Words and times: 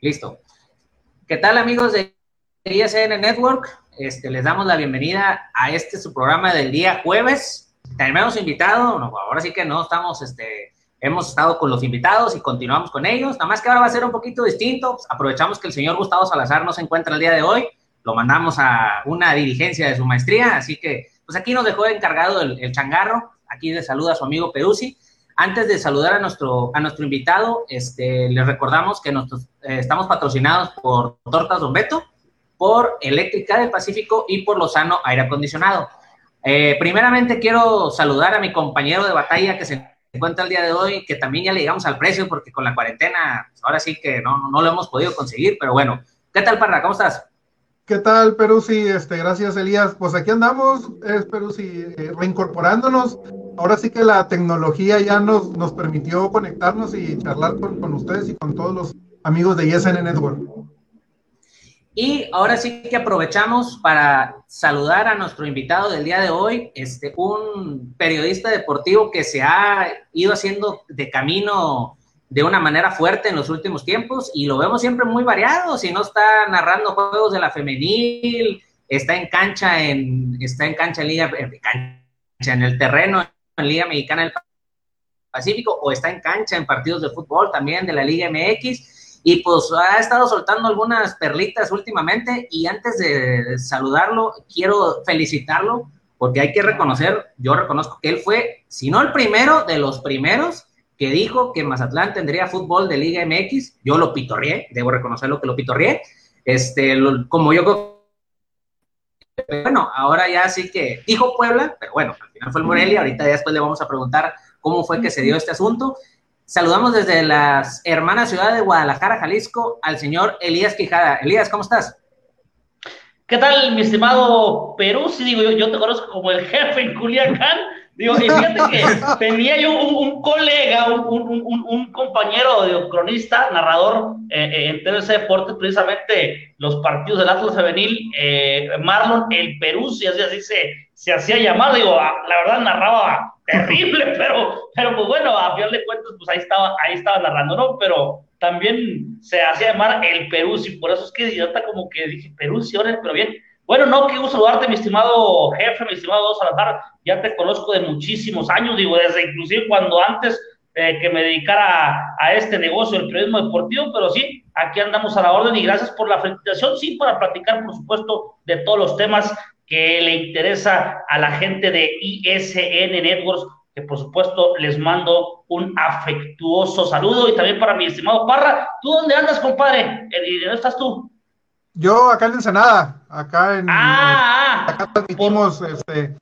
Listo. 0.00 0.38
¿Qué 1.28 1.36
tal 1.36 1.58
amigos 1.58 1.92
de 1.92 2.14
ISN 2.64 3.20
Network? 3.20 3.84
Este, 3.98 4.30
les 4.30 4.44
damos 4.44 4.64
la 4.64 4.76
bienvenida 4.76 5.50
a 5.52 5.70
este 5.72 5.98
su 5.98 6.14
programa 6.14 6.54
del 6.54 6.72
día 6.72 7.02
jueves. 7.04 7.76
Tenemos 7.98 8.34
invitado, 8.38 8.82
ahora 8.82 9.40
sí 9.42 9.52
que 9.52 9.66
no 9.66 9.82
estamos, 9.82 10.22
este, 10.22 10.72
hemos 11.00 11.28
estado 11.28 11.58
con 11.58 11.68
los 11.68 11.82
invitados 11.82 12.34
y 12.34 12.40
continuamos 12.40 12.90
con 12.90 13.04
ellos. 13.04 13.32
Nada 13.32 13.44
más 13.44 13.60
que 13.60 13.68
ahora 13.68 13.82
va 13.82 13.88
a 13.88 13.90
ser 13.90 14.02
un 14.02 14.10
poquito 14.10 14.44
distinto. 14.44 14.96
Aprovechamos 15.10 15.58
que 15.58 15.66
el 15.66 15.74
señor 15.74 15.98
Gustavo 15.98 16.24
Salazar 16.24 16.64
no 16.64 16.72
se 16.72 16.80
encuentra 16.80 17.12
el 17.12 17.20
día 17.20 17.32
de 17.32 17.42
hoy. 17.42 17.68
Lo 18.02 18.14
mandamos 18.14 18.58
a 18.58 19.02
una 19.04 19.34
dirigencia 19.34 19.86
de 19.86 19.96
su 19.96 20.06
maestría, 20.06 20.56
así 20.56 20.78
que 20.78 21.08
pues 21.26 21.36
aquí 21.36 21.52
nos 21.52 21.66
dejó 21.66 21.84
encargado 21.84 22.40
el, 22.40 22.58
el 22.58 22.72
changarro. 22.72 23.32
Aquí 23.46 23.70
le 23.70 23.82
saluda 23.82 24.12
a 24.12 24.16
su 24.16 24.24
amigo 24.24 24.50
Peruzzi. 24.50 24.96
Antes 25.42 25.68
de 25.68 25.78
saludar 25.78 26.12
a 26.12 26.18
nuestro, 26.18 26.70
a 26.74 26.80
nuestro 26.80 27.02
invitado, 27.02 27.64
este, 27.70 28.28
les 28.28 28.46
recordamos 28.46 29.00
que 29.00 29.10
nosotros, 29.10 29.48
eh, 29.62 29.78
estamos 29.78 30.06
patrocinados 30.06 30.68
por 30.82 31.16
Tortas 31.30 31.60
Don 31.60 31.72
Beto, 31.72 32.04
por 32.58 32.98
Eléctrica 33.00 33.58
del 33.58 33.70
Pacífico 33.70 34.26
y 34.28 34.42
por 34.42 34.58
Lozano 34.58 34.98
Aire 35.02 35.22
Acondicionado. 35.22 35.88
Eh, 36.44 36.76
primeramente 36.78 37.38
quiero 37.38 37.90
saludar 37.90 38.34
a 38.34 38.38
mi 38.38 38.52
compañero 38.52 39.06
de 39.06 39.14
batalla 39.14 39.56
que 39.56 39.64
se 39.64 39.82
encuentra 40.12 40.44
el 40.44 40.50
día 40.50 40.60
de 40.60 40.74
hoy, 40.74 41.06
que 41.06 41.14
también 41.14 41.46
ya 41.46 41.54
le 41.54 41.60
llegamos 41.60 41.86
al 41.86 41.96
precio 41.96 42.28
porque 42.28 42.52
con 42.52 42.64
la 42.64 42.74
cuarentena 42.74 43.46
pues, 43.50 43.64
ahora 43.64 43.80
sí 43.80 43.98
que 43.98 44.20
no, 44.20 44.50
no 44.50 44.60
lo 44.60 44.68
hemos 44.68 44.88
podido 44.88 45.16
conseguir, 45.16 45.56
pero 45.58 45.72
bueno. 45.72 46.02
¿Qué 46.34 46.42
tal, 46.42 46.58
Parra? 46.58 46.82
¿Cómo 46.82 46.92
estás? 46.92 47.29
¿Qué 47.84 47.98
tal, 47.98 48.36
Peruzzi? 48.36 48.86
Este, 48.88 49.16
gracias, 49.16 49.56
Elías. 49.56 49.96
Pues 49.98 50.14
aquí 50.14 50.30
andamos, 50.30 50.90
es 51.04 51.24
Peruzzi, 51.26 51.86
eh, 51.96 52.12
reincorporándonos 52.16 53.18
ahora 53.60 53.76
sí 53.76 53.90
que 53.90 54.02
la 54.02 54.26
tecnología 54.26 55.00
ya 55.00 55.20
nos, 55.20 55.50
nos 55.50 55.72
permitió 55.72 56.30
conectarnos 56.32 56.94
y 56.94 57.18
charlar 57.18 57.60
con, 57.60 57.78
con 57.78 57.92
ustedes 57.92 58.30
y 58.30 58.34
con 58.34 58.54
todos 58.54 58.74
los 58.74 58.96
amigos 59.22 59.56
de 59.56 59.66
ISN 59.66 60.02
Network. 60.02 60.40
Y 61.94 62.30
ahora 62.32 62.56
sí 62.56 62.82
que 62.82 62.96
aprovechamos 62.96 63.78
para 63.82 64.36
saludar 64.46 65.08
a 65.08 65.16
nuestro 65.16 65.44
invitado 65.46 65.90
del 65.90 66.04
día 66.04 66.20
de 66.20 66.30
hoy, 66.30 66.72
este, 66.74 67.12
un 67.16 67.94
periodista 67.98 68.48
deportivo 68.48 69.10
que 69.10 69.24
se 69.24 69.42
ha 69.42 69.88
ido 70.12 70.32
haciendo 70.32 70.82
de 70.88 71.10
camino 71.10 71.98
de 72.30 72.44
una 72.44 72.60
manera 72.60 72.92
fuerte 72.92 73.28
en 73.28 73.36
los 73.36 73.50
últimos 73.50 73.84
tiempos 73.84 74.30
y 74.32 74.46
lo 74.46 74.56
vemos 74.56 74.80
siempre 74.80 75.04
muy 75.04 75.24
variado, 75.24 75.76
si 75.76 75.92
no 75.92 76.02
está 76.02 76.46
narrando 76.48 76.92
juegos 76.92 77.32
de 77.32 77.40
la 77.40 77.50
femenil, 77.50 78.62
está 78.88 79.16
en 79.16 79.28
cancha 79.28 79.82
en, 79.82 80.38
está 80.40 80.64
en 80.64 80.74
cancha 80.74 81.02
en 81.02 81.08
liga, 81.08 81.30
cancha, 81.60 82.52
en 82.52 82.62
el 82.62 82.78
terreno 82.78 83.26
en 83.56 83.68
Liga 83.68 83.86
Mexicana 83.86 84.22
del 84.22 84.32
Pacífico 85.30 85.76
o 85.82 85.90
está 85.90 86.08
en 86.08 86.20
cancha 86.20 86.56
en 86.56 86.66
partidos 86.66 87.02
de 87.02 87.10
fútbol 87.10 87.50
también 87.50 87.84
de 87.84 87.92
la 87.92 88.04
Liga 88.04 88.30
MX 88.30 89.20
y 89.24 89.42
pues 89.42 89.64
ha 89.72 89.98
estado 89.98 90.28
soltando 90.28 90.68
algunas 90.68 91.16
perlitas 91.16 91.72
últimamente 91.72 92.46
y 92.48 92.66
antes 92.66 92.96
de 92.98 93.58
saludarlo 93.58 94.34
quiero 94.52 95.02
felicitarlo 95.04 95.90
porque 96.16 96.40
hay 96.40 96.52
que 96.52 96.62
reconocer, 96.62 97.32
yo 97.38 97.54
reconozco 97.54 97.98
que 98.00 98.10
él 98.10 98.18
fue, 98.18 98.64
si 98.68 98.90
no 98.90 99.00
el 99.00 99.10
primero, 99.10 99.64
de 99.64 99.78
los 99.78 100.00
primeros 100.00 100.66
que 101.00 101.08
dijo 101.08 101.54
que 101.54 101.64
Mazatlán 101.64 102.12
tendría 102.12 102.46
fútbol 102.46 102.86
de 102.86 102.98
Liga 102.98 103.24
MX, 103.24 103.78
yo 103.82 103.96
lo 103.96 104.12
pitorrié, 104.12 104.68
debo 104.70 104.90
reconocerlo 104.90 105.40
que 105.40 105.46
lo 105.46 105.56
pitorrié, 105.56 106.02
este, 106.44 106.94
lo, 106.94 107.26
como 107.26 107.54
yo 107.54 107.96
bueno, 109.48 109.90
ahora 109.94 110.28
ya 110.28 110.46
sí 110.50 110.70
que 110.70 111.02
dijo 111.06 111.34
Puebla, 111.34 111.74
pero 111.80 111.92
bueno, 111.94 112.14
al 112.20 112.30
final 112.30 112.52
fue 112.52 112.60
el 112.60 112.66
Morelia, 112.66 113.00
ahorita 113.00 113.24
ya 113.24 113.30
después 113.30 113.54
le 113.54 113.60
vamos 113.60 113.80
a 113.80 113.88
preguntar 113.88 114.34
cómo 114.60 114.84
fue 114.84 115.00
que 115.00 115.10
se 115.10 115.22
dio 115.22 115.36
este 115.36 115.52
asunto. 115.52 115.96
Saludamos 116.44 116.92
desde 116.92 117.22
las 117.22 117.80
hermanas 117.86 118.28
ciudades 118.28 118.56
de 118.56 118.60
Guadalajara, 118.60 119.20
Jalisco, 119.20 119.78
al 119.80 119.98
señor 119.98 120.36
Elías 120.42 120.74
Quijada. 120.74 121.16
Elías, 121.16 121.48
¿cómo 121.48 121.62
estás? 121.62 121.96
¿Qué 123.26 123.38
tal, 123.38 123.74
mi 123.74 123.80
estimado 123.80 124.74
Perú? 124.76 125.08
Si 125.08 125.24
digo 125.24 125.40
yo, 125.40 125.52
yo 125.52 125.70
te 125.70 125.78
conozco 125.78 126.10
como 126.10 126.30
el 126.30 126.44
jefe 126.44 126.80
en 126.80 126.94
Culiacán. 126.94 127.58
Digo, 127.94 128.16
y 128.16 128.22
fíjate 128.22 128.60
que 128.70 128.84
tenía 129.18 129.60
yo 129.60 129.72
un, 129.72 129.94
un 129.94 130.22
colega, 130.22 130.69
un, 131.08 131.42
un, 131.44 131.64
un, 131.68 131.92
compañero 131.92 132.62
de 132.62 132.88
cronista, 132.88 133.50
narrador 133.52 134.16
eh, 134.30 134.50
eh 134.52 134.68
en 134.68 134.84
TVC 134.84 135.20
Deportes, 135.20 135.56
precisamente 135.58 136.54
los 136.58 136.76
partidos 136.76 137.20
del 137.20 137.28
Atlas 137.28 137.54
Femenil, 137.54 138.10
eh, 138.18 138.68
Marlon 138.80 139.26
el 139.30 139.58
Perú, 139.58 139.90
si 139.90 140.06
así, 140.06 140.20
así 140.20 140.40
se, 140.40 140.72
se 140.94 141.12
hacía 141.12 141.38
llamar, 141.38 141.74
digo, 141.74 141.96
ah, 141.98 142.14
la 142.28 142.36
verdad 142.38 142.60
narraba 142.60 143.34
terrible, 143.46 144.06
pero, 144.18 144.60
pero 144.74 144.96
pues 144.96 145.06
bueno, 145.06 145.36
a 145.36 145.54
final 145.54 145.70
de 145.70 145.84
cuentas, 145.84 146.12
pues 146.18 146.28
ahí 146.28 146.38
estaba, 146.38 146.76
ahí 146.84 146.94
estaba 146.94 147.18
narrando, 147.18 147.56
¿no? 147.56 147.78
Pero 147.78 148.20
también 148.38 149.20
se 149.22 149.40
hacía 149.40 149.72
llamar 149.72 150.04
el 150.04 150.28
Perú, 150.28 150.56
y 150.64 150.76
por 150.78 150.90
eso 150.90 151.04
es 151.04 151.12
que 151.12 151.34
yo 151.34 151.46
hasta 151.46 151.64
como 151.64 151.88
que 151.90 152.06
dije, 152.06 152.32
Perú, 152.36 152.62
sí, 152.62 152.76
pero 153.02 153.14
bien, 153.14 153.36
bueno, 153.70 153.86
no, 153.86 154.08
quiero 154.08 154.26
saludarte, 154.26 154.66
mi 154.66 154.74
estimado 154.74 155.52
jefe, 155.52 155.84
mi 155.84 155.92
estimado 155.92 156.34
Salazar. 156.34 156.80
Ya 157.04 157.22
te 157.22 157.36
conozco 157.36 157.70
de 157.70 157.78
muchísimos 157.78 158.50
años, 158.50 158.76
digo, 158.76 158.96
desde 158.96 159.22
inclusive 159.22 159.68
cuando 159.68 160.02
antes 160.02 160.40
eh, 160.74 160.98
que 161.00 161.10
me 161.10 161.22
dedicara 161.22 162.14
a, 162.18 162.34
este 162.34 162.58
negocio, 162.58 162.98
el 162.98 163.06
periodismo 163.06 163.42
deportivo, 163.42 163.92
pero 163.92 164.08
sí, 164.10 164.44
aquí 164.54 164.78
andamos 164.80 165.16
a 165.16 165.22
la 165.22 165.32
orden 165.32 165.56
y 165.56 165.64
gracias 165.64 165.90
por 165.92 166.08
la 166.08 166.20
felicitación, 166.20 166.76
sí, 166.78 166.96
para 166.96 167.18
platicar, 167.18 167.64
por 167.64 167.74
supuesto, 167.74 168.36
de 168.44 168.58
todos 168.58 168.78
los 168.78 168.96
temas 168.96 169.34
que 169.66 170.00
le 170.00 170.14
interesa 170.14 171.02
a 171.08 171.18
la 171.18 171.32
gente 171.32 171.70
de 171.70 171.90
ISN 172.00 173.02
Networks, 173.02 173.46
que 173.74 173.82
por 173.82 173.98
supuesto 173.98 174.56
les 174.58 174.78
mando 174.78 175.44
un 175.48 175.72
afectuoso 175.76 176.86
saludo 176.86 177.28
y 177.28 177.36
también 177.36 177.60
para 177.60 177.74
mi 177.74 177.86
estimado 177.86 178.26
Parra. 178.26 178.68
¿Tú 178.82 178.90
dónde 178.92 179.14
andas, 179.14 179.38
compadre? 179.38 180.08
¿Y 180.26 180.40
dónde 180.40 180.56
estás 180.56 180.76
tú? 180.76 181.10
Yo 181.72 182.10
acá 182.10 182.26
en 182.26 182.32
Ensenada, 182.34 183.00
acá 183.08 183.58
en 183.58 183.66
ah, 183.70 184.66
acá 184.68 184.90
transmitimos, 184.92 185.62
este, 185.62 186.16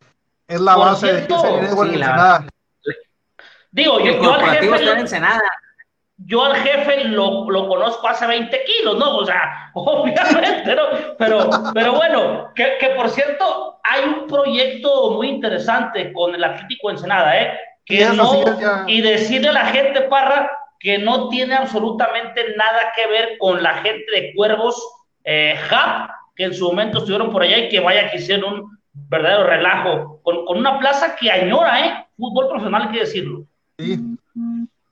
es 0.46 0.60
la 0.60 0.76
base 0.76 1.08
cierto, 1.08 1.42
de 1.42 1.62
Network 1.62 1.90
sí, 1.90 1.96
Ensenada. 1.96 2.46
Digo, 3.70 4.00
yo, 4.00 4.22
yo, 4.22 4.32
al 4.32 4.46
jefe, 4.50 4.84
lo, 4.84 4.92
Ensenada. 4.94 5.42
yo 6.16 6.44
al 6.44 6.56
jefe 6.56 7.04
lo, 7.04 7.50
lo, 7.50 7.68
conozco 7.68 8.08
hace 8.08 8.26
20 8.26 8.64
kilos, 8.64 8.96
¿no? 8.96 9.18
O 9.18 9.26
sea, 9.26 9.70
obviamente, 9.74 10.74
¿no? 10.74 10.84
Pero, 11.18 11.50
pero 11.74 11.92
bueno, 11.94 12.50
que, 12.54 12.76
que 12.80 12.88
por 12.90 13.10
cierto, 13.10 13.78
hay 13.82 14.04
un 14.04 14.26
proyecto 14.26 15.12
muy 15.12 15.28
interesante 15.28 16.12
con 16.12 16.34
el 16.34 16.44
Atlético 16.44 16.90
Ensenada, 16.90 17.40
¿eh? 17.40 17.58
Que 17.84 18.04
sí, 18.04 18.16
no, 18.16 18.42
y 18.86 19.00
decirle 19.00 19.48
a 19.48 19.52
la 19.52 19.66
gente, 19.66 20.02
Parra, 20.02 20.50
que 20.78 20.98
no 20.98 21.28
tiene 21.28 21.54
absolutamente 21.54 22.54
nada 22.56 22.92
que 22.94 23.06
ver 23.06 23.38
con 23.38 23.62
la 23.62 23.74
gente 23.78 24.04
de 24.12 24.34
Cuervos 24.34 24.76
eh, 25.24 25.58
Hub, 25.70 26.10
que 26.36 26.44
en 26.44 26.54
su 26.54 26.66
momento 26.66 26.98
estuvieron 26.98 27.30
por 27.30 27.42
allá 27.42 27.58
y 27.58 27.68
que 27.68 27.80
vaya 27.80 28.10
que 28.10 28.18
hicieron 28.18 28.54
un 28.54 28.78
verdadero 28.92 29.44
relajo, 29.44 30.20
con, 30.22 30.44
con 30.44 30.58
una 30.58 30.78
plaza 30.78 31.16
que 31.16 31.30
añora, 31.30 31.86
¿eh? 31.86 32.06
Fútbol 32.16 32.48
profesional, 32.48 32.82
hay 32.82 32.92
que 32.92 33.00
decirlo. 33.00 33.44
Sí. 33.78 34.18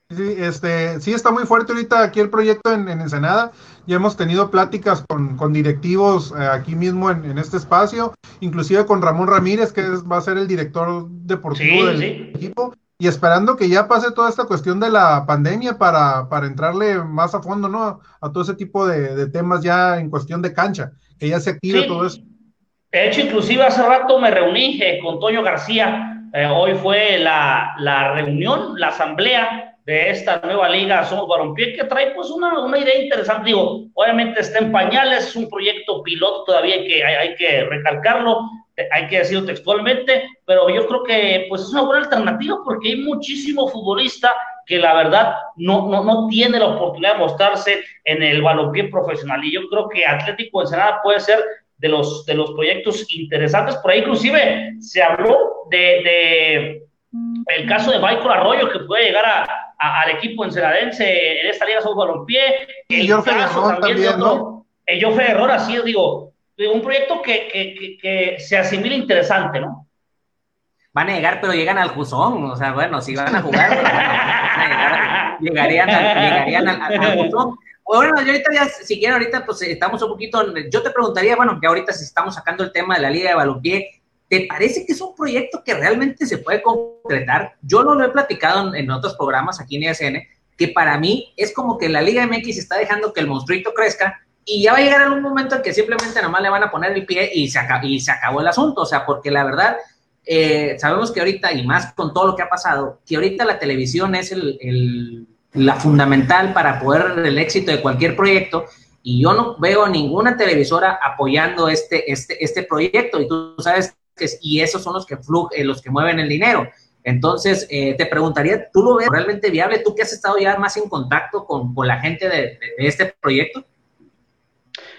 Sí, 0.09 0.37
este, 0.39 1.01
sí 1.01 1.13
está 1.13 1.33
muy 1.33 1.47
fuerte 1.47 1.73
ahorita 1.73 2.05
aquí 2.05 2.21
el 2.21 2.31
proyecto 2.31 2.73
en, 2.73 2.89
en 2.89 3.01
Ensenada. 3.01 3.51
Ya 3.89 3.97
hemos 3.97 4.17
tenido 4.17 4.53
pláticas 4.53 5.05
con, 5.09 5.37
con 5.37 5.53
directivos 5.53 6.33
eh, 6.39 6.45
aquí 6.45 6.77
mismo 6.77 7.11
en, 7.11 7.25
en, 7.25 7.39
este 7.39 7.57
espacio, 7.57 8.15
inclusive 8.39 8.87
con 8.87 9.03
Ramón 9.03 9.27
Ramírez, 9.27 9.73
que 9.73 9.81
es, 9.81 10.05
va 10.05 10.19
a 10.19 10.21
ser 10.21 10.39
el 10.39 10.47
director 10.47 11.09
deportivo 11.09 11.81
sí, 11.81 11.87
del 11.87 11.99
sí. 11.99 12.31
equipo 12.37 12.73
y 12.99 13.09
esperando 13.09 13.57
que 13.57 13.69
ya 13.69 13.89
pase 13.89 14.13
toda 14.13 14.31
esta 14.31 14.45
cuestión 14.45 14.79
de 14.79 14.91
la 14.91 15.27
pandemia 15.27 15.77
para, 15.77 16.29
para 16.29 16.47
entrarle 16.47 17.03
más 17.03 17.35
a 17.35 17.43
fondo, 17.43 17.69
¿no? 17.69 18.01
A, 18.21 18.33
todo 18.33 18.45
ese 18.45 18.55
tipo 18.55 18.87
de, 18.87 19.15
de, 19.17 19.27
temas 19.27 19.63
ya 19.63 19.99
en 19.99 20.09
cuestión 20.09 20.41
de 20.41 20.53
cancha, 20.53 20.93
que 21.19 21.29
ya 21.29 21.41
se 21.41 21.51
active 21.51 21.83
todo 21.83 22.07
eso. 22.07 22.23
De 22.93 23.09
hecho, 23.09 23.21
inclusive 23.21 23.65
hace 23.65 23.83
rato 23.83 24.19
me 24.21 24.31
reuní 24.31 24.81
eh, 24.81 25.01
con 25.03 25.19
Toño 25.19 25.43
García, 25.43 26.16
eh, 26.37 26.47
hoy 26.47 26.75
fue 26.75 27.17
la, 27.17 27.75
la, 27.79 28.13
reunión, 28.13 28.79
la 28.79 28.89
asamblea 28.89 29.75
de 29.87 30.11
esta 30.11 30.39
nueva 30.45 30.69
liga 30.69 31.03
Somos 31.05 31.27
Balompié, 31.29 31.75
que 31.75 31.85
trae 31.85 32.11
pues 32.11 32.29
una, 32.29 32.59
una, 32.59 32.77
idea 32.77 33.03
interesante, 33.03 33.47
digo, 33.47 33.87
obviamente 33.95 34.43
está 34.43 34.59
en 34.59 34.71
pañales, 34.71 35.29
es 35.29 35.37
un 35.37 35.49
proyecto 35.49 36.03
piloto 36.03 36.45
todavía 36.45 36.85
que 36.85 37.03
hay, 37.03 37.35
que 37.37 37.65
recalcarlo, 37.65 38.41
hay 38.93 39.07
que 39.07 39.21
decirlo 39.21 39.47
textualmente, 39.47 40.29
pero 40.45 40.69
yo 40.69 40.87
creo 40.87 41.05
que 41.05 41.47
pues 41.49 41.63
es 41.63 41.71
una 41.71 41.83
buena 41.83 42.05
alternativa 42.05 42.59
porque 42.63 42.91
hay 42.91 42.97
muchísimo 42.97 43.69
futbolista 43.69 44.35
que 44.67 44.79
la 44.79 44.93
verdad 44.93 45.37
no, 45.57 45.89
no, 45.89 46.05
no 46.05 46.27
tiene 46.27 46.59
la 46.59 46.67
oportunidad 46.67 47.15
de 47.15 47.21
mostrarse 47.21 47.81
en 48.05 48.23
el 48.23 48.43
balompié 48.43 48.89
profesional. 48.89 49.43
Y 49.43 49.53
yo 49.53 49.67
creo 49.71 49.89
que 49.89 50.05
Atlético 50.05 50.61
Ensenada 50.61 51.01
puede 51.03 51.21
ser 51.21 51.39
de 51.79 51.89
los, 51.89 52.25
de 52.27 52.35
los 52.35 52.53
proyectos 52.53 53.07
interesantes, 53.15 53.77
por 53.77 53.91
ahí 53.91 54.01
inclusive 54.01 54.75
se 54.81 55.03
habló 55.03 55.37
de, 55.71 55.79
de 55.79 56.83
el 57.55 57.69
caso 57.69 57.91
de 57.91 57.99
Michael 57.99 58.31
Arroyo 58.31 58.71
que 58.71 58.81
puede 58.81 59.07
llegar 59.07 59.25
a, 59.25 59.43
a, 59.79 60.01
al 60.03 60.11
equipo 60.11 60.45
ensenadense 60.45 61.41
en 61.41 61.47
esta 61.49 61.65
liga 61.65 61.81
sobre 61.81 61.99
balompié, 61.99 62.41
el 62.89 63.09
caso 63.09 63.23
también, 63.25 63.81
también 63.81 64.09
otro, 64.09 64.19
¿no? 64.19 64.67
el 64.87 65.05
Jofe 65.05 65.31
Error, 65.31 65.51
así 65.51 65.77
digo, 65.85 66.33
un 66.73 66.81
proyecto 66.81 67.21
que, 67.21 67.49
que, 67.49 67.75
que, 67.75 67.99
que, 67.99 68.41
se 68.41 68.57
asimila 68.57 68.95
interesante, 68.95 69.61
¿no? 69.61 69.87
Van 70.93 71.11
a 71.11 71.15
llegar, 71.15 71.41
pero 71.41 71.53
llegan 71.53 71.77
al 71.77 71.91
Juzón, 71.91 72.51
o 72.51 72.57
sea, 72.57 72.73
bueno, 72.73 73.03
si 73.03 73.15
van 73.15 73.35
a 73.35 73.43
jugar, 73.43 73.69
van 73.83 74.73
a 74.73 75.39
llegar, 75.39 75.41
llegarían, 75.41 75.91
al, 75.91 76.23
llegarían 76.23 76.69
al, 76.69 76.81
al 76.83 77.19
Juzón. 77.19 77.59
Bueno, 77.87 78.21
yo 78.21 78.33
ahorita 78.33 78.53
ya, 78.53 78.69
si 78.69 78.99
quieren, 78.99 79.13
ahorita 79.13 79.47
pues 79.47 79.63
estamos 79.63 80.03
un 80.03 80.09
poquito, 80.09 80.45
yo 80.71 80.83
te 80.83 80.91
preguntaría, 80.91 81.37
bueno, 81.37 81.59
que 81.61 81.69
ahorita 81.69 81.93
si 81.93 82.03
estamos 82.03 82.35
sacando 82.35 82.65
el 82.65 82.73
tema 82.73 82.97
de 82.97 83.03
la 83.03 83.11
Liga 83.11 83.31
de 83.31 83.37
Balompié, 83.37 84.03
¿te 84.29 84.45
parece 84.49 84.85
que 84.85 84.93
es 84.93 85.01
un 85.01 85.15
proyecto 85.15 85.63
que 85.65 85.73
realmente 85.73 86.27
se 86.27 86.39
puede 86.39 86.63
concretar? 86.63 87.55
Yo 87.63 87.85
no 87.85 87.95
lo 87.95 88.05
he 88.05 88.09
platicado 88.09 88.75
en, 88.75 88.91
otros 88.91 89.15
programas 89.15 89.61
aquí 89.61 89.77
en 89.77 89.85
ESN, 89.85 90.17
que 90.57 90.69
para 90.69 90.99
mí 90.99 91.33
es 91.37 91.55
como 91.55 91.79
que 91.79 91.89
la 91.89 92.03
Liga 92.03 92.27
MX 92.27 92.59
está 92.59 92.77
dejando 92.77 93.13
que 93.13 93.21
el 93.21 93.29
monstruito 93.29 93.73
crezca 93.73 94.21
y 94.45 94.63
ya 94.63 94.73
va 94.73 94.79
a 94.79 94.83
llegar 94.83 95.03
algún 95.03 95.23
momento 95.23 95.55
en 95.55 95.63
que 95.63 95.73
simplemente 95.73 96.21
nomás 96.21 96.43
le 96.43 96.51
van 96.51 96.65
a 96.65 96.71
poner 96.73 96.93
el 96.93 97.07
pie 97.07 97.31
y 97.33 97.49
se, 97.49 97.61
y 97.85 98.01
se 98.01 98.11
acabó 98.11 98.41
el 98.41 98.49
asunto, 98.49 98.81
o 98.81 98.87
sea, 98.87 99.07
porque 99.07 99.31
la 99.31 99.45
verdad, 99.45 99.77
eh, 100.25 100.77
sabemos 100.81 101.13
que 101.13 101.21
ahorita, 101.21 101.53
y 101.53 101.65
más 101.65 101.93
con 101.93 102.13
todo 102.13 102.27
lo 102.27 102.37
que 102.37 102.43
ha 102.43 102.49
pasado, 102.49 103.01
que 103.07 103.15
ahorita 103.15 103.45
la 103.45 103.61
televisión 103.61 104.17
es 104.17 104.33
el 104.33 105.29
la 105.57 105.77
fundamental 105.77 106.53
para 106.53 106.81
poder 106.81 107.19
el 107.25 107.39
éxito 107.39 107.71
de 107.71 107.81
cualquier 107.81 108.17
proyecto 108.17 108.67
y 109.03 109.23
yo 109.23 109.35
no 109.35 109.57
veo 109.59 109.87
ninguna 109.89 110.37
televisora 110.37 110.99
apoyando 111.03 111.69
este, 111.69 112.11
este, 112.11 112.43
este 112.43 112.63
proyecto 112.65 113.21
y 113.21 113.29
tú 113.29 113.55
sabes 113.59 113.97
que 114.17 114.27
y 114.41 114.61
esos 114.61 114.83
son 114.83 114.95
los 114.95 115.07
que 115.07 115.17
eh, 115.53 115.65
los 115.65 115.83
que 115.83 115.91
mueven 115.91 116.19
el 116.19 116.29
dinero. 116.29 116.69
Entonces, 117.05 117.69
eh, 117.71 117.95
te 117.95 118.07
preguntaría, 118.07 118.69
¿tú 118.73 118.83
lo 118.83 118.97
ves 118.97 119.09
realmente 119.09 119.49
viable? 119.49 119.79
¿Tú 119.79 119.95
que 119.95 120.03
has 120.03 120.13
estado 120.13 120.39
ya 120.39 120.57
más 120.57 120.77
en 120.77 120.89
contacto 120.89 121.45
con, 121.45 121.73
con 121.73 121.87
la 121.87 122.01
gente 122.01 122.29
de, 122.29 122.59
de 122.79 122.87
este 122.87 123.15
proyecto? 123.21 123.65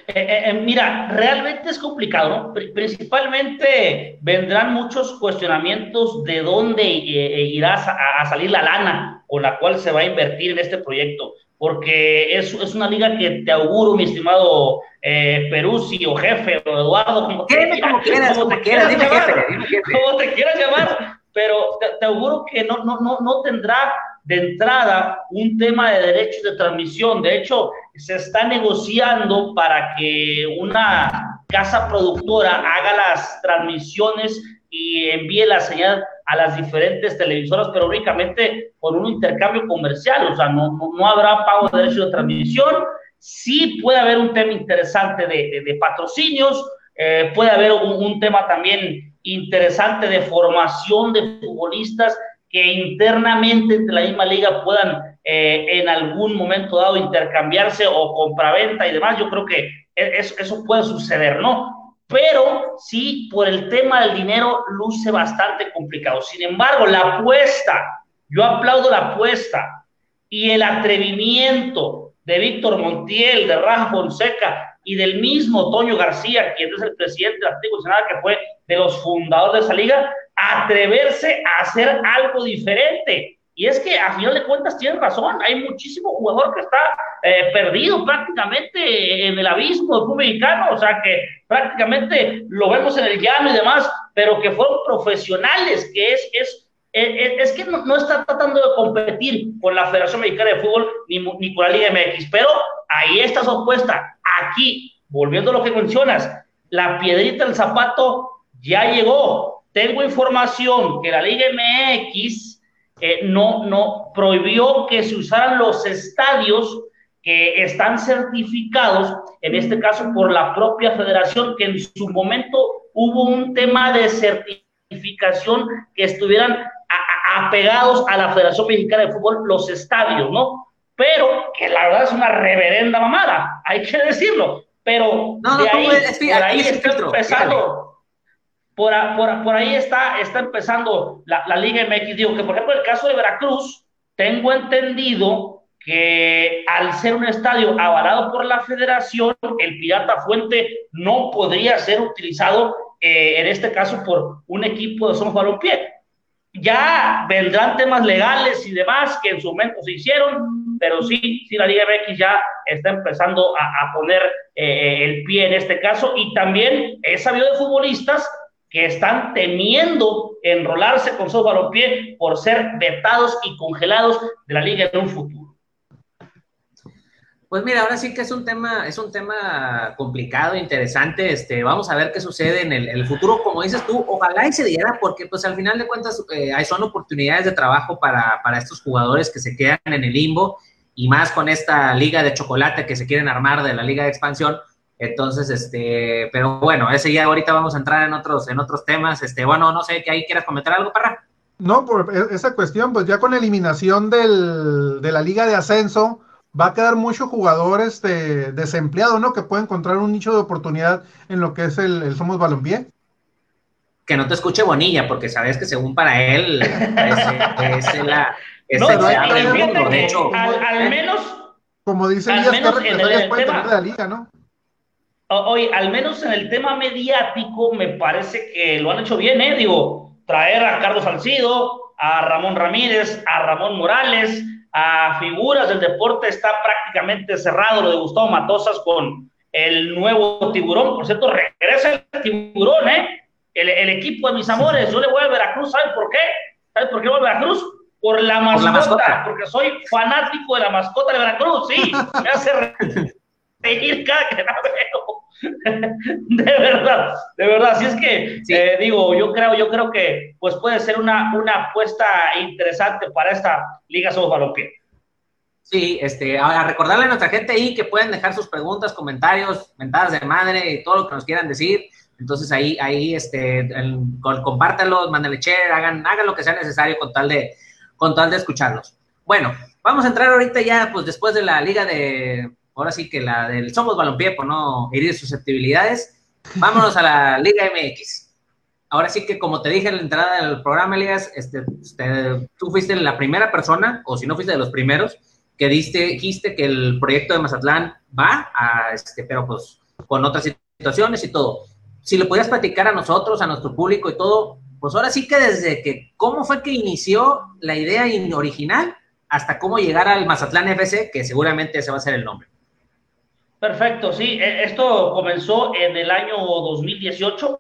Eh, 0.07 0.13
eh, 0.15 0.44
eh, 0.45 0.54
mira, 0.54 1.09
realmente 1.12 1.69
es 1.69 1.77
complicado, 1.77 2.30
¿no? 2.30 2.54
Principalmente 2.54 4.18
vendrán 4.21 4.74
muchos 4.74 5.19
cuestionamientos 5.19 6.24
de 6.24 6.44
dónde 6.44 6.83
irá 6.83 7.74
a, 7.74 8.25
salir 8.25 8.50
la 8.50 8.62
lana 8.62 9.25
con 9.27 9.42
la 9.42 9.59
cual 9.59 9.77
se 9.77 9.92
va 9.92 10.00
a 10.00 10.06
invertir 10.06 10.51
en 10.51 10.59
este 10.59 10.77
proyecto, 10.77 11.33
porque 11.57 12.38
es, 12.38 12.54
es 12.54 12.74
una 12.74 12.89
liga 12.89 13.18
que 13.18 13.42
te 13.45 13.51
auguro, 13.51 13.95
mi 13.95 14.06
estimado 14.06 14.80
Peruzzi 15.01 16.06
o 16.06 16.15
jefe 16.15 16.63
o 16.65 16.80
Eduardo, 16.80 17.25
como, 17.25 17.45
te, 17.45 17.81
como 17.81 18.01
quieras, 18.01 18.38
como, 18.38 18.56
te 18.56 18.62
quieras, 18.62 18.89
dime 18.89 19.06
jefe, 19.06 19.45
dime 19.50 19.65
jefe. 19.65 19.92
Como 19.92 20.18
te 20.18 20.31
quieras 20.31 20.57
llamar, 20.57 21.18
pero 21.33 21.77
te, 21.81 21.88
te 22.00 22.06
auguro 22.06 22.45
que 22.50 22.63
no, 22.63 22.86
no, 22.86 23.01
no, 23.01 23.19
no 23.19 23.42
tendrá 23.42 23.94
de 24.27 24.36
entrada 24.36 25.25
un 25.31 25.57
tema 25.57 25.92
de 25.92 26.07
derechos 26.07 26.44
de 26.44 26.57
transmisión. 26.57 27.21
De 27.21 27.38
hecho, 27.38 27.71
se 27.98 28.16
está 28.16 28.48
negociando 28.48 29.54
para 29.54 29.96
que 29.96 30.46
una 30.60 31.42
casa 31.48 31.88
productora 31.88 32.58
haga 32.58 32.98
las 32.98 33.42
transmisiones 33.42 34.42
y 34.70 35.10
envíe 35.10 35.46
la 35.46 35.60
señal 35.60 36.04
a 36.26 36.36
las 36.36 36.58
diferentes 36.58 37.18
televisoras, 37.18 37.70
pero 37.74 37.88
únicamente 37.88 38.74
con 38.80 38.98
un 38.98 39.08
intercambio 39.08 39.66
comercial, 39.68 40.28
o 40.28 40.36
sea, 40.36 40.50
no, 40.50 40.78
no, 40.78 41.08
habrá 41.08 41.46
pago 41.46 41.70
de 41.70 41.84
derechos 41.84 42.06
de 42.06 42.12
transmisión. 42.12 42.76
Sí 43.18 43.80
puede 43.82 44.00
haber 44.00 44.18
un 44.18 44.34
tema 44.34 44.52
interesante 44.52 45.26
de, 45.26 45.64
de, 45.66 45.76
patrocinios, 45.76 46.70
eh, 46.96 47.32
puede 47.34 47.50
haber 47.50 47.72
un, 47.72 48.04
un 48.04 48.20
tema 48.20 48.46
también 48.48 49.16
interesante 49.24 50.08
de 50.08 50.22
formación 50.22 51.14
de 51.14 51.40
futbolistas 51.40 52.18
que 52.50 52.64
internamente 52.64 53.76
entre 53.76 53.96
la 53.96 54.02
misma 54.02 54.26
liga 54.26 54.64
puedan 54.64 55.06
eh, 55.30 55.82
en 55.82 55.90
algún 55.90 56.38
momento 56.38 56.78
dado 56.78 56.96
intercambiarse 56.96 57.86
o 57.86 58.14
compraventa 58.14 58.88
y 58.88 58.94
demás, 58.94 59.20
yo 59.20 59.30
creo 59.30 59.46
que 59.46 59.70
e, 59.94 60.20
eso, 60.20 60.64
puede 60.64 60.84
suceder, 60.84 61.42
¿no? 61.42 61.98
Pero 62.08 62.76
sí, 62.78 63.28
por 63.30 63.46
el 63.46 63.68
tema 63.68 64.06
del 64.06 64.16
dinero 64.16 64.64
luce 64.70 65.12
bastante 65.12 65.70
complicado. 65.74 66.22
Sin 66.22 66.44
embargo, 66.44 66.86
la 66.86 67.00
apuesta, 67.00 68.00
yo 68.30 68.42
aplaudo 68.42 68.90
la 68.90 69.10
apuesta 69.10 69.86
y 70.30 70.52
el 70.52 70.64
atrevimiento 70.64 72.14
de 72.24 72.40
Víctor 72.40 72.78
Montiel, 72.78 73.50
de 73.50 73.58
Rafa 73.58 73.92
Fonseca 73.92 74.80
y 74.86 74.96
del 74.96 75.20
mismo 75.20 75.70
Toño 75.72 75.98
García, 75.98 76.54
quien 76.56 76.74
es 76.74 76.82
el 76.82 76.96
presidente 76.96 77.40
del 77.40 77.54
Antiguo 77.54 77.82
Senado, 77.82 78.06
que 78.08 78.22
fue 78.22 78.38
de 78.66 78.78
los 78.78 79.04
fundadores 79.04 79.60
de 79.60 79.66
esa 79.66 79.74
liga, 79.74 80.14
atreverse 80.38 81.44
a 81.46 81.64
hacer 81.64 82.00
algo 82.06 82.46
diferente. 82.46 83.37
Y 83.59 83.65
es 83.65 83.80
que 83.80 83.98
a 83.98 84.13
final 84.13 84.36
de 84.36 84.44
cuentas 84.44 84.77
tienen 84.77 85.01
razón, 85.01 85.39
hay 85.44 85.56
muchísimo 85.56 86.13
jugador 86.13 86.54
que 86.54 86.59
está 86.62 86.77
eh, 87.24 87.50
perdido 87.51 88.06
prácticamente 88.06 89.25
en 89.25 89.39
el 89.39 89.48
abismo 89.48 89.95
del 89.95 90.04
fútbol 90.04 90.18
mexicano, 90.18 90.68
o 90.74 90.77
sea 90.77 91.01
que 91.04 91.24
prácticamente 91.48 92.45
lo 92.50 92.69
vemos 92.69 92.95
en 93.00 93.06
el 93.06 93.19
llano 93.19 93.50
y 93.50 93.54
demás, 93.54 93.92
pero 94.13 94.39
que 94.42 94.51
fueron 94.51 94.77
profesionales, 94.86 95.89
que 95.92 96.13
es, 96.13 96.30
es, 96.33 96.69
es, 96.94 97.51
que 97.54 97.65
no, 97.65 97.95
está 97.95 98.24
tratando 98.25 98.59
de 98.59 98.75
competir 98.75 99.48
con 99.59 99.74
la 99.74 99.88
Federación 99.88 100.21
Mexicana 100.21 100.51
de 100.51 100.59
Fútbol 100.62 100.92
ni, 101.09 101.18
ni 101.18 101.56
con 101.56 101.65
la 101.65 101.71
Liga 101.71 101.89
MX, 101.89 102.30
pero 102.31 102.50
ahí 102.89 103.21
está 103.21 103.44
su 103.44 103.50
apuesta. 103.50 104.19
Aquí, 104.39 104.94
volviendo 105.09 105.50
a 105.50 105.56
lo 105.56 105.63
que 105.63 105.71
mencionas, 105.71 106.30
la 106.69 107.00
piedrita 107.00 107.45
del 107.45 107.56
zapato 107.56 108.30
ya 108.62 108.92
llegó, 108.92 109.63
tengo 109.71 110.04
información 110.04 111.01
que 111.01 111.09
la 111.09 111.24
Liga 111.24 111.48
MX 111.51 112.56
eh, 113.00 113.20
no, 113.24 113.66
no 113.66 114.12
prohibió 114.14 114.88
que 114.88 115.04
se 115.04 115.16
usaran 115.16 115.60
los 115.60 115.86
estadios 115.86 116.84
que 117.22 117.62
están 117.62 118.00
certificados, 118.00 119.16
en 119.42 119.56
este 119.56 119.80
caso 119.80 120.12
por 120.14 120.32
la 120.32 120.56
propia 120.56 120.92
federación, 120.92 121.56
que 121.58 121.66
en 121.66 121.80
su 121.80 122.10
momento 122.10 122.58
hubo 122.94 123.24
un 123.24 123.54
tema 123.54 123.92
de 123.92 124.10
certificación 124.10 125.68
que 125.94 126.06
estuvieran 126.06 126.66
apegados 127.36 128.06
a 128.08 128.18
la 128.18 128.34
Federación 128.34 128.68
Mexicana 128.68 129.06
de 129.06 129.12
Fútbol 129.12 129.44
los 129.46 129.70
estadios, 129.70 130.32
¿no? 130.32 130.68
Pero 130.96 131.52
que 131.58 131.70
la 131.70 131.84
verdad 131.90 132.04
es 132.04 132.12
una 132.12 132.30
reverenda 132.30 133.00
mamada, 133.00 133.62
hay 133.66 133.84
que 133.84 133.98
decirlo. 133.98 134.64
Pero 134.84 135.38
de 135.60 135.70
ahí, 135.70 135.88
ahí 136.32 136.60
está 136.62 136.98
empezando 136.98 137.87
por, 138.78 138.94
por, 139.44 139.56
ahí 139.56 139.74
está, 139.74 140.20
está 140.20 140.38
empezando 140.38 141.24
la, 141.26 141.44
la, 141.48 141.56
Liga 141.56 141.84
MX. 141.86 142.16
Digo 142.16 142.36
que, 142.36 142.44
por 142.44 142.54
ejemplo, 142.54 142.76
el 142.76 142.86
caso 142.86 143.08
de 143.08 143.16
Veracruz, 143.16 143.84
tengo 144.16 144.54
entendido 144.54 145.64
que 145.80 146.64
al 146.68 146.94
ser 146.94 147.16
un 147.16 147.26
estadio 147.26 147.72
avalado 147.80 148.32
por 148.32 148.46
la 148.46 148.60
federación, 148.60 149.36
el 149.58 149.80
Pirata 149.80 150.22
Fuente 150.22 150.82
no 150.92 151.32
podría 151.32 151.80
ser 151.80 152.02
utilizado, 152.02 152.76
eh, 153.02 153.42
en 153.42 153.48
este 153.48 153.72
caso, 153.72 154.04
por 154.06 154.44
un 154.46 154.64
equipo 154.64 155.10
de 155.10 155.16
Somos 155.16 155.34
Balompié. 155.34 155.94
Ya 156.54 157.26
vendrán 157.28 157.78
temas 157.78 158.06
legales 158.06 158.64
y 158.68 158.74
demás 158.74 159.20
que 159.24 159.30
en 159.32 159.42
su 159.42 159.48
momento 159.48 159.82
se 159.82 159.94
hicieron, 159.94 160.78
pero 160.80 161.02
sí, 161.02 161.48
sí 161.50 161.56
la 161.56 161.66
Liga 161.66 161.86
MX 161.86 162.16
ya 162.16 162.40
está 162.68 162.92
empezando 162.92 163.56
a, 163.58 163.92
poner 163.92 164.22
eh, 164.54 165.04
el 165.04 165.24
pie 165.24 165.48
en 165.48 165.54
este 165.54 165.80
caso 165.80 166.14
y 166.16 166.31
también 166.36 167.00
he 167.02 167.18
sabido 167.18 167.52
de 167.52 167.57
futbolistas 167.57 168.30
que 168.69 168.86
están 168.86 169.33
temiendo 169.33 170.38
enrolarse 170.44 171.16
con 171.18 171.30
su 171.30 171.42
balompié 171.44 172.16
por 172.18 172.38
ser 172.38 172.71
vetados 172.80 173.38
y 173.44 173.56
congelados 173.57 174.19
de 174.45 174.54
la 174.54 174.62
liga 174.62 174.90
en 174.92 175.00
un 175.00 175.09
futuro. 175.09 175.47
Pues 177.50 177.64
mira, 177.64 177.83
ahora 177.83 177.95
sí 177.95 178.14
que 178.14 178.21
es 178.21 178.31
un 178.31 178.44
tema, 178.44 178.86
es 178.88 178.97
un 178.97 179.09
tema 179.09 179.94
complicado, 179.95 180.57
interesante. 180.57 181.31
Este, 181.31 181.64
vamos 181.64 181.90
a 181.90 181.95
ver 181.95 182.12
qué 182.12 182.19
sucede 182.19 182.64
en 182.64 182.74
el, 182.74 183.07
futuro. 183.07 183.42
Como 183.42 183.64
dices 183.64 183.86
tú, 183.88 184.04
ojalá 184.06 184.47
y 184.47 184.52
se 184.52 184.66
diera, 184.66 184.97
porque 185.00 185.28
pues 185.28 185.45
al 185.45 185.56
final 185.56 185.80
de 185.80 185.88
cuentas 185.88 186.21
eh, 186.33 186.52
son 186.66 186.83
oportunidades 186.83 187.45
de 187.45 187.54
trabajo 187.54 187.97
para, 188.00 188.42
para 188.44 188.57
estos 188.57 188.81
jugadores 188.81 189.30
que 189.30 189.40
se 189.40 189.56
quedan 189.56 189.80
en 189.86 190.04
el 190.04 190.12
limbo 190.12 190.57
y 190.94 191.07
más 191.07 191.31
con 191.31 191.47
esta 191.47 191.94
liga 191.94 192.21
de 192.21 192.33
chocolate 192.33 192.86
que 192.86 192.97
se 192.97 193.07
quieren 193.07 193.30
armar 193.30 193.64
de 193.64 193.74
la 193.74 193.83
liga 193.83 194.04
de 194.04 194.09
expansión 194.09 194.57
entonces, 194.99 195.49
este, 195.49 196.30
pero 196.31 196.59
bueno, 196.59 196.89
ese 196.89 197.11
ya 197.13 197.25
ahorita 197.25 197.54
vamos 197.54 197.75
a 197.75 197.77
entrar 197.77 198.07
en 198.07 198.13
otros, 198.13 198.47
en 198.49 198.59
otros 198.59 198.83
temas. 198.83 199.21
Este, 199.21 199.45
bueno, 199.45 199.71
no 199.71 199.83
sé, 199.83 200.04
que 200.04 200.11
ahí 200.11 200.25
quieras 200.25 200.45
comentar 200.45 200.73
algo, 200.73 200.92
Parra. 200.92 201.23
No, 201.59 201.85
por 201.85 202.13
e, 202.16 202.33
esa 202.33 202.56
cuestión, 202.56 202.94
pues 202.94 203.06
ya 203.06 203.19
con 203.19 203.31
la 203.31 203.37
eliminación 203.37 204.09
del, 204.09 204.99
de 205.01 205.11
la 205.11 205.21
liga 205.21 205.45
de 205.45 205.56
ascenso, 205.56 206.21
va 206.59 206.68
a 206.68 206.73
quedar 206.73 206.95
muchos 206.95 207.30
jugadores 207.30 207.95
este, 207.95 208.51
desempleados, 208.51 209.19
¿no? 209.21 209.33
Que 209.33 209.44
pueden 209.44 209.66
encontrar 209.66 209.97
un 209.97 210.11
nicho 210.11 210.33
de 210.33 210.39
oportunidad 210.39 211.04
en 211.30 211.39
lo 211.39 211.54
que 211.54 211.66
es 211.66 211.77
el, 211.77 212.16
Somos 212.16 212.39
Balompié. 212.39 212.87
Que 214.06 214.18
no 214.18 214.27
te 214.27 214.33
escuche 214.33 214.63
Bonilla, 214.63 215.07
porque 215.07 215.30
sabes 215.30 215.57
que 215.57 215.66
según 215.66 215.94
para 215.94 216.21
él 216.23 216.61
es, 216.61 217.94
es 217.94 218.04
la... 218.06 218.35
Es 218.68 218.81
no, 218.81 218.87
de 218.87 220.06
hecho. 220.06 220.33
Al, 220.33 220.89
menos... 220.89 221.21
Como 221.83 222.07
dice 222.09 222.33
Díaz, 222.33 222.49
que 222.81 222.95
de 222.95 223.66
la 223.69 223.81
liga, 223.81 224.07
¿no? 224.07 224.27
Hoy, 225.30 225.69
al 225.74 225.92
menos 225.92 226.24
en 226.24 226.31
el 226.31 226.50
tema 226.50 226.78
mediático, 226.78 227.74
me 227.74 227.90
parece 227.90 228.50
que 228.54 228.80
lo 228.80 228.92
han 228.92 229.00
hecho 229.00 229.18
bien, 229.18 229.42
¿eh? 229.42 229.56
Digo, 229.56 230.16
traer 230.26 230.64
a 230.64 230.80
Carlos 230.80 231.04
Salcido, 231.04 231.94
a 231.98 232.22
Ramón 232.22 232.56
Ramírez, 232.56 233.22
a 233.28 233.44
Ramón 233.44 233.78
Morales, 233.78 234.42
a 234.72 235.19
figuras 235.19 235.68
del 235.68 235.81
deporte, 235.81 236.30
está 236.30 236.50
prácticamente 236.64 237.38
cerrado 237.38 237.81
lo 237.81 237.90
de 237.90 237.98
Gustavo 237.98 238.30
Matosas 238.30 238.80
con 238.86 239.30
el 239.52 239.96
nuevo 239.96 240.52
tiburón. 240.54 240.96
Por 240.96 241.06
cierto, 241.06 241.30
regresa 241.30 242.06
el 242.14 242.22
tiburón, 242.22 242.88
¿eh? 242.88 243.22
El, 243.54 243.90
equipo 243.90 244.30
de 244.30 244.36
mis 244.36 244.50
amores, 244.50 244.92
yo 244.92 245.02
le 245.02 245.07
voy 245.07 245.24
a 245.24 245.28
Veracruz, 245.28 245.72
¿saben 245.72 245.94
por 245.94 246.10
qué? 246.10 246.19
¿Saben 246.74 246.90
por 246.90 247.02
qué 247.02 247.10
voy 247.10 247.19
a 247.19 247.24
Veracruz? 247.24 247.66
por 248.00 248.22
la 248.22 248.40
mascota, 248.40 249.24
porque 249.26 249.48
soy 249.48 249.74
fanático 249.90 250.54
de 250.56 250.62
la 250.62 250.69
mascota 250.69 251.14
de 251.14 251.19
Veracruz, 251.19 251.68
sí, 251.68 251.92
me 252.24 252.30
hace 252.30 252.52
cada 254.06 254.30
que 254.30 254.44
la 254.44 254.62
veo. 254.64 255.18
De 256.30 256.44
verdad, 256.44 257.14
de 257.38 257.45
verdad. 257.45 257.71
Así 257.71 257.86
es 257.86 257.95
que 257.95 258.42
eh, 258.50 258.78
digo, 258.80 259.14
yo 259.14 259.31
creo, 259.33 259.54
yo 259.56 259.69
creo 259.69 259.92
que 259.92 260.36
pues 260.40 260.56
puede 260.56 260.80
ser 260.80 261.00
una, 261.00 261.33
una 261.36 261.68
apuesta 261.68 262.06
interesante 262.40 263.12
para 263.12 263.31
esta 263.31 263.81
Liga 263.88 264.12
Somos 264.12 264.31
Balompié. 264.31 264.71
Sí, 265.62 266.00
este, 266.02 266.40
a 266.40 266.64
recordarle 266.64 267.06
a 267.06 267.07
nuestra 267.09 267.30
gente 267.30 267.52
ahí 267.52 267.76
que 267.76 267.83
pueden 267.83 268.09
dejar 268.09 268.33
sus 268.33 268.47
preguntas, 268.47 268.94
comentarios, 268.94 269.74
mentadas 269.78 270.18
de 270.18 270.26
madre 270.26 270.71
y 270.71 270.83
todo 270.83 270.95
lo 270.95 271.09
que 271.09 271.16
nos 271.16 271.26
quieran 271.26 271.47
decir. 271.47 271.90
Entonces 272.19 272.52
ahí, 272.52 272.78
ahí, 272.80 273.14
este, 273.14 273.69
compártanlos, 274.21 275.12
mándenle 275.12 275.40
share, 275.40 275.71
hagan, 275.71 276.07
hagan 276.07 276.26
lo 276.26 276.33
que 276.33 276.44
sea 276.44 276.54
necesario 276.54 276.97
con 276.97 277.12
tal 277.12 277.28
de, 277.28 277.56
con 277.95 278.16
tal 278.16 278.31
de 278.31 278.38
escucharlos. 278.38 278.97
Bueno, 279.26 279.54
vamos 279.83 280.06
a 280.06 280.07
entrar 280.07 280.30
ahorita 280.30 280.62
ya, 280.62 280.90
pues 280.92 281.06
después 281.06 281.36
de 281.36 281.44
la 281.44 281.59
liga 281.59 281.86
de, 281.86 282.50
ahora 282.78 282.92
sí 282.92 283.10
que 283.10 283.19
la 283.22 283.50
del 283.50 283.74
Somos 283.74 283.98
Balompié, 283.98 284.31
por 284.31 284.46
no 284.46 284.90
herir 284.94 285.14
susceptibilidades, 285.18 286.16
vámonos 286.56 286.96
a 286.96 287.02
la 287.02 287.40
Liga 287.40 287.66
MX. 287.66 288.36
Ahora 288.90 289.10
sí 289.10 289.26
que 289.26 289.40
como 289.40 289.62
te 289.62 289.69
dije 289.69 289.90
en 289.90 289.96
la 289.96 290.02
entrada 290.02 290.48
del 290.48 290.62
programa, 290.62 290.96
Elías, 290.96 291.31
este, 291.36 291.66
este, 291.81 292.48
tú 292.57 292.69
fuiste 292.69 292.96
la 292.96 293.18
primera 293.18 293.52
persona, 293.52 294.04
o 294.06 294.16
si 294.16 294.28
no 294.28 294.36
fuiste 294.36 294.54
de 294.54 294.60
los 294.60 294.69
primeros, 294.69 295.18
que 295.57 295.68
diste, 295.68 296.06
dijiste 296.06 296.56
que 296.56 296.66
el 296.66 297.00
proyecto 297.00 297.34
de 297.34 297.40
Mazatlán 297.40 297.96
va 298.18 298.52
a, 298.54 298.94
este, 298.94 299.24
pero 299.24 299.48
pues 299.48 299.80
con 300.06 300.24
otras 300.24 300.54
situaciones 300.80 301.24
y 301.24 301.31
todo. 301.31 301.64
Si 302.02 302.16
le 302.16 302.26
podías 302.26 302.48
platicar 302.48 302.88
a 302.88 302.94
nosotros, 302.94 303.42
a 303.42 303.48
nuestro 303.48 303.76
público 303.76 304.10
y 304.10 304.16
todo, 304.16 304.60
pues 304.80 304.94
ahora 304.94 305.10
sí 305.10 305.28
que 305.28 305.40
desde 305.40 305.81
que, 305.81 306.14
¿cómo 306.16 306.46
fue 306.46 306.62
que 306.62 306.72
inició 306.72 307.42
la 307.60 307.76
idea 307.76 308.06
original 308.36 308.96
hasta 309.28 309.57
cómo 309.57 309.80
llegar 309.80 310.07
al 310.07 310.28
Mazatlán 310.28 310.68
FC, 310.69 311.10
que 311.12 311.24
seguramente 311.24 311.80
ese 311.80 311.90
va 311.90 311.98
a 311.98 312.02
ser 312.02 312.14
el 312.14 312.24
nombre? 312.24 312.48
Perfecto, 313.59 314.14
sí, 314.14 314.40
e, 314.40 314.64
esto 314.64 315.14
comenzó 315.14 315.73
en 315.76 315.97
el 315.97 316.11
año 316.11 316.37
2018. 316.37 317.59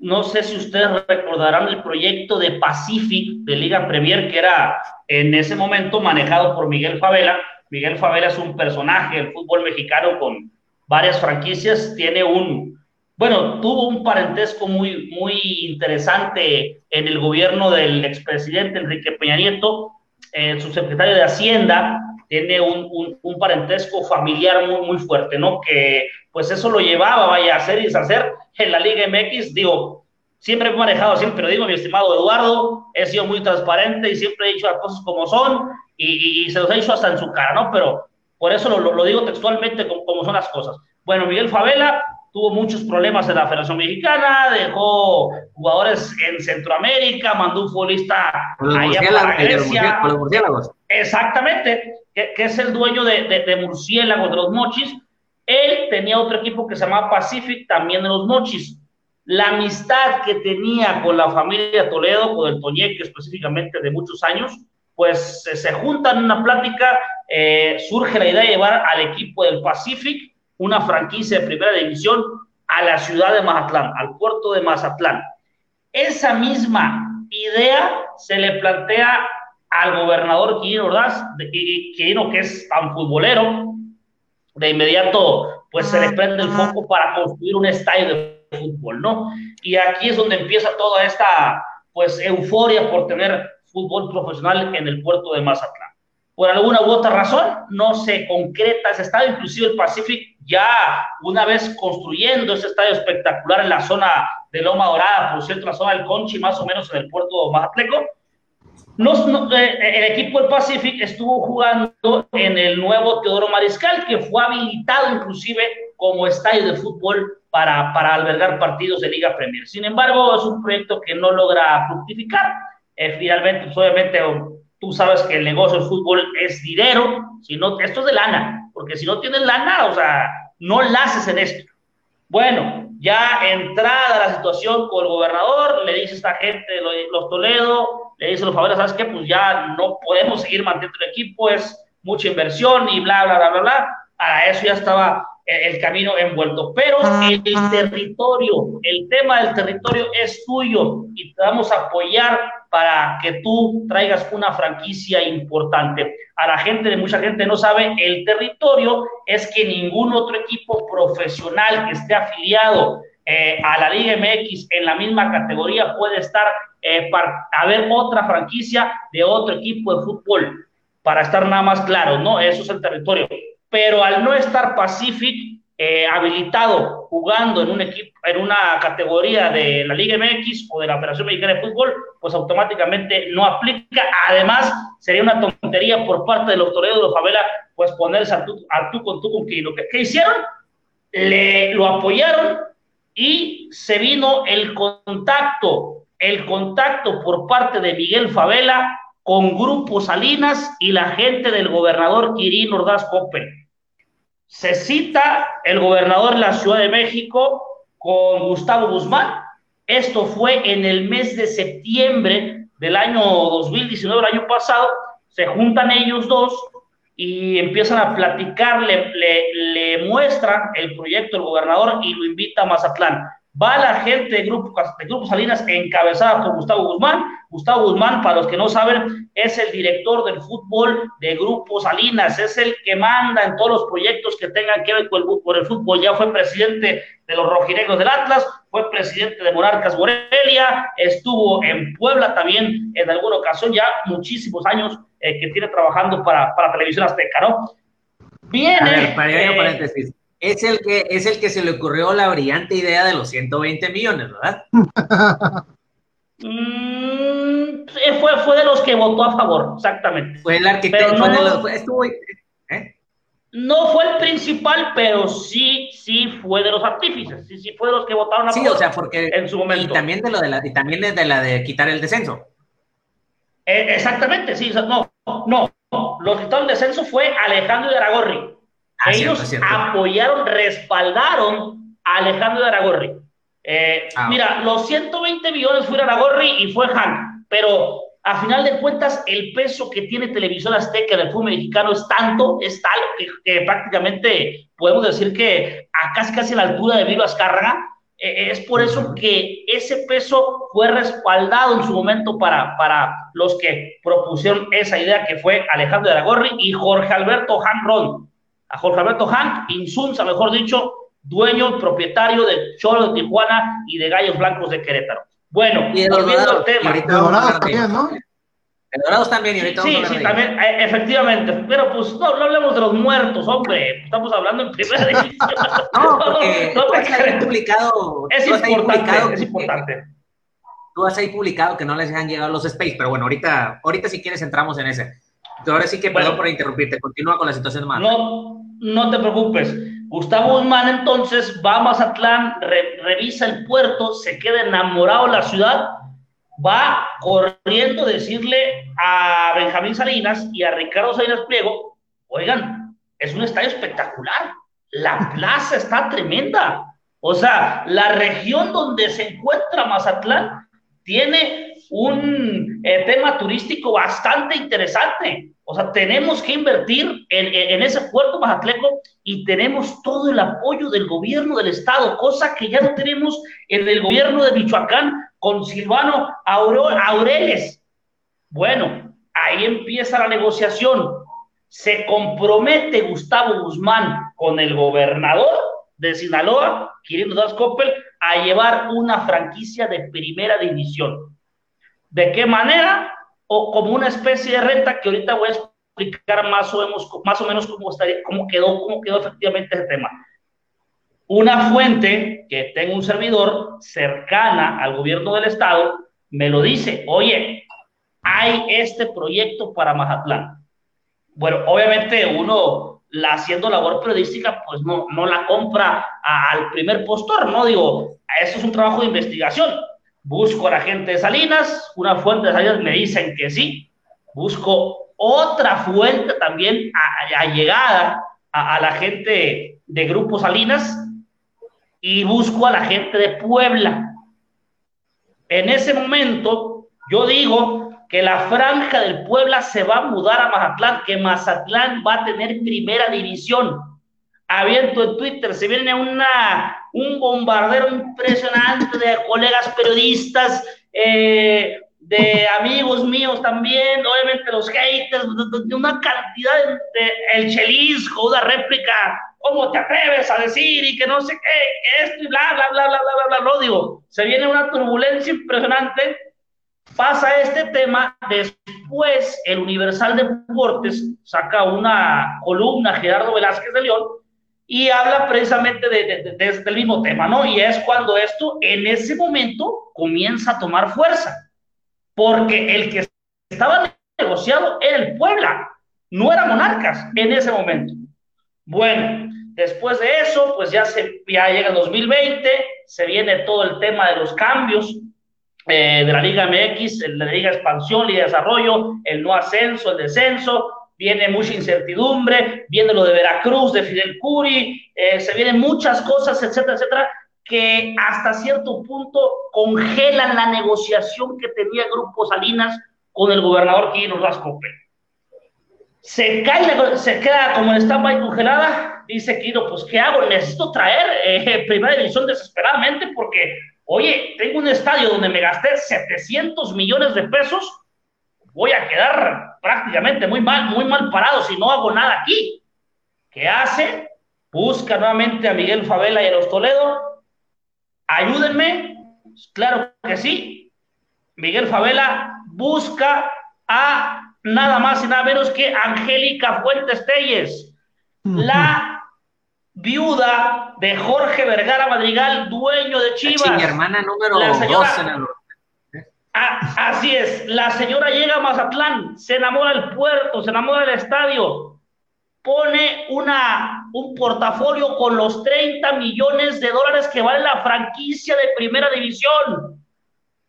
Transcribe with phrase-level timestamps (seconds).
[0.00, 5.34] No sé si ustedes recordarán el proyecto de Pacific de Liga Premier, que era en
[5.34, 7.38] ese momento manejado por Miguel Favela.
[7.70, 10.50] Miguel Favela es un personaje del fútbol mexicano con
[10.86, 12.78] varias franquicias, tiene un,
[13.16, 15.34] bueno, tuvo un parentesco muy, muy
[15.66, 19.92] interesante en el gobierno del expresidente Enrique Peña Nieto,
[20.32, 25.60] eh, su secretario de Hacienda, tiene un, un, parentesco familiar muy, muy fuerte, ¿no?
[25.60, 30.04] Que pues eso lo llevaba, vaya, a hacer y deshacer en la Liga MX, digo,
[30.38, 34.50] siempre he manejado, siempre lo digo, mi estimado Eduardo, he sido muy transparente y siempre
[34.50, 37.54] he dicho las cosas como son y, se los he dicho hasta en su cara,
[37.54, 37.70] ¿no?
[37.72, 38.04] Pero
[38.36, 40.76] por eso lo, lo digo textualmente como, como, son las cosas.
[41.04, 47.62] Bueno, Miguel Favela tuvo muchos problemas en la Federación Mexicana, dejó jugadores en Centroamérica, mandó
[47.62, 48.30] un futbolista
[48.60, 50.00] allá para Grecia.
[50.04, 50.70] Los murciélagos.
[50.88, 54.94] Exactamente, que, que, es el dueño de, de, de Murciélagos, de los Mochis.
[55.46, 58.78] Él tenía otro equipo que se llamaba Pacific, también de los Mochis
[59.28, 64.56] la amistad que tenía con la familia Toledo, con el Toñeque específicamente de muchos años,
[64.94, 69.60] pues se juntan en una plática, eh, surge la idea de llevar al equipo del
[69.60, 72.24] Pacific, una franquicia de primera división,
[72.68, 75.22] a la ciudad de Mazatlán, al puerto de Mazatlán.
[75.92, 79.28] Esa misma idea se le plantea
[79.70, 81.22] al gobernador Quirino Ordaz,
[81.96, 83.74] Quirino que es tan futbolero,
[84.54, 89.30] de inmediato pues se le prende el foco para construir un estadio de fútbol, ¿no?
[89.62, 95.02] Y aquí es donde empieza toda esta, pues, euforia por tener fútbol profesional en el
[95.02, 95.90] puerto de Mazatlán.
[96.34, 100.66] Por alguna u otra razón, no se concreta ese estadio, inclusive el Pacific ya
[101.22, 105.74] una vez construyendo ese estadio espectacular en la zona de Loma Dorada, por cierto, la
[105.74, 108.06] zona del Conchi, más o menos en el puerto de Mazatleco,
[108.98, 114.42] no, eh, el equipo del Pacific estuvo jugando en el nuevo Teodoro Mariscal, que fue
[114.42, 115.62] habilitado inclusive
[115.94, 119.68] como estadio de fútbol para, para albergar partidos de Liga Premier.
[119.68, 122.54] Sin embargo, es un proyecto que no logra fructificar.
[122.96, 124.20] Eh, finalmente, pues, obviamente,
[124.80, 128.68] tú sabes que el negocio del fútbol es dinero, si no, esto es de lana,
[128.74, 130.28] porque si no tienes lana, o sea,
[130.58, 131.72] no la haces en esto.
[132.28, 136.66] Bueno, ya entrada la situación con el gobernador, le dice esta gente
[137.10, 139.06] los Toledo, le dice los favores, ¿sabes qué?
[139.06, 143.50] Pues ya no podemos seguir manteniendo el equipo, es mucha inversión y bla, bla, bla,
[143.50, 143.88] bla, bla.
[144.18, 146.74] A eso ya estaba el camino envuelto.
[146.74, 152.38] Pero el territorio, el tema del territorio es tuyo y te vamos a apoyar
[152.70, 156.14] para que tú traigas una franquicia importante.
[156.36, 160.86] A la gente, de mucha gente no sabe, el territorio es que ningún otro equipo
[160.90, 166.46] profesional que esté afiliado eh, a la Liga MX en la misma categoría puede estar
[166.82, 170.66] eh, para haber otra franquicia de otro equipo de fútbol.
[171.02, 172.38] Para estar nada más claro, ¿no?
[172.38, 173.28] Eso es el territorio
[173.70, 179.86] pero al no estar Pacific eh, habilitado jugando en un equipo, en una categoría de
[179.86, 184.02] la Liga MX o de la Operación Mexicana de Fútbol, pues automáticamente no aplica.
[184.28, 187.38] Además, sería una tontería por parte de los toreros de favela,
[187.76, 188.66] pues ponerse a tú,
[189.04, 189.72] con tú con Kilo.
[189.76, 190.34] ¿Qué, ¿Qué hicieron?
[191.12, 192.58] Le, lo apoyaron
[193.14, 200.74] y se vino el contacto, el contacto por parte de Miguel Favela con Grupo Salinas
[200.80, 203.57] y la gente del gobernador Quirino Ordaz Coppel.
[204.48, 207.62] Se cita el gobernador de la Ciudad de México
[207.98, 209.42] con Gustavo Guzmán.
[209.86, 214.88] Esto fue en el mes de septiembre del año 2019, el año pasado.
[215.28, 216.58] Se juntan ellos dos
[217.14, 219.12] y empiezan a platicar, le,
[219.52, 223.28] le, muestran el proyecto del gobernador y lo invita a Mazatlán.
[223.60, 227.24] Va la gente de Grupo, de Grupo Salinas encabezada por Gustavo Guzmán.
[227.50, 232.38] Gustavo Guzmán, para los que no saben, es el director del fútbol de Grupo Salinas,
[232.38, 235.22] es el que manda en todos los proyectos que tengan que ver con
[235.56, 236.02] el, fútbol.
[236.02, 241.94] Ya fue presidente de los rojinegros del Atlas, fue presidente de Monarcas Morelia, estuvo en
[241.94, 247.06] Puebla también en alguna ocasión, ya muchísimos años eh, que tiene trabajando para, para Televisión
[247.06, 247.70] Azteca, ¿no?
[248.42, 249.12] Viene.
[249.16, 253.04] para eh, paréntesis es el que es el que se le ocurrió la brillante idea
[253.04, 254.64] de los 120 millones, ¿verdad?
[256.40, 257.86] Mm,
[258.20, 260.38] fue, fue de los que votó a favor, exactamente.
[260.38, 262.96] Fue el arquitecto, no, fue de los, estuvo, ¿eh?
[263.50, 267.96] no fue el principal, pero sí, sí fue de los artífices, sí, sí fue de
[267.96, 268.68] los que votaron a favor.
[268.68, 269.84] Sí, o sea, porque en su momento.
[269.84, 272.46] Y también de lo de la, y también de la de quitar el descenso.
[273.66, 275.12] Eh, exactamente, sí, no,
[275.46, 275.74] no,
[276.20, 278.57] los que quitaron el descenso fue Alejandro de Aragorri.
[279.04, 283.12] Ah, Ellos apoyaron, respaldaron a Alejandro de Aragorri.
[283.62, 288.80] Eh, ah, mira, los 120 millones fueron Aragorri y fue Hank, pero a final de
[288.80, 292.98] cuentas el peso que tiene Televisión Azteca del fútbol mexicano es tanto, es tal,
[293.44, 297.78] que, prácticamente podemos decir que a casi casi a la altura de Viva Azcárraga,
[298.18, 303.56] eh, es por eso que ese peso fue respaldado en su momento para, para los
[303.58, 308.27] que propusieron esa idea que fue Alejandro de Aragorri y Jorge Alberto Hank Ron
[308.68, 314.08] a Jorge Alberto Hank, Insunza, mejor dicho, dueño, propietario de Cholo de Tijuana y de
[314.08, 315.22] Gallos Blancos de Querétaro.
[315.50, 316.92] Bueno, y volviendo al tema.
[317.06, 318.08] Dorados también, ¿no?
[318.10, 321.64] De Dorados también, y ahorita Sí, sí, también, eh, efectivamente.
[321.68, 324.04] Pero pues no, no hablemos de los muertos, hombre.
[324.04, 325.50] Estamos hablando en primera división.
[325.94, 328.26] no, porque no, no te publicado.
[328.30, 330.04] Es importante, es importante.
[330.94, 334.08] Tú has ahí publicado que no les han llegado los space, pero bueno, ahorita, ahorita
[334.08, 335.20] si quieres entramos en ese.
[335.66, 338.00] Ahora sí que, perdón por interrumpirte, continúa con la situación más.
[338.00, 339.74] No, no te preocupes.
[340.08, 345.88] Gustavo Guzmán entonces va a Mazatlán, revisa el puerto, se queda enamorado de la ciudad,
[346.64, 351.98] va corriendo a decirle a Benjamín Salinas y a Ricardo Salinas Pliego,
[352.28, 354.54] oigan, es un estadio espectacular,
[354.92, 356.84] la plaza está tremenda.
[357.20, 360.68] O sea, la región donde se encuentra Mazatlán
[361.02, 365.52] tiene un eh, tema turístico bastante interesante.
[365.70, 371.06] O sea, tenemos que invertir en, ese puerto Mazatleco y tenemos todo el apoyo del
[371.06, 376.34] gobierno del estado, cosa que ya no tenemos en el gobierno de Michoacán con Silvano
[376.46, 377.84] Aureles.
[378.48, 381.12] Bueno, ahí empieza la negociación.
[381.68, 385.54] Se compromete Gustavo Guzmán con el gobernador
[385.98, 391.36] de Sinaloa, Quirino Das Coppel, a llevar una franquicia de primera división.
[392.08, 393.17] ¿De qué manera?
[393.48, 397.40] O como una especie de renta que ahorita voy a explicar más o menos, más
[397.40, 400.08] o menos cómo, estaría, cómo, quedó, cómo quedó efectivamente ese tema.
[401.26, 405.98] Una fuente que tengo un servidor cercana al gobierno del estado
[406.30, 407.66] me lo dice, oye,
[408.22, 410.64] hay este proyecto para Mazatlán.
[411.34, 417.50] Bueno, obviamente uno la haciendo labor periodística, pues no, no la compra al primer postor,
[417.50, 417.64] ¿no?
[417.64, 419.70] Digo, eso es un trabajo de investigación.
[420.28, 423.90] Busco a la gente de Salinas, una fuente de Salinas me dicen que sí.
[424.34, 426.92] Busco otra fuente también
[427.34, 430.98] allegada a, a, la gente de Grupo Salinas
[432.02, 434.14] y busco a la gente de Puebla.
[435.48, 440.50] En ese momento, yo digo que la franja del Puebla se va a mudar a
[440.50, 443.80] Mazatlán, que Mazatlán va a tener primera división.
[444.46, 453.04] Abierto en Twitter, se viene una un bombardero impresionante de colegas periodistas, eh, de amigos
[453.04, 455.26] míos también, obviamente los haters,
[455.66, 460.84] de, una cantidad de, el chelisco, una réplica, ¿cómo te atreves a decir?
[460.84, 463.60] Y que no sé qué, esto y bla, bla, bla, bla, bla, bla, bla, no
[463.60, 466.16] digo, se viene una turbulencia impresionante,
[466.96, 474.02] pasa este tema, después el Universal de Deportes saca una columna, Gerardo Velázquez de León,
[474.70, 477.46] y habla precisamente de, del mismo tema, ¿no?
[477.46, 481.50] Y es cuando esto en ese momento comienza a tomar fuerza,
[482.14, 483.08] porque el que
[483.50, 485.70] estaba negociado era el Puebla,
[486.10, 487.94] no era Monarcas en ese momento.
[488.66, 492.48] Bueno, después de eso, pues ya, se, ya llega el 2020,
[492.86, 494.98] se viene todo el tema de los cambios
[495.66, 500.77] eh, de la Liga MX, la Liga Expansión, Liga Desarrollo, el no ascenso, el descenso,
[500.98, 506.42] viene mucha incertidumbre, viene lo de Veracruz, de Fidel Curi, eh, se vienen muchas cosas,
[506.42, 507.08] etcétera, etcétera,
[507.44, 512.78] que hasta cierto punto congelan la negociación que tenía Grupo Salinas
[513.12, 514.66] con el gobernador Quirino Rascope.
[516.00, 519.04] se cae, se queda como en stand-by congelada.
[519.06, 520.26] Dice Kiro, pues, ¿qué hago?
[520.26, 526.74] Necesito traer eh, primera división desesperadamente porque, oye, tengo un estadio donde me gasté 700
[526.74, 527.72] millones de pesos.
[528.52, 532.64] Voy a quedar prácticamente muy mal, muy mal parado si no hago nada aquí.
[533.30, 534.08] ¿Qué hace?
[534.50, 536.98] Busca nuevamente a Miguel Favela y a los Toledo.
[538.06, 538.96] Ayúdenme.
[539.52, 540.72] Claro que sí.
[541.36, 543.30] Miguel Favela busca
[543.66, 547.74] a nada más y nada menos que Angélica Fuentes Telles,
[548.24, 549.04] la
[549.74, 553.54] viuda de Jorge Vergara Madrigal, dueño de Chivas.
[553.54, 555.26] mi hermana número dos en el...
[556.32, 561.80] así es, la señora llega a Mazatlán, se enamora del puerto, se enamora del estadio,
[562.42, 568.54] pone una, un portafolio con los 30 millones de dólares que vale la franquicia de
[568.56, 569.84] primera división.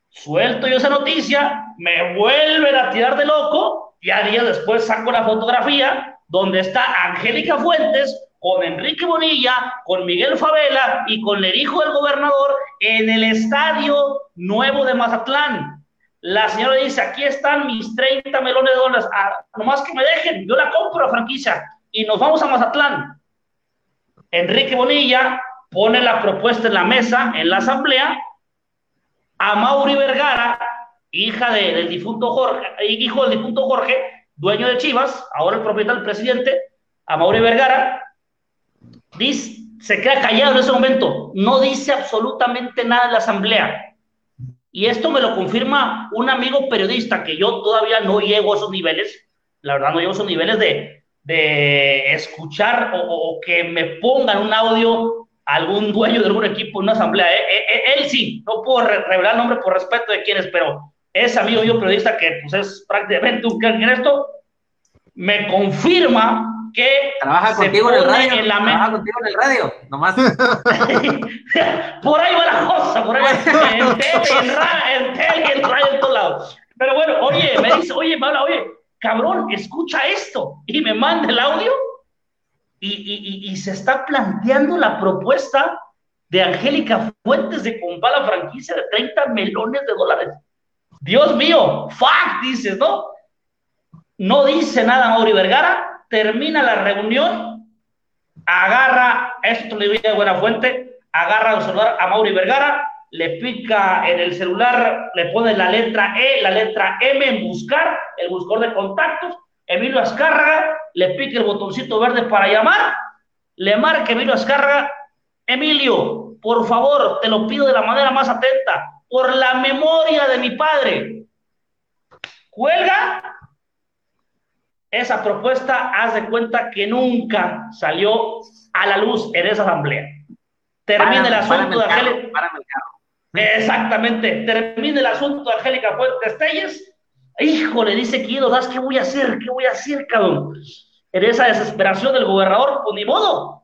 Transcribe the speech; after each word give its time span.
Suelto 0.09 0.67
yo 0.67 0.77
esa 0.77 0.89
noticia, 0.89 1.65
me 1.77 2.15
vuelven 2.15 2.75
a 2.75 2.89
tirar 2.89 3.17
de 3.17 3.25
loco, 3.25 3.95
y 4.01 4.11
a 4.11 4.23
días 4.23 4.45
después 4.45 4.85
saco 4.85 5.11
la 5.11 5.23
fotografía 5.23 6.17
donde 6.27 6.59
está 6.59 7.09
Angélica 7.09 7.57
Fuentes 7.57 8.28
con 8.39 8.63
Enrique 8.63 9.05
Bonilla, 9.05 9.81
con 9.85 10.05
Miguel 10.05 10.37
Favela 10.37 11.03
y 11.07 11.21
con 11.21 11.43
el 11.43 11.55
hijo 11.55 11.81
del 11.81 11.91
gobernador 11.91 12.55
en 12.79 13.09
el 13.09 13.23
estadio 13.25 14.21
nuevo 14.35 14.85
de 14.85 14.93
Mazatlán. 14.93 15.85
La 16.21 16.47
señora 16.49 16.75
dice, 16.75 17.01
aquí 17.01 17.23
están 17.23 17.67
mis 17.67 17.95
30 17.95 18.41
melones 18.41 18.73
de 18.73 18.79
dólares, 18.79 19.07
ah, 19.13 19.45
nomás 19.57 19.81
que 19.83 19.93
me 19.93 20.03
dejen, 20.03 20.47
yo 20.47 20.55
la 20.55 20.69
compro 20.69 21.09
franquicia 21.09 21.63
y 21.91 22.05
nos 22.05 22.19
vamos 22.19 22.41
a 22.41 22.47
Mazatlán. 22.47 23.21
Enrique 24.31 24.75
Bonilla 24.75 25.41
pone 25.69 26.01
la 26.01 26.21
propuesta 26.21 26.67
en 26.67 26.73
la 26.73 26.83
mesa, 26.83 27.33
en 27.35 27.49
la 27.49 27.57
asamblea, 27.57 28.21
a 29.37 29.55
Mauri 29.55 29.95
Vergara, 29.95 30.59
hija 31.11 31.51
del 31.51 31.89
difunto 31.89 32.31
Jorge, 32.31 32.67
hijo 32.87 33.23
del 33.23 33.37
difunto 33.37 33.67
Jorge, 33.67 34.27
dueño 34.35 34.67
de 34.67 34.77
Chivas, 34.77 35.25
ahora 35.33 35.57
el 35.57 35.63
propietario, 35.63 35.99
el 35.99 36.05
presidente, 36.05 36.59
a 37.05 37.17
Mauri 37.17 37.39
Vergara, 37.39 38.03
dice, 39.19 39.61
se 39.79 40.01
queda 40.01 40.21
callado 40.21 40.53
en 40.53 40.59
ese 40.59 40.71
momento, 40.71 41.31
no 41.35 41.59
dice 41.59 41.93
absolutamente 41.93 42.83
nada 42.83 43.05
en 43.05 43.11
la 43.11 43.17
asamblea. 43.19 43.95
Y 44.71 44.85
esto 44.85 45.11
me 45.11 45.21
lo 45.21 45.35
confirma 45.35 46.09
un 46.13 46.29
amigo 46.29 46.69
periodista 46.69 47.23
que 47.23 47.37
yo 47.37 47.61
todavía 47.61 47.99
no 47.99 48.19
llego 48.19 48.53
a 48.53 48.57
esos 48.57 48.71
niveles, 48.71 49.27
la 49.61 49.73
verdad 49.73 49.91
no 49.91 49.99
llego 49.99 50.11
a 50.11 50.15
esos 50.15 50.25
niveles 50.25 50.57
de, 50.57 51.03
de 51.23 52.13
escuchar 52.13 52.91
o, 52.93 53.39
que 53.45 53.63
me 53.63 53.85
pongan 54.01 54.41
un 54.41 54.53
audio 54.53 55.27
algún 55.45 55.91
dueño 55.91 56.21
de 56.21 56.27
algún 56.27 56.45
equipo 56.45 56.79
en 56.79 56.83
una 56.83 56.91
asamblea. 56.93 57.31
Eh, 57.31 57.39
eh, 57.51 57.65
eh, 57.73 57.81
él, 57.97 58.09
sí, 58.09 58.43
no 58.47 58.61
puedo 58.63 58.87
revelar 58.87 59.33
el 59.33 59.37
nombre 59.37 59.57
por 59.57 59.73
respeto 59.73 60.11
de 60.11 60.23
quién 60.23 60.37
es, 60.37 60.47
pero 60.47 60.93
es 61.13 61.35
amigo 61.37 61.63
mío 61.63 61.79
periodista 61.79 62.17
que 62.17 62.39
pues 62.41 62.53
es 62.53 62.85
prácticamente 62.87 63.47
un 63.47 63.57
crack 63.57 63.75
en 63.75 63.89
esto, 63.89 64.27
me 65.15 65.47
confirma 65.47 66.58
que 66.73 67.13
trabaja 67.21 67.55
contigo 67.55 67.89
en 67.89 67.95
el 67.95 68.05
radio, 68.05 68.33
en 68.33 68.47
la 68.47 68.55
trabaja 68.57 68.91
contigo 68.91 69.17
en 69.21 69.27
el 69.27 69.33
radio, 69.33 69.73
nomás. 69.89 70.15
por 72.03 72.19
ahí 72.19 72.35
va 72.35 72.45
la 72.45 72.67
cosa, 72.67 73.03
por 73.03 73.15
ahí 73.15 73.23
va 73.23 73.31
en 73.71 73.97
tele, 73.97 74.53
en, 74.95 75.13
tele, 75.13 75.53
en 75.55 75.63
radio, 75.63 75.93
en 75.93 75.99
todos 75.99 76.13
lados. 76.13 76.57
Pero 76.77 76.95
bueno, 76.95 77.13
oye, 77.21 77.59
me 77.61 77.75
dice, 77.75 77.93
oye, 77.93 78.17
me 78.17 78.27
habla, 78.27 78.43
oye, 78.43 78.65
cabrón, 78.99 79.51
escucha 79.51 80.07
esto, 80.07 80.63
y 80.65 80.81
me 80.81 80.93
manda 80.93 81.29
el 81.29 81.39
audio, 81.39 81.71
y, 82.79 82.89
y, 82.89 83.51
y, 83.51 83.57
se 83.57 83.71
está 83.71 84.05
planteando 84.05 84.77
la 84.77 85.01
propuesta 85.01 85.81
de 86.29 86.41
Angélica 86.41 87.11
Fuentes 87.25 87.63
de 87.63 87.77
comprar 87.81 88.21
la 88.21 88.27
franquicia 88.27 88.75
de 88.75 88.83
30 88.91 89.25
melones 89.27 89.81
de 89.85 89.93
dólares. 89.93 90.29
Dios 91.01 91.35
mío, 91.35 91.89
fuck, 91.89 92.41
dices, 92.41 92.77
¿no? 92.77 93.05
No 94.17 94.45
dice 94.45 94.83
nada 94.83 95.09
Mauri 95.09 95.33
Vergara, 95.33 95.98
termina 96.09 96.63
la 96.63 96.83
reunión, 96.83 97.67
agarra, 98.45 99.37
esto 99.43 99.75
le 99.77 99.87
voy 99.87 99.99
a 100.07 100.15
buena 100.15 100.35
fuente, 100.35 100.97
agarra 101.11 101.55
el 101.55 101.61
celular 101.61 101.97
a 101.99 102.07
Mauri 102.07 102.33
Vergara, 102.33 102.91
le 103.11 103.39
pica 103.41 104.07
en 104.07 104.19
el 104.19 104.35
celular, 104.35 105.11
le 105.15 105.25
pone 105.27 105.55
la 105.55 105.69
letra 105.69 106.15
E, 106.19 106.41
la 106.41 106.51
letra 106.51 106.97
M 107.01 107.27
en 107.27 107.47
buscar, 107.47 107.99
el 108.17 108.29
buscador 108.29 108.67
de 108.67 108.73
contactos, 108.73 109.35
Emilio 109.65 109.99
Azcárraga, 109.99 110.77
le 110.93 111.09
pica 111.11 111.39
el 111.39 111.45
botoncito 111.45 111.99
verde 111.99 112.23
para 112.23 112.47
llamar, 112.47 112.93
le 113.55 113.77
marca 113.77 114.11
Emilio 114.11 114.33
Azcárraga, 114.33 114.91
Emilio, 115.45 116.35
por 116.41 116.67
favor, 116.67 117.19
te 117.21 117.27
lo 117.27 117.47
pido 117.47 117.65
de 117.65 117.73
la 117.73 117.81
manera 117.81 118.11
más 118.11 118.29
atenta, 118.29 118.91
por 119.09 119.35
la 119.35 119.55
memoria 119.55 120.27
de 120.27 120.37
mi 120.37 120.51
padre. 120.51 121.23
Cuelga. 122.49 123.38
Esa 124.91 125.23
propuesta, 125.23 125.91
haz 125.93 126.15
de 126.15 126.25
cuenta 126.25 126.71
que 126.71 126.87
nunca 126.87 127.67
salió 127.71 128.41
a 128.73 128.87
la 128.87 128.97
luz 128.97 129.29
en 129.33 129.45
esa 129.47 129.63
asamblea. 129.63 130.07
Termina 130.85 131.27
el 131.27 131.33
asunto 131.33 131.77
de 131.77 131.85
Angélica. 131.85 132.41
Exactamente, 133.33 134.43
termina 134.45 134.99
el 134.99 135.05
asunto 135.05 135.49
de 135.49 135.57
Angélica 135.57 135.95
Fuentes 135.95 136.37
Telles. 136.37 136.95
Híjole, 137.37 137.95
dice 137.95 138.17
Guido 138.19 138.49
Das, 138.49 138.67
¿qué 138.67 138.79
voy 138.79 138.97
a 138.97 139.01
hacer? 139.01 139.37
¿Qué 139.37 139.49
voy 139.51 139.65
a 139.65 139.71
hacer, 139.71 140.07
cabrón? 140.07 140.55
En 141.11 141.23
esa 141.23 141.45
desesperación 141.45 142.13
del 142.13 142.25
gobernador, 142.25 142.81
pues 142.83 142.95
ni 142.95 143.05
modo. 143.05 143.63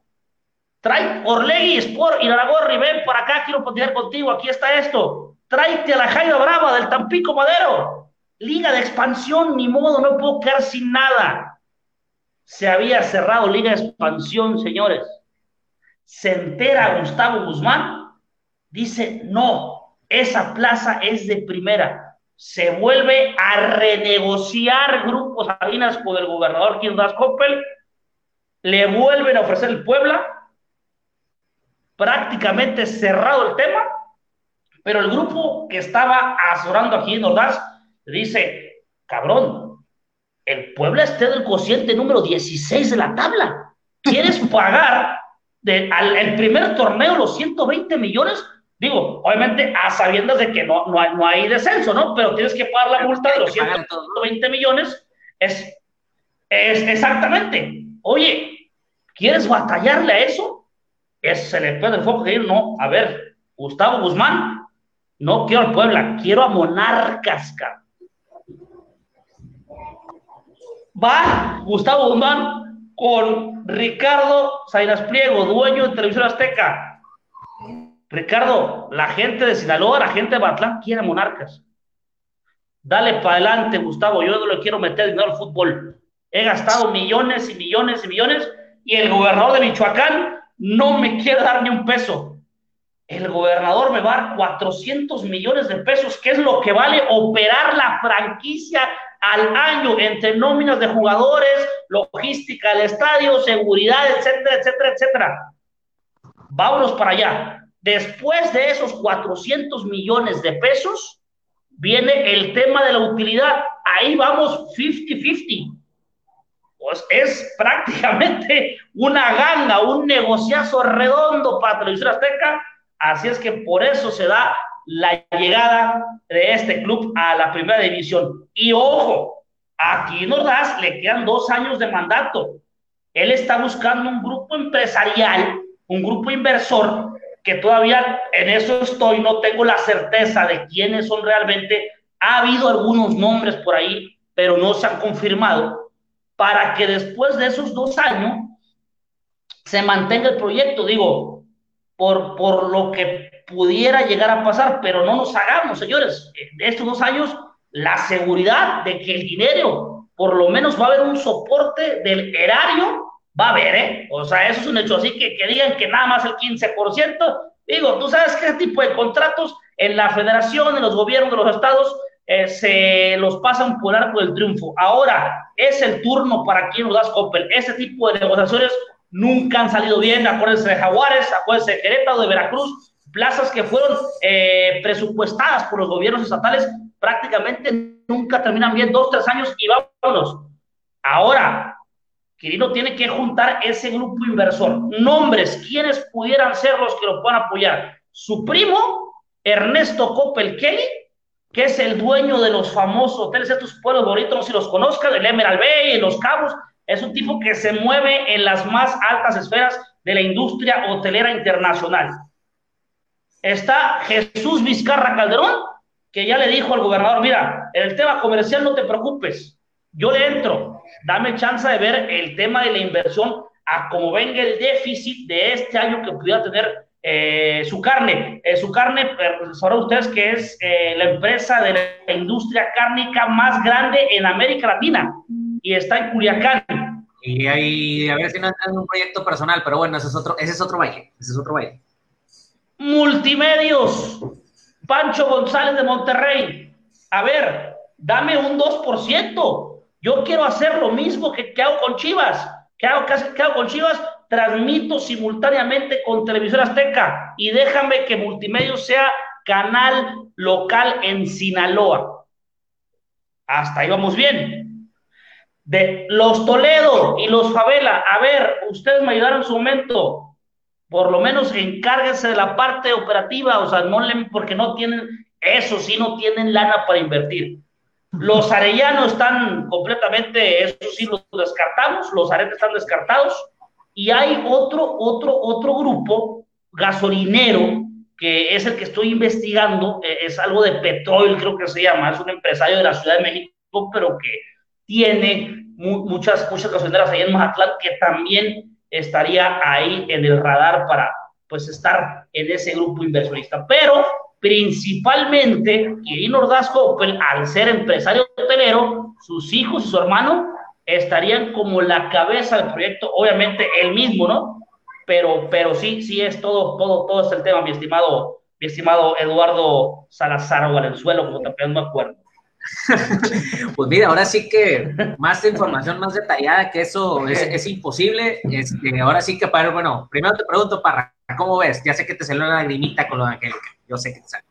Trae 0.82 1.24
Orlegui, 1.26 1.78
Sport 1.78 2.24
y 2.24 2.28
Aragorri, 2.28 2.78
ven 2.78 3.04
para 3.06 3.22
acá, 3.22 3.44
quiero 3.46 3.64
platicar 3.64 3.94
contigo, 3.94 4.30
aquí 4.32 4.50
está 4.50 4.76
esto 4.76 5.26
tráete 5.48 5.94
a 5.94 5.98
la 5.98 6.08
Jaira 6.08 6.38
Brava 6.38 6.74
del 6.74 6.90
Tampico 6.90 7.34
Madero. 7.34 8.05
Liga 8.40 8.72
de 8.72 8.80
expansión, 8.80 9.56
ni 9.56 9.68
modo, 9.68 10.00
no 10.00 10.18
puedo 10.18 10.40
quedar 10.40 10.62
sin 10.62 10.92
nada. 10.92 11.60
Se 12.44 12.68
había 12.68 13.02
cerrado 13.04 13.48
Liga 13.48 13.76
de 13.76 13.86
expansión, 13.86 14.60
señores. 14.60 15.08
Se 16.04 16.34
entera 16.34 17.00
Gustavo 17.00 17.46
Guzmán, 17.46 18.12
dice, 18.70 19.22
no, 19.26 19.98
esa 20.10 20.54
plaza 20.54 21.00
es 21.02 21.28
de 21.28 21.38
primera. 21.38 22.18
Se 22.36 22.72
vuelve 22.72 23.36
a 23.38 23.76
renegociar 23.78 25.08
Grupo 25.08 25.46
Salinas 25.46 25.98
con 26.00 26.18
el 26.18 26.28
gobernador 26.28 26.80
Quindas 26.80 27.14
Coppel, 27.14 27.64
le 28.62 28.88
vuelven 28.88 29.38
a 29.38 29.42
ofrecer 29.42 29.70
el 29.70 29.84
Puebla, 29.84 30.26
prácticamente 31.96 32.86
cerrado 32.86 33.50
el 33.50 33.56
tema, 33.56 33.82
pero 34.84 35.00
el 35.00 35.10
grupo 35.10 35.68
que 35.70 35.78
estaba 35.78 36.36
asesorando 36.52 36.98
aquí 36.98 37.16
en 37.16 37.26
Ordaz 37.26 37.60
dice, 38.12 38.84
cabrón, 39.06 39.86
el 40.46 40.74
pueblo 40.74 41.02
está 41.02 41.30
del 41.30 41.44
cociente 41.44 41.96
número 41.96 42.22
16 42.22 42.92
de 42.92 42.98
la 42.98 43.16
tabla. 43.16 43.74
¿Quieres 44.02 44.40
pagar 44.52 45.20
al, 45.92 46.16
el 46.16 46.36
primer 46.36 46.76
torneo 46.76 47.16
los 47.16 47.38
120 47.38 47.98
millones? 47.98 48.44
Digo, 48.78 49.22
obviamente 49.24 49.74
a 49.82 49.90
sabiendas 49.90 50.38
de 50.38 50.52
que 50.52 50.64
no, 50.64 50.86
no, 50.88 51.00
hay, 51.00 51.16
no 51.16 51.26
hay 51.26 51.48
descenso, 51.48 51.94
¿no? 51.94 52.14
Pero 52.14 52.36
tienes 52.36 52.54
que 52.54 52.66
pagar 52.66 52.92
la 52.92 53.08
multa 53.08 53.32
de 53.32 53.40
los 53.40 53.54
120 53.54 54.50
millones. 54.50 55.08
Es, 55.40 55.78
es 56.50 56.82
exactamente. 56.82 57.86
Oye, 58.02 58.70
¿quieres 59.16 59.48
batallarle 59.48 60.14
a 60.14 60.20
eso? 60.20 60.68
Es, 61.22 61.50
se 61.50 61.60
le 61.60 61.80
puede 61.80 61.98
el 61.98 62.04
foco 62.04 62.24
de 62.24 62.34
ir, 62.34 62.46
no. 62.46 62.76
A 62.80 62.88
ver, 62.88 63.38
Gustavo 63.56 64.02
Guzmán, 64.02 64.68
no 65.20 65.46
quiero 65.46 65.68
al 65.68 65.72
Puebla, 65.72 66.18
quiero 66.22 66.44
a 66.44 66.50
Monarcas, 66.50 67.56
Va 71.02 71.62
Gustavo 71.66 72.10
Guzmán 72.10 72.92
con 72.96 73.68
Ricardo 73.68 74.62
Zainas 74.72 75.02
Pliego, 75.02 75.46
dueño 75.46 75.88
de 75.88 75.96
Televisión 75.96 76.26
Azteca. 76.26 77.02
Ricardo, 78.10 78.88
la 78.92 79.08
gente 79.08 79.46
de 79.46 79.56
Sinaloa, 79.56 80.00
la 80.00 80.08
gente 80.10 80.36
de 80.36 80.42
Batlán 80.42 80.80
quiere 80.82 81.02
Monarcas. 81.02 81.62
Dale 82.82 83.16
para 83.16 83.36
adelante, 83.36 83.78
Gustavo. 83.80 84.24
Yo 84.24 84.32
no 84.32 84.46
le 84.46 84.60
quiero 84.60 84.80
meter 84.80 85.08
dinero 85.08 85.32
al 85.32 85.38
fútbol. 85.38 86.00
He 86.32 86.44
gastado 86.44 86.92
millones 86.92 87.50
y 87.50 87.56
millones 87.56 88.06
y 88.06 88.08
millones 88.08 88.50
y 88.86 88.96
el 88.96 89.10
gobernador 89.10 89.54
de 89.54 89.66
Michoacán 89.66 90.40
no 90.58 90.98
me 91.00 91.18
quiere 91.18 91.42
dar 91.42 91.64
ni 91.64 91.70
un 91.70 91.86
peso. 91.86 92.35
El 93.08 93.30
gobernador 93.30 93.92
me 93.92 94.02
va 94.02 94.14
a 94.14 94.22
dar 94.22 94.36
400 94.36 95.24
millones 95.24 95.68
de 95.68 95.78
pesos, 95.78 96.18
que 96.18 96.32
es 96.32 96.38
lo 96.40 96.62
que 96.62 96.72
vale 96.72 97.04
operar 97.10 97.76
la 97.76 98.00
franquicia 98.02 98.90
al 99.22 99.56
año 99.56 100.00
entre 100.00 100.36
nóminas 100.36 100.80
de 100.80 100.88
jugadores, 100.88 101.70
logística 101.90 102.74
del 102.74 102.86
estadio, 102.86 103.40
seguridad, 103.42 104.08
etcétera, 104.18 104.56
etcétera, 104.56 104.94
etcétera. 104.94 105.52
Vámonos 106.50 106.94
para 106.94 107.12
allá. 107.12 107.62
Después 107.82 108.52
de 108.54 108.72
esos 108.72 108.94
400 108.94 109.86
millones 109.86 110.42
de 110.42 110.54
pesos, 110.54 111.22
viene 111.70 112.34
el 112.34 112.54
tema 112.54 112.84
de 112.84 112.94
la 112.94 113.00
utilidad. 113.00 113.64
Ahí 113.84 114.16
vamos 114.16 114.76
50-50. 114.76 115.78
Pues 116.78 117.06
es 117.10 117.54
prácticamente 117.58 118.78
una 118.96 119.34
ganga, 119.36 119.82
un 119.82 120.08
negociazo 120.08 120.84
redondo 120.84 121.60
para 121.60 121.80
Televisión 121.80 122.10
Azteca. 122.10 122.64
Así 123.12 123.28
es 123.28 123.38
que 123.38 123.52
por 123.52 123.84
eso 123.84 124.10
se 124.10 124.26
da 124.26 124.58
la 124.88 125.24
llegada 125.38 126.04
de 126.28 126.54
este 126.54 126.82
club 126.82 127.14
a 127.16 127.36
la 127.36 127.54
primera 127.54 127.80
división. 127.80 128.50
Y 128.56 128.74
ojo, 128.74 129.44
aquí 129.78 130.26
das, 130.26 130.82
le 130.82 131.02
quedan 131.02 131.24
dos 131.24 131.48
años 131.52 131.78
de 131.78 131.88
mandato. 131.88 132.56
Él 133.14 133.32
está 133.32 133.60
buscando 133.60 134.10
un 134.10 134.24
grupo 134.24 134.56
empresarial, 134.56 135.62
un 135.86 136.02
grupo 136.02 136.32
inversor 136.32 137.20
que 137.44 137.56
todavía 137.56 138.22
en 138.34 138.50
eso 138.50 138.82
estoy, 138.82 139.20
no 139.20 139.40
tengo 139.40 139.64
la 139.64 139.78
certeza 139.78 140.48
de 140.48 140.66
quiénes 140.66 141.08
son 141.08 141.24
realmente. 141.24 141.92
Ha 142.20 142.40
habido 142.40 142.68
algunos 142.70 143.14
nombres 143.14 143.56
por 143.58 143.76
ahí, 143.76 144.18
pero 144.34 144.58
no 144.58 144.74
se 144.74 144.88
han 144.88 145.00
confirmado, 145.00 145.92
para 146.36 146.74
que 146.74 146.88
después 146.88 147.38
de 147.38 147.46
esos 147.46 147.72
dos 147.76 148.00
años 148.00 148.50
se 149.64 149.84
mantenga 149.84 150.30
el 150.30 150.38
proyecto, 150.38 150.88
digo, 150.88 151.35
por, 151.96 152.36
por 152.36 152.70
lo 152.70 152.92
que 152.92 153.30
pudiera 153.48 154.06
llegar 154.06 154.30
a 154.30 154.44
pasar, 154.44 154.80
pero 154.82 155.06
no 155.06 155.16
nos 155.16 155.36
hagamos, 155.36 155.80
señores, 155.80 156.32
de 156.58 156.68
estos 156.68 156.86
dos 156.86 157.02
años, 157.02 157.36
la 157.72 157.98
seguridad 157.98 158.84
de 158.84 159.00
que 159.00 159.16
el 159.16 159.22
dinero, 159.22 160.08
por 160.16 160.36
lo 160.36 160.50
menos 160.50 160.80
va 160.80 160.86
a 160.86 160.88
haber 160.88 161.02
un 161.02 161.18
soporte 161.18 162.02
del 162.04 162.36
erario 162.36 163.06
va 163.40 163.48
a 163.48 163.52
haber, 163.52 163.76
¿eh? 163.76 164.08
O 164.12 164.24
sea, 164.24 164.48
eso 164.48 164.62
es 164.62 164.68
un 164.68 164.78
hecho. 164.78 164.98
Así 164.98 165.12
que 165.18 165.36
que 165.36 165.48
digan 165.48 165.76
que 165.78 165.88
nada 165.88 166.08
más 166.08 166.26
el 166.26 166.36
15%, 166.36 167.38
digo, 167.68 168.00
tú 168.00 168.08
sabes 168.08 168.36
qué 168.38 168.54
tipo 168.54 168.82
de 168.82 168.94
contratos 168.94 169.56
en 169.78 169.98
la 169.98 170.10
federación, 170.10 170.76
en 170.76 170.82
los 170.82 170.96
gobiernos 170.96 171.32
de 171.32 171.38
los 171.38 171.56
estados, 171.56 171.96
eh, 172.28 172.48
se 172.48 173.18
los 173.18 173.38
pasan 173.38 173.80
por 173.80 173.96
arco 173.96 174.20
del 174.20 174.34
triunfo. 174.34 174.74
Ahora 174.78 175.52
es 175.58 175.82
el 175.82 176.02
turno 176.02 176.44
para 176.46 176.70
quien 176.70 176.88
nos 176.88 176.96
das 176.96 177.10
Coppel. 177.10 177.48
Ese 177.52 177.74
tipo 177.74 178.12
de 178.12 178.20
negociaciones 178.20 178.72
nunca 179.12 179.62
han 179.62 179.70
salido 179.70 180.00
bien. 180.00 180.28
Acuérdense 180.28 180.70
de 180.70 180.76
Jaguares, 180.76 181.32
acuérdense 181.34 181.74
de 181.74 181.82
Querétaro, 181.82 182.22
de 182.22 182.28
Veracruz, 182.28 182.94
plazas 183.12 183.52
que 183.52 183.64
fueron 183.64 183.98
eh, 184.22 184.80
presupuestadas 184.84 185.64
por 185.66 185.80
los 185.80 185.90
gobiernos 185.90 186.24
estatales, 186.24 186.68
prácticamente 187.00 187.96
nunca 188.08 188.44
terminan 188.44 188.74
bien, 188.74 188.92
dos, 188.92 189.10
tres 189.10 189.28
años 189.28 189.54
y 189.58 189.68
vámonos. 189.68 190.42
Ahora, 191.02 191.78
Quirino 192.38 192.72
tiene 192.72 192.96
que 192.96 193.08
juntar 193.08 193.60
ese 193.64 193.92
grupo 193.92 194.18
inversor. 194.26 194.80
Nombres, 195.00 195.64
¿quiénes 195.68 196.06
pudieran 196.12 196.54
ser 196.56 196.78
los 196.80 196.96
que 196.96 197.06
lo 197.06 197.22
puedan 197.22 197.44
apoyar? 197.44 197.98
Su 198.12 198.44
primo, 198.44 199.24
Ernesto 199.44 200.14
Coppel 200.14 200.58
Kelly, 200.58 200.84
que 201.54 201.66
es 201.66 201.80
el 201.80 201.98
dueño 201.98 202.40
de 202.42 202.50
los 202.50 202.74
famosos 202.74 203.28
hoteles, 203.28 203.50
estos 203.50 203.80
pueblos 203.82 204.06
bonitos, 204.06 204.36
no 204.36 204.44
si 204.44 204.52
los 204.52 204.68
conozcan, 204.68 205.14
el 205.16 205.26
Emerald 205.26 205.60
Bay, 205.60 206.00
Los 206.02 206.20
Cabos, 206.20 206.54
es 206.88 207.02
un 207.02 207.14
tipo 207.14 207.40
que 207.40 207.56
se 207.56 207.74
mueve 207.74 208.34
en 208.34 208.46
las 208.46 208.66
más 208.66 208.98
altas 209.10 209.38
esferas 209.38 209.80
de 210.04 210.14
la 210.14 210.22
industria 210.22 210.86
hotelera 210.90 211.32
internacional. 211.32 212.12
Está 213.42 214.02
Jesús 214.06 214.64
Vizcarra 214.64 215.16
Calderón, 215.16 215.64
que 216.12 216.26
ya 216.26 216.38
le 216.38 216.48
dijo 216.48 216.74
al 216.74 216.82
gobernador, 216.82 217.22
mira, 217.22 217.70
en 217.74 217.84
el 217.84 217.96
tema 217.96 218.22
comercial 218.22 218.64
no 218.64 218.74
te 218.74 218.86
preocupes, 218.86 219.60
yo 219.92 220.12
le 220.12 220.28
entro, 220.28 220.84
dame 221.06 221.36
chance 221.36 221.68
de 221.68 221.78
ver 221.78 222.10
el 222.10 222.36
tema 222.36 222.64
de 222.64 222.72
la 222.72 222.78
inversión 222.80 223.44
a 223.66 223.90
cómo 223.90 224.12
venga 224.12 224.42
el 224.42 224.60
déficit 224.60 225.28
de 225.28 225.54
este 225.54 225.78
año 225.78 226.04
que 226.04 226.12
pudiera 226.12 226.44
tener 226.44 226.86
eh, 227.02 227.64
su 227.66 227.82
carne. 227.82 228.42
Eh, 228.44 228.58
su 228.58 228.72
carne, 228.72 229.12
sabrán 229.54 229.80
ustedes 229.80 230.08
que 230.10 230.32
es 230.32 230.58
eh, 230.62 230.96
la 230.98 231.12
empresa 231.12 231.62
de 231.62 231.74
la 232.08 232.14
industria 232.14 232.68
cárnica 232.76 233.28
más 233.28 233.64
grande 233.64 234.08
en 234.12 234.26
América 234.26 234.68
Latina 234.68 235.14
y 235.66 235.74
está 235.74 235.98
en 235.98 236.12
Culiacán. 236.12 237.08
Y 237.24 237.48
ahí, 237.48 238.08
a 238.08 238.16
ver 238.16 238.30
si 238.30 238.40
no 238.40 238.48
entra 238.48 238.66
en 238.68 238.78
un 238.78 238.86
proyecto 238.86 239.26
personal, 239.26 239.64
pero 239.64 239.78
bueno, 239.78 239.98
ese 239.98 240.08
es 240.08 240.16
otro, 240.16 240.36
ese 240.38 240.52
es 240.52 240.62
otro 240.62 240.78
baile, 240.78 241.12
ese 241.20 241.32
es 241.32 241.38
otro 241.40 241.56
baile. 241.56 241.82
Multimedios, 242.78 244.22
Pancho 244.86 245.28
González 245.28 245.76
de 245.76 245.84
Monterrey. 245.84 246.72
A 247.10 247.24
ver, 247.24 247.78
dame 247.98 248.38
un 248.38 248.60
2%. 248.60 249.84
Yo 250.02 250.24
quiero 250.24 250.44
hacer 250.44 250.78
lo 250.78 250.92
mismo 250.92 251.32
que, 251.32 251.52
hago 251.60 251.80
con 251.80 251.96
Chivas. 251.96 252.48
¿Qué 252.78 252.86
hago, 252.86 253.08
qué 253.36 253.42
hago 253.42 253.56
con 253.56 253.68
Chivas? 253.68 254.00
Transmito 254.30 255.00
simultáneamente 255.00 256.04
con 256.06 256.26
Televisión 256.26 256.62
Azteca 256.62 257.34
y 257.38 257.50
déjame 257.50 258.06
que 258.06 258.18
Multimedios 258.18 258.86
sea 258.86 259.12
canal 259.44 260.30
local 260.36 261.00
en 261.02 261.26
Sinaloa. 261.26 262.24
Hasta 263.48 263.80
ahí 263.80 263.90
vamos 263.90 264.16
bien. 264.16 264.65
De 265.66 266.06
los 266.10 266.46
Toledo 266.46 267.18
y 267.18 267.28
los 267.28 267.52
Favela, 267.52 267.98
a 268.00 268.20
ver, 268.20 268.58
ustedes 268.70 269.02
me 269.02 269.14
ayudaron 269.14 269.40
en 269.40 269.44
su 269.44 269.54
momento, 269.54 270.38
por 270.90 271.12
lo 271.12 271.20
menos 271.20 271.54
encárguense 271.54 272.30
de 272.30 272.36
la 272.36 272.56
parte 272.56 272.94
operativa, 272.94 273.60
o 273.60 273.68
sea, 273.68 273.82
no 273.82 274.00
le, 274.00 274.26
porque 274.32 274.54
no 274.54 274.76
tienen, 274.76 275.26
eso 275.42 275.80
sí, 275.80 275.98
no 275.98 276.18
tienen 276.18 276.54
lana 276.54 276.86
para 276.86 277.00
invertir. 277.00 277.60
Los 278.12 278.52
arellanos 278.52 279.14
están 279.14 279.68
completamente, 279.68 280.64
eso 280.64 280.78
sí, 280.96 281.06
los 281.08 281.26
descartamos, 281.32 282.14
los 282.14 282.32
aretes 282.32 282.54
están 282.54 282.74
descartados. 282.74 283.34
Y 283.94 284.12
hay 284.12 284.44
otro, 284.48 284.96
otro, 285.00 285.36
otro 285.36 285.76
grupo 285.76 286.46
gasolinero 286.72 287.86
que 288.18 288.56
es 288.56 288.66
el 288.66 288.78
que 288.78 288.86
estoy 288.86 289.12
investigando, 289.12 290.00
eh, 290.04 290.20
es 290.22 290.40
algo 290.40 290.64
de 290.64 290.74
petróleo, 290.74 291.38
creo 291.38 291.58
que 291.58 291.68
se 291.68 291.82
llama, 291.82 292.12
es 292.12 292.20
un 292.20 292.30
empresario 292.30 292.78
de 292.78 292.84
la 292.84 292.94
Ciudad 292.94 293.18
de 293.18 293.24
México, 293.24 293.90
pero 293.92 294.18
que 294.18 294.40
tiene 294.86 295.66
muchas, 295.76 296.50
muchas 296.52 296.72
gasolineras 296.72 297.10
ahí 297.10 297.22
en 297.22 297.34
Mazatlán, 297.34 297.72
que 297.82 297.92
también 298.00 298.78
estaría 298.90 299.60
ahí 299.64 300.06
en 300.10 300.26
el 300.26 300.42
radar 300.42 300.88
para 300.88 301.14
pues 301.48 301.68
estar 301.68 302.26
en 302.34 302.52
ese 302.52 302.74
grupo 302.74 303.04
inversionista. 303.04 303.66
Pero 303.68 304.06
principalmente 304.40 305.96
Quirino 306.04 306.40
Ordaz 306.40 306.70
Coppel, 306.70 307.20
al 307.22 307.48
ser 307.48 307.68
empresario 307.68 308.28
hotelero, 308.38 309.16
sus 309.22 309.52
hijos 309.54 309.86
y 309.86 309.88
su 309.90 309.98
hermano 309.98 310.54
estarían 310.86 311.52
como 311.54 311.82
la 311.82 312.10
cabeza 312.10 312.58
del 312.58 312.74
proyecto, 312.74 313.12
obviamente 313.14 313.68
él 313.82 313.94
mismo, 313.94 314.28
¿no? 314.28 314.60
Pero, 315.08 315.50
pero 315.50 315.74
sí, 315.74 316.02
sí 316.02 316.22
es 316.22 316.40
todo, 316.42 316.78
todo, 316.78 317.06
todo 317.06 317.22
es 317.28 317.32
el 317.32 317.44
tema, 317.44 317.62
mi 317.62 317.72
estimado, 317.72 318.42
mi 318.60 318.68
estimado 318.68 319.16
Eduardo 319.20 320.08
Salazar 320.10 320.72
Valenzuelo, 320.72 321.26
como 321.26 321.42
también 321.42 321.74
me 321.74 321.80
acuerdo. 321.80 322.16
pues 323.76 323.90
mira, 323.90 324.08
ahora 324.08 324.26
sí 324.26 324.50
que 324.50 324.96
más 325.18 325.44
información 325.46 326.00
más 326.00 326.14
detallada 326.14 326.72
que 326.72 326.82
eso 326.82 327.28
es, 327.28 327.42
es 327.42 327.68
imposible. 327.68 328.40
Este, 328.44 329.00
ahora 329.00 329.22
sí 329.22 329.38
que 329.38 329.48
para, 329.48 329.70
bueno, 329.70 330.08
primero 330.10 330.36
te 330.36 330.46
pregunto, 330.46 330.82
para 330.82 331.14
¿cómo 331.38 331.58
ves? 331.58 331.82
Ya 331.84 331.94
sé 331.94 332.06
que 332.06 332.16
te 332.16 332.26
salió 332.26 332.44
una 332.44 332.56
lagrimita 332.56 333.08
con 333.08 333.20
lo 333.20 333.26
de 333.26 333.34
Angélica. 333.34 333.70
Yo 333.88 333.98
sé 333.98 334.14
que 334.14 334.22
te 334.22 334.28
salió. 334.28 334.46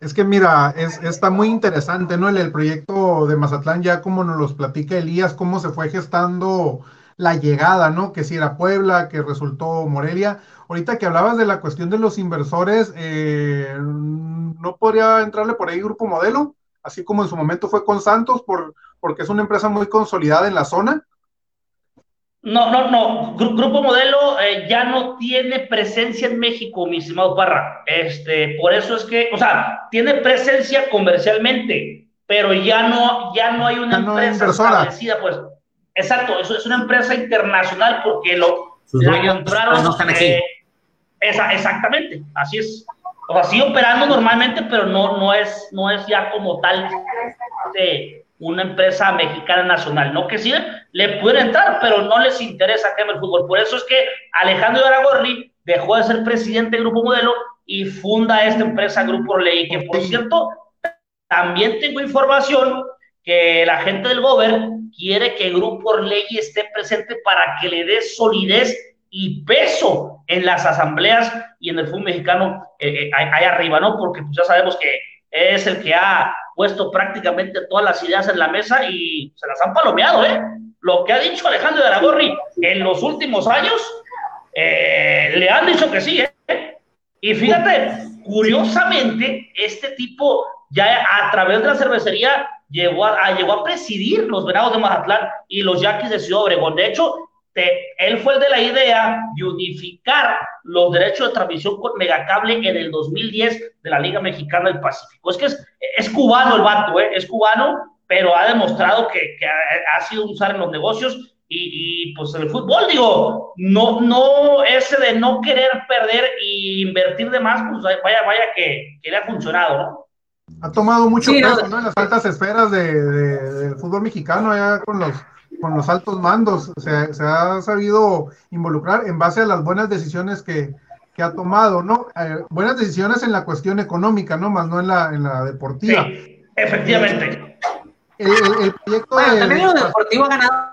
Es 0.00 0.14
que 0.14 0.24
mira, 0.24 0.72
es, 0.76 1.02
está 1.02 1.28
muy 1.28 1.48
interesante, 1.48 2.16
¿no? 2.16 2.28
El, 2.28 2.38
el, 2.38 2.52
proyecto 2.52 3.26
de 3.26 3.36
Mazatlán, 3.36 3.82
ya 3.82 4.00
como 4.00 4.24
nos 4.24 4.38
los 4.38 4.54
platica 4.54 4.96
Elías, 4.96 5.34
cómo 5.34 5.60
se 5.60 5.68
fue 5.68 5.90
gestando 5.90 6.80
la 7.16 7.34
llegada, 7.34 7.90
¿no? 7.90 8.12
Que 8.14 8.24
si 8.24 8.36
era 8.36 8.56
Puebla, 8.56 9.08
que 9.10 9.20
resultó 9.20 9.86
Morelia. 9.86 10.40
Ahorita 10.68 10.96
que 10.96 11.04
hablabas 11.04 11.36
de 11.36 11.44
la 11.44 11.60
cuestión 11.60 11.90
de 11.90 11.98
los 11.98 12.16
inversores, 12.16 12.94
eh, 12.96 13.76
¿no 13.78 14.76
podría 14.78 15.20
entrarle 15.20 15.52
por 15.54 15.68
ahí 15.68 15.80
Grupo 15.80 16.06
Modelo? 16.06 16.54
Así 16.82 17.04
como 17.04 17.22
en 17.22 17.28
su 17.28 17.36
momento 17.36 17.68
fue 17.68 17.84
con 17.84 18.00
Santos, 18.00 18.42
por, 18.42 18.74
porque 19.00 19.22
es 19.22 19.28
una 19.28 19.42
empresa 19.42 19.68
muy 19.68 19.88
consolidada 19.88 20.48
en 20.48 20.54
la 20.54 20.64
zona. 20.64 21.04
No, 22.42 22.70
no, 22.70 22.90
no. 22.90 23.36
Grupo 23.36 23.82
Modelo 23.82 24.40
eh, 24.40 24.66
ya 24.68 24.84
no 24.84 25.16
tiene 25.18 25.60
presencia 25.60 26.28
en 26.28 26.38
México, 26.38 26.86
mi 26.86 26.98
estimado 26.98 27.36
Parra. 27.36 27.82
Este, 27.86 28.56
por 28.60 28.72
eso 28.72 28.96
es 28.96 29.04
que, 29.04 29.28
o 29.32 29.36
sea, 29.36 29.88
tiene 29.90 30.14
presencia 30.14 30.88
comercialmente, 30.88 32.08
pero 32.26 32.54
ya 32.54 32.88
no, 32.88 33.34
ya 33.34 33.52
no 33.52 33.66
hay 33.66 33.78
una 33.78 33.98
empresa 33.98 34.46
establecida, 34.46 35.20
pues. 35.20 35.36
Exacto, 35.94 36.38
eso 36.40 36.56
es 36.56 36.64
una 36.64 36.76
empresa 36.76 37.14
internacional 37.14 38.00
porque 38.02 38.36
lo 38.36 38.80
la 38.92 39.34
compraron. 39.34 39.84
No 39.84 39.90
están 39.90 40.08
aquí. 40.08 40.24
Eh, 40.24 40.42
esa, 41.20 41.52
exactamente, 41.52 42.22
así 42.34 42.58
es. 42.58 42.86
O 43.30 43.32
sea, 43.32 43.44
sigue 43.44 43.62
operando 43.62 44.06
normalmente, 44.06 44.60
pero 44.62 44.86
no, 44.86 45.16
no 45.16 45.32
es, 45.32 45.68
no 45.70 45.88
es 45.88 46.04
ya 46.08 46.32
como 46.32 46.60
tal. 46.60 46.88
Este, 47.66 48.26
una 48.40 48.62
empresa 48.62 49.12
mexicana 49.12 49.62
nacional. 49.62 50.12
No 50.12 50.26
que 50.26 50.38
sí 50.38 50.52
le 50.92 51.20
pueden 51.20 51.46
entrar, 51.46 51.78
pero 51.80 52.02
no 52.02 52.18
les 52.18 52.40
interesa 52.40 52.88
que 52.96 53.02
el 53.02 53.20
fútbol. 53.20 53.46
Por 53.46 53.60
eso 53.60 53.76
es 53.76 53.84
que 53.84 54.04
Alejandro 54.32 54.84
Aragorri 54.84 55.52
dejó 55.64 55.96
de 55.96 56.02
ser 56.02 56.24
presidente 56.24 56.76
del 56.76 56.86
Grupo 56.86 57.04
Modelo 57.04 57.32
y 57.66 57.84
funda 57.84 58.44
esta 58.44 58.62
empresa 58.64 59.04
Grupo 59.04 59.38
Ley, 59.38 59.68
que 59.68 59.82
por 59.82 60.00
cierto, 60.00 60.48
también 61.28 61.78
tengo 61.78 62.00
información 62.00 62.82
que 63.22 63.64
la 63.64 63.78
gente 63.82 64.08
del 64.08 64.22
Gober 64.22 64.58
quiere 64.96 65.36
que 65.36 65.50
Grupo 65.50 65.98
Ley 65.98 66.24
esté 66.30 66.68
presente 66.74 67.16
para 67.22 67.58
que 67.60 67.68
le 67.68 67.84
dé 67.84 68.02
solidez 68.02 68.76
y 69.10 69.44
peso 69.44 70.22
en 70.26 70.46
las 70.46 70.64
asambleas 70.64 71.32
y 71.58 71.70
en 71.70 71.80
el 71.80 71.86
fútbol 71.86 72.04
mexicano 72.04 72.64
eh, 72.78 72.88
eh, 72.88 73.10
ahí 73.14 73.44
arriba, 73.44 73.80
¿no? 73.80 73.96
Porque 73.98 74.22
pues, 74.22 74.36
ya 74.36 74.44
sabemos 74.44 74.76
que 74.76 74.98
es 75.30 75.66
el 75.66 75.82
que 75.82 75.94
ha 75.94 76.34
puesto 76.54 76.90
prácticamente 76.90 77.60
todas 77.68 77.84
las 77.84 78.02
ideas 78.02 78.28
en 78.28 78.38
la 78.38 78.48
mesa 78.48 78.84
y 78.84 79.32
se 79.36 79.46
las 79.46 79.60
han 79.62 79.74
palomeado, 79.74 80.24
¿eh? 80.24 80.40
Lo 80.80 81.04
que 81.04 81.12
ha 81.12 81.18
dicho 81.18 81.46
Alejandro 81.46 81.82
de 81.82 81.88
Aragorri 81.88 82.36
en 82.62 82.80
los 82.80 83.02
últimos 83.02 83.46
años, 83.46 83.80
eh, 84.54 85.32
le 85.36 85.48
han 85.50 85.66
dicho 85.66 85.90
que 85.90 86.00
sí, 86.00 86.20
¿eh? 86.20 86.78
Y 87.20 87.34
fíjate, 87.34 87.92
curiosamente, 88.24 89.52
este 89.54 89.90
tipo 89.90 90.46
ya 90.70 91.04
a 91.22 91.30
través 91.30 91.60
de 91.60 91.66
la 91.66 91.74
cervecería 91.74 92.48
llegó 92.70 93.04
a, 93.04 93.32
llegó 93.32 93.52
a 93.52 93.64
presidir 93.64 94.24
los 94.24 94.46
Venados 94.46 94.72
de 94.72 94.78
Mazatlán 94.78 95.28
y 95.48 95.62
los 95.62 95.80
Yaquis 95.80 96.10
de 96.10 96.20
Ciudad 96.20 96.44
Obregón. 96.44 96.76
De 96.76 96.86
hecho, 96.86 97.29
él 97.54 98.18
fue 98.18 98.34
el 98.34 98.40
de 98.40 98.48
la 98.48 98.60
idea 98.60 99.20
de 99.34 99.44
unificar 99.44 100.38
los 100.64 100.92
derechos 100.92 101.28
de 101.28 101.34
transmisión 101.34 101.80
con 101.80 101.92
Megacable 101.98 102.54
en 102.54 102.64
el 102.64 102.90
2010 102.90 103.72
de 103.82 103.90
la 103.90 103.98
Liga 103.98 104.20
Mexicana 104.20 104.70
del 104.70 104.80
Pacífico. 104.80 105.30
Es 105.30 105.36
que 105.36 105.46
es, 105.46 106.10
cubano 106.10 106.56
el 106.56 106.62
vato, 106.62 106.98
¿eh? 107.00 107.10
es 107.14 107.26
cubano, 107.26 107.98
pero 108.06 108.36
ha 108.36 108.46
demostrado 108.46 109.08
que, 109.08 109.36
ha, 109.96 110.00
sido 110.02 110.26
usar 110.26 110.52
en 110.52 110.60
los 110.60 110.70
negocios 110.70 111.36
y, 111.48 112.14
pues 112.14 112.32
en 112.36 112.42
el 112.42 112.50
fútbol, 112.50 112.84
digo, 112.88 113.54
no, 113.56 114.00
no, 114.00 114.62
ese 114.62 115.00
de 115.00 115.18
no 115.18 115.40
querer 115.40 115.70
perder 115.88 116.24
e 116.40 116.82
invertir 116.82 117.28
de 117.30 117.40
más, 117.40 117.60
pues 117.70 117.82
vaya, 118.04 118.18
vaya 118.24 118.42
que, 118.54 119.00
le 119.02 119.16
ha 119.16 119.26
funcionado, 119.26 119.78
¿no? 119.78 120.06
Ha 120.62 120.70
tomado 120.70 121.08
mucho 121.10 121.32
peso, 121.32 121.66
¿no? 121.68 121.78
En 121.78 121.84
las 121.86 121.96
altas 121.96 122.24
esferas 122.24 122.70
de, 122.70 122.92
del 122.92 123.76
fútbol 123.76 124.02
mexicano, 124.02 124.52
allá 124.52 124.80
con 124.80 125.00
los 125.00 125.12
con 125.60 125.76
los 125.76 125.88
altos 125.88 126.20
mandos, 126.20 126.72
se, 126.76 127.14
se, 127.14 127.22
ha 127.24 127.60
sabido 127.62 128.28
involucrar 128.50 129.06
en 129.06 129.18
base 129.18 129.40
a 129.40 129.46
las 129.46 129.62
buenas 129.62 129.88
decisiones 129.88 130.42
que, 130.42 130.74
que 131.14 131.22
ha 131.22 131.32
tomado, 131.32 131.82
¿no? 131.82 132.08
Eh, 132.16 132.44
buenas 132.48 132.78
decisiones 132.78 133.22
en 133.22 133.32
la 133.32 133.44
cuestión 133.44 133.78
económica, 133.78 134.36
¿no? 134.36 134.50
Más 134.50 134.68
no 134.68 134.80
en 134.80 134.88
la, 134.88 135.10
en 135.12 135.22
la 135.22 135.44
deportiva. 135.44 136.04
Sí, 136.04 136.44
efectivamente. 136.56 137.58
El, 138.18 138.30
el, 138.62 138.74
proyecto 138.84 139.14
bueno, 139.14 139.34
de, 139.34 139.40
también 139.40 139.66
lo 139.66 139.72
deportivo 139.72 140.24
ha 140.24 140.28
ganado 140.28 140.70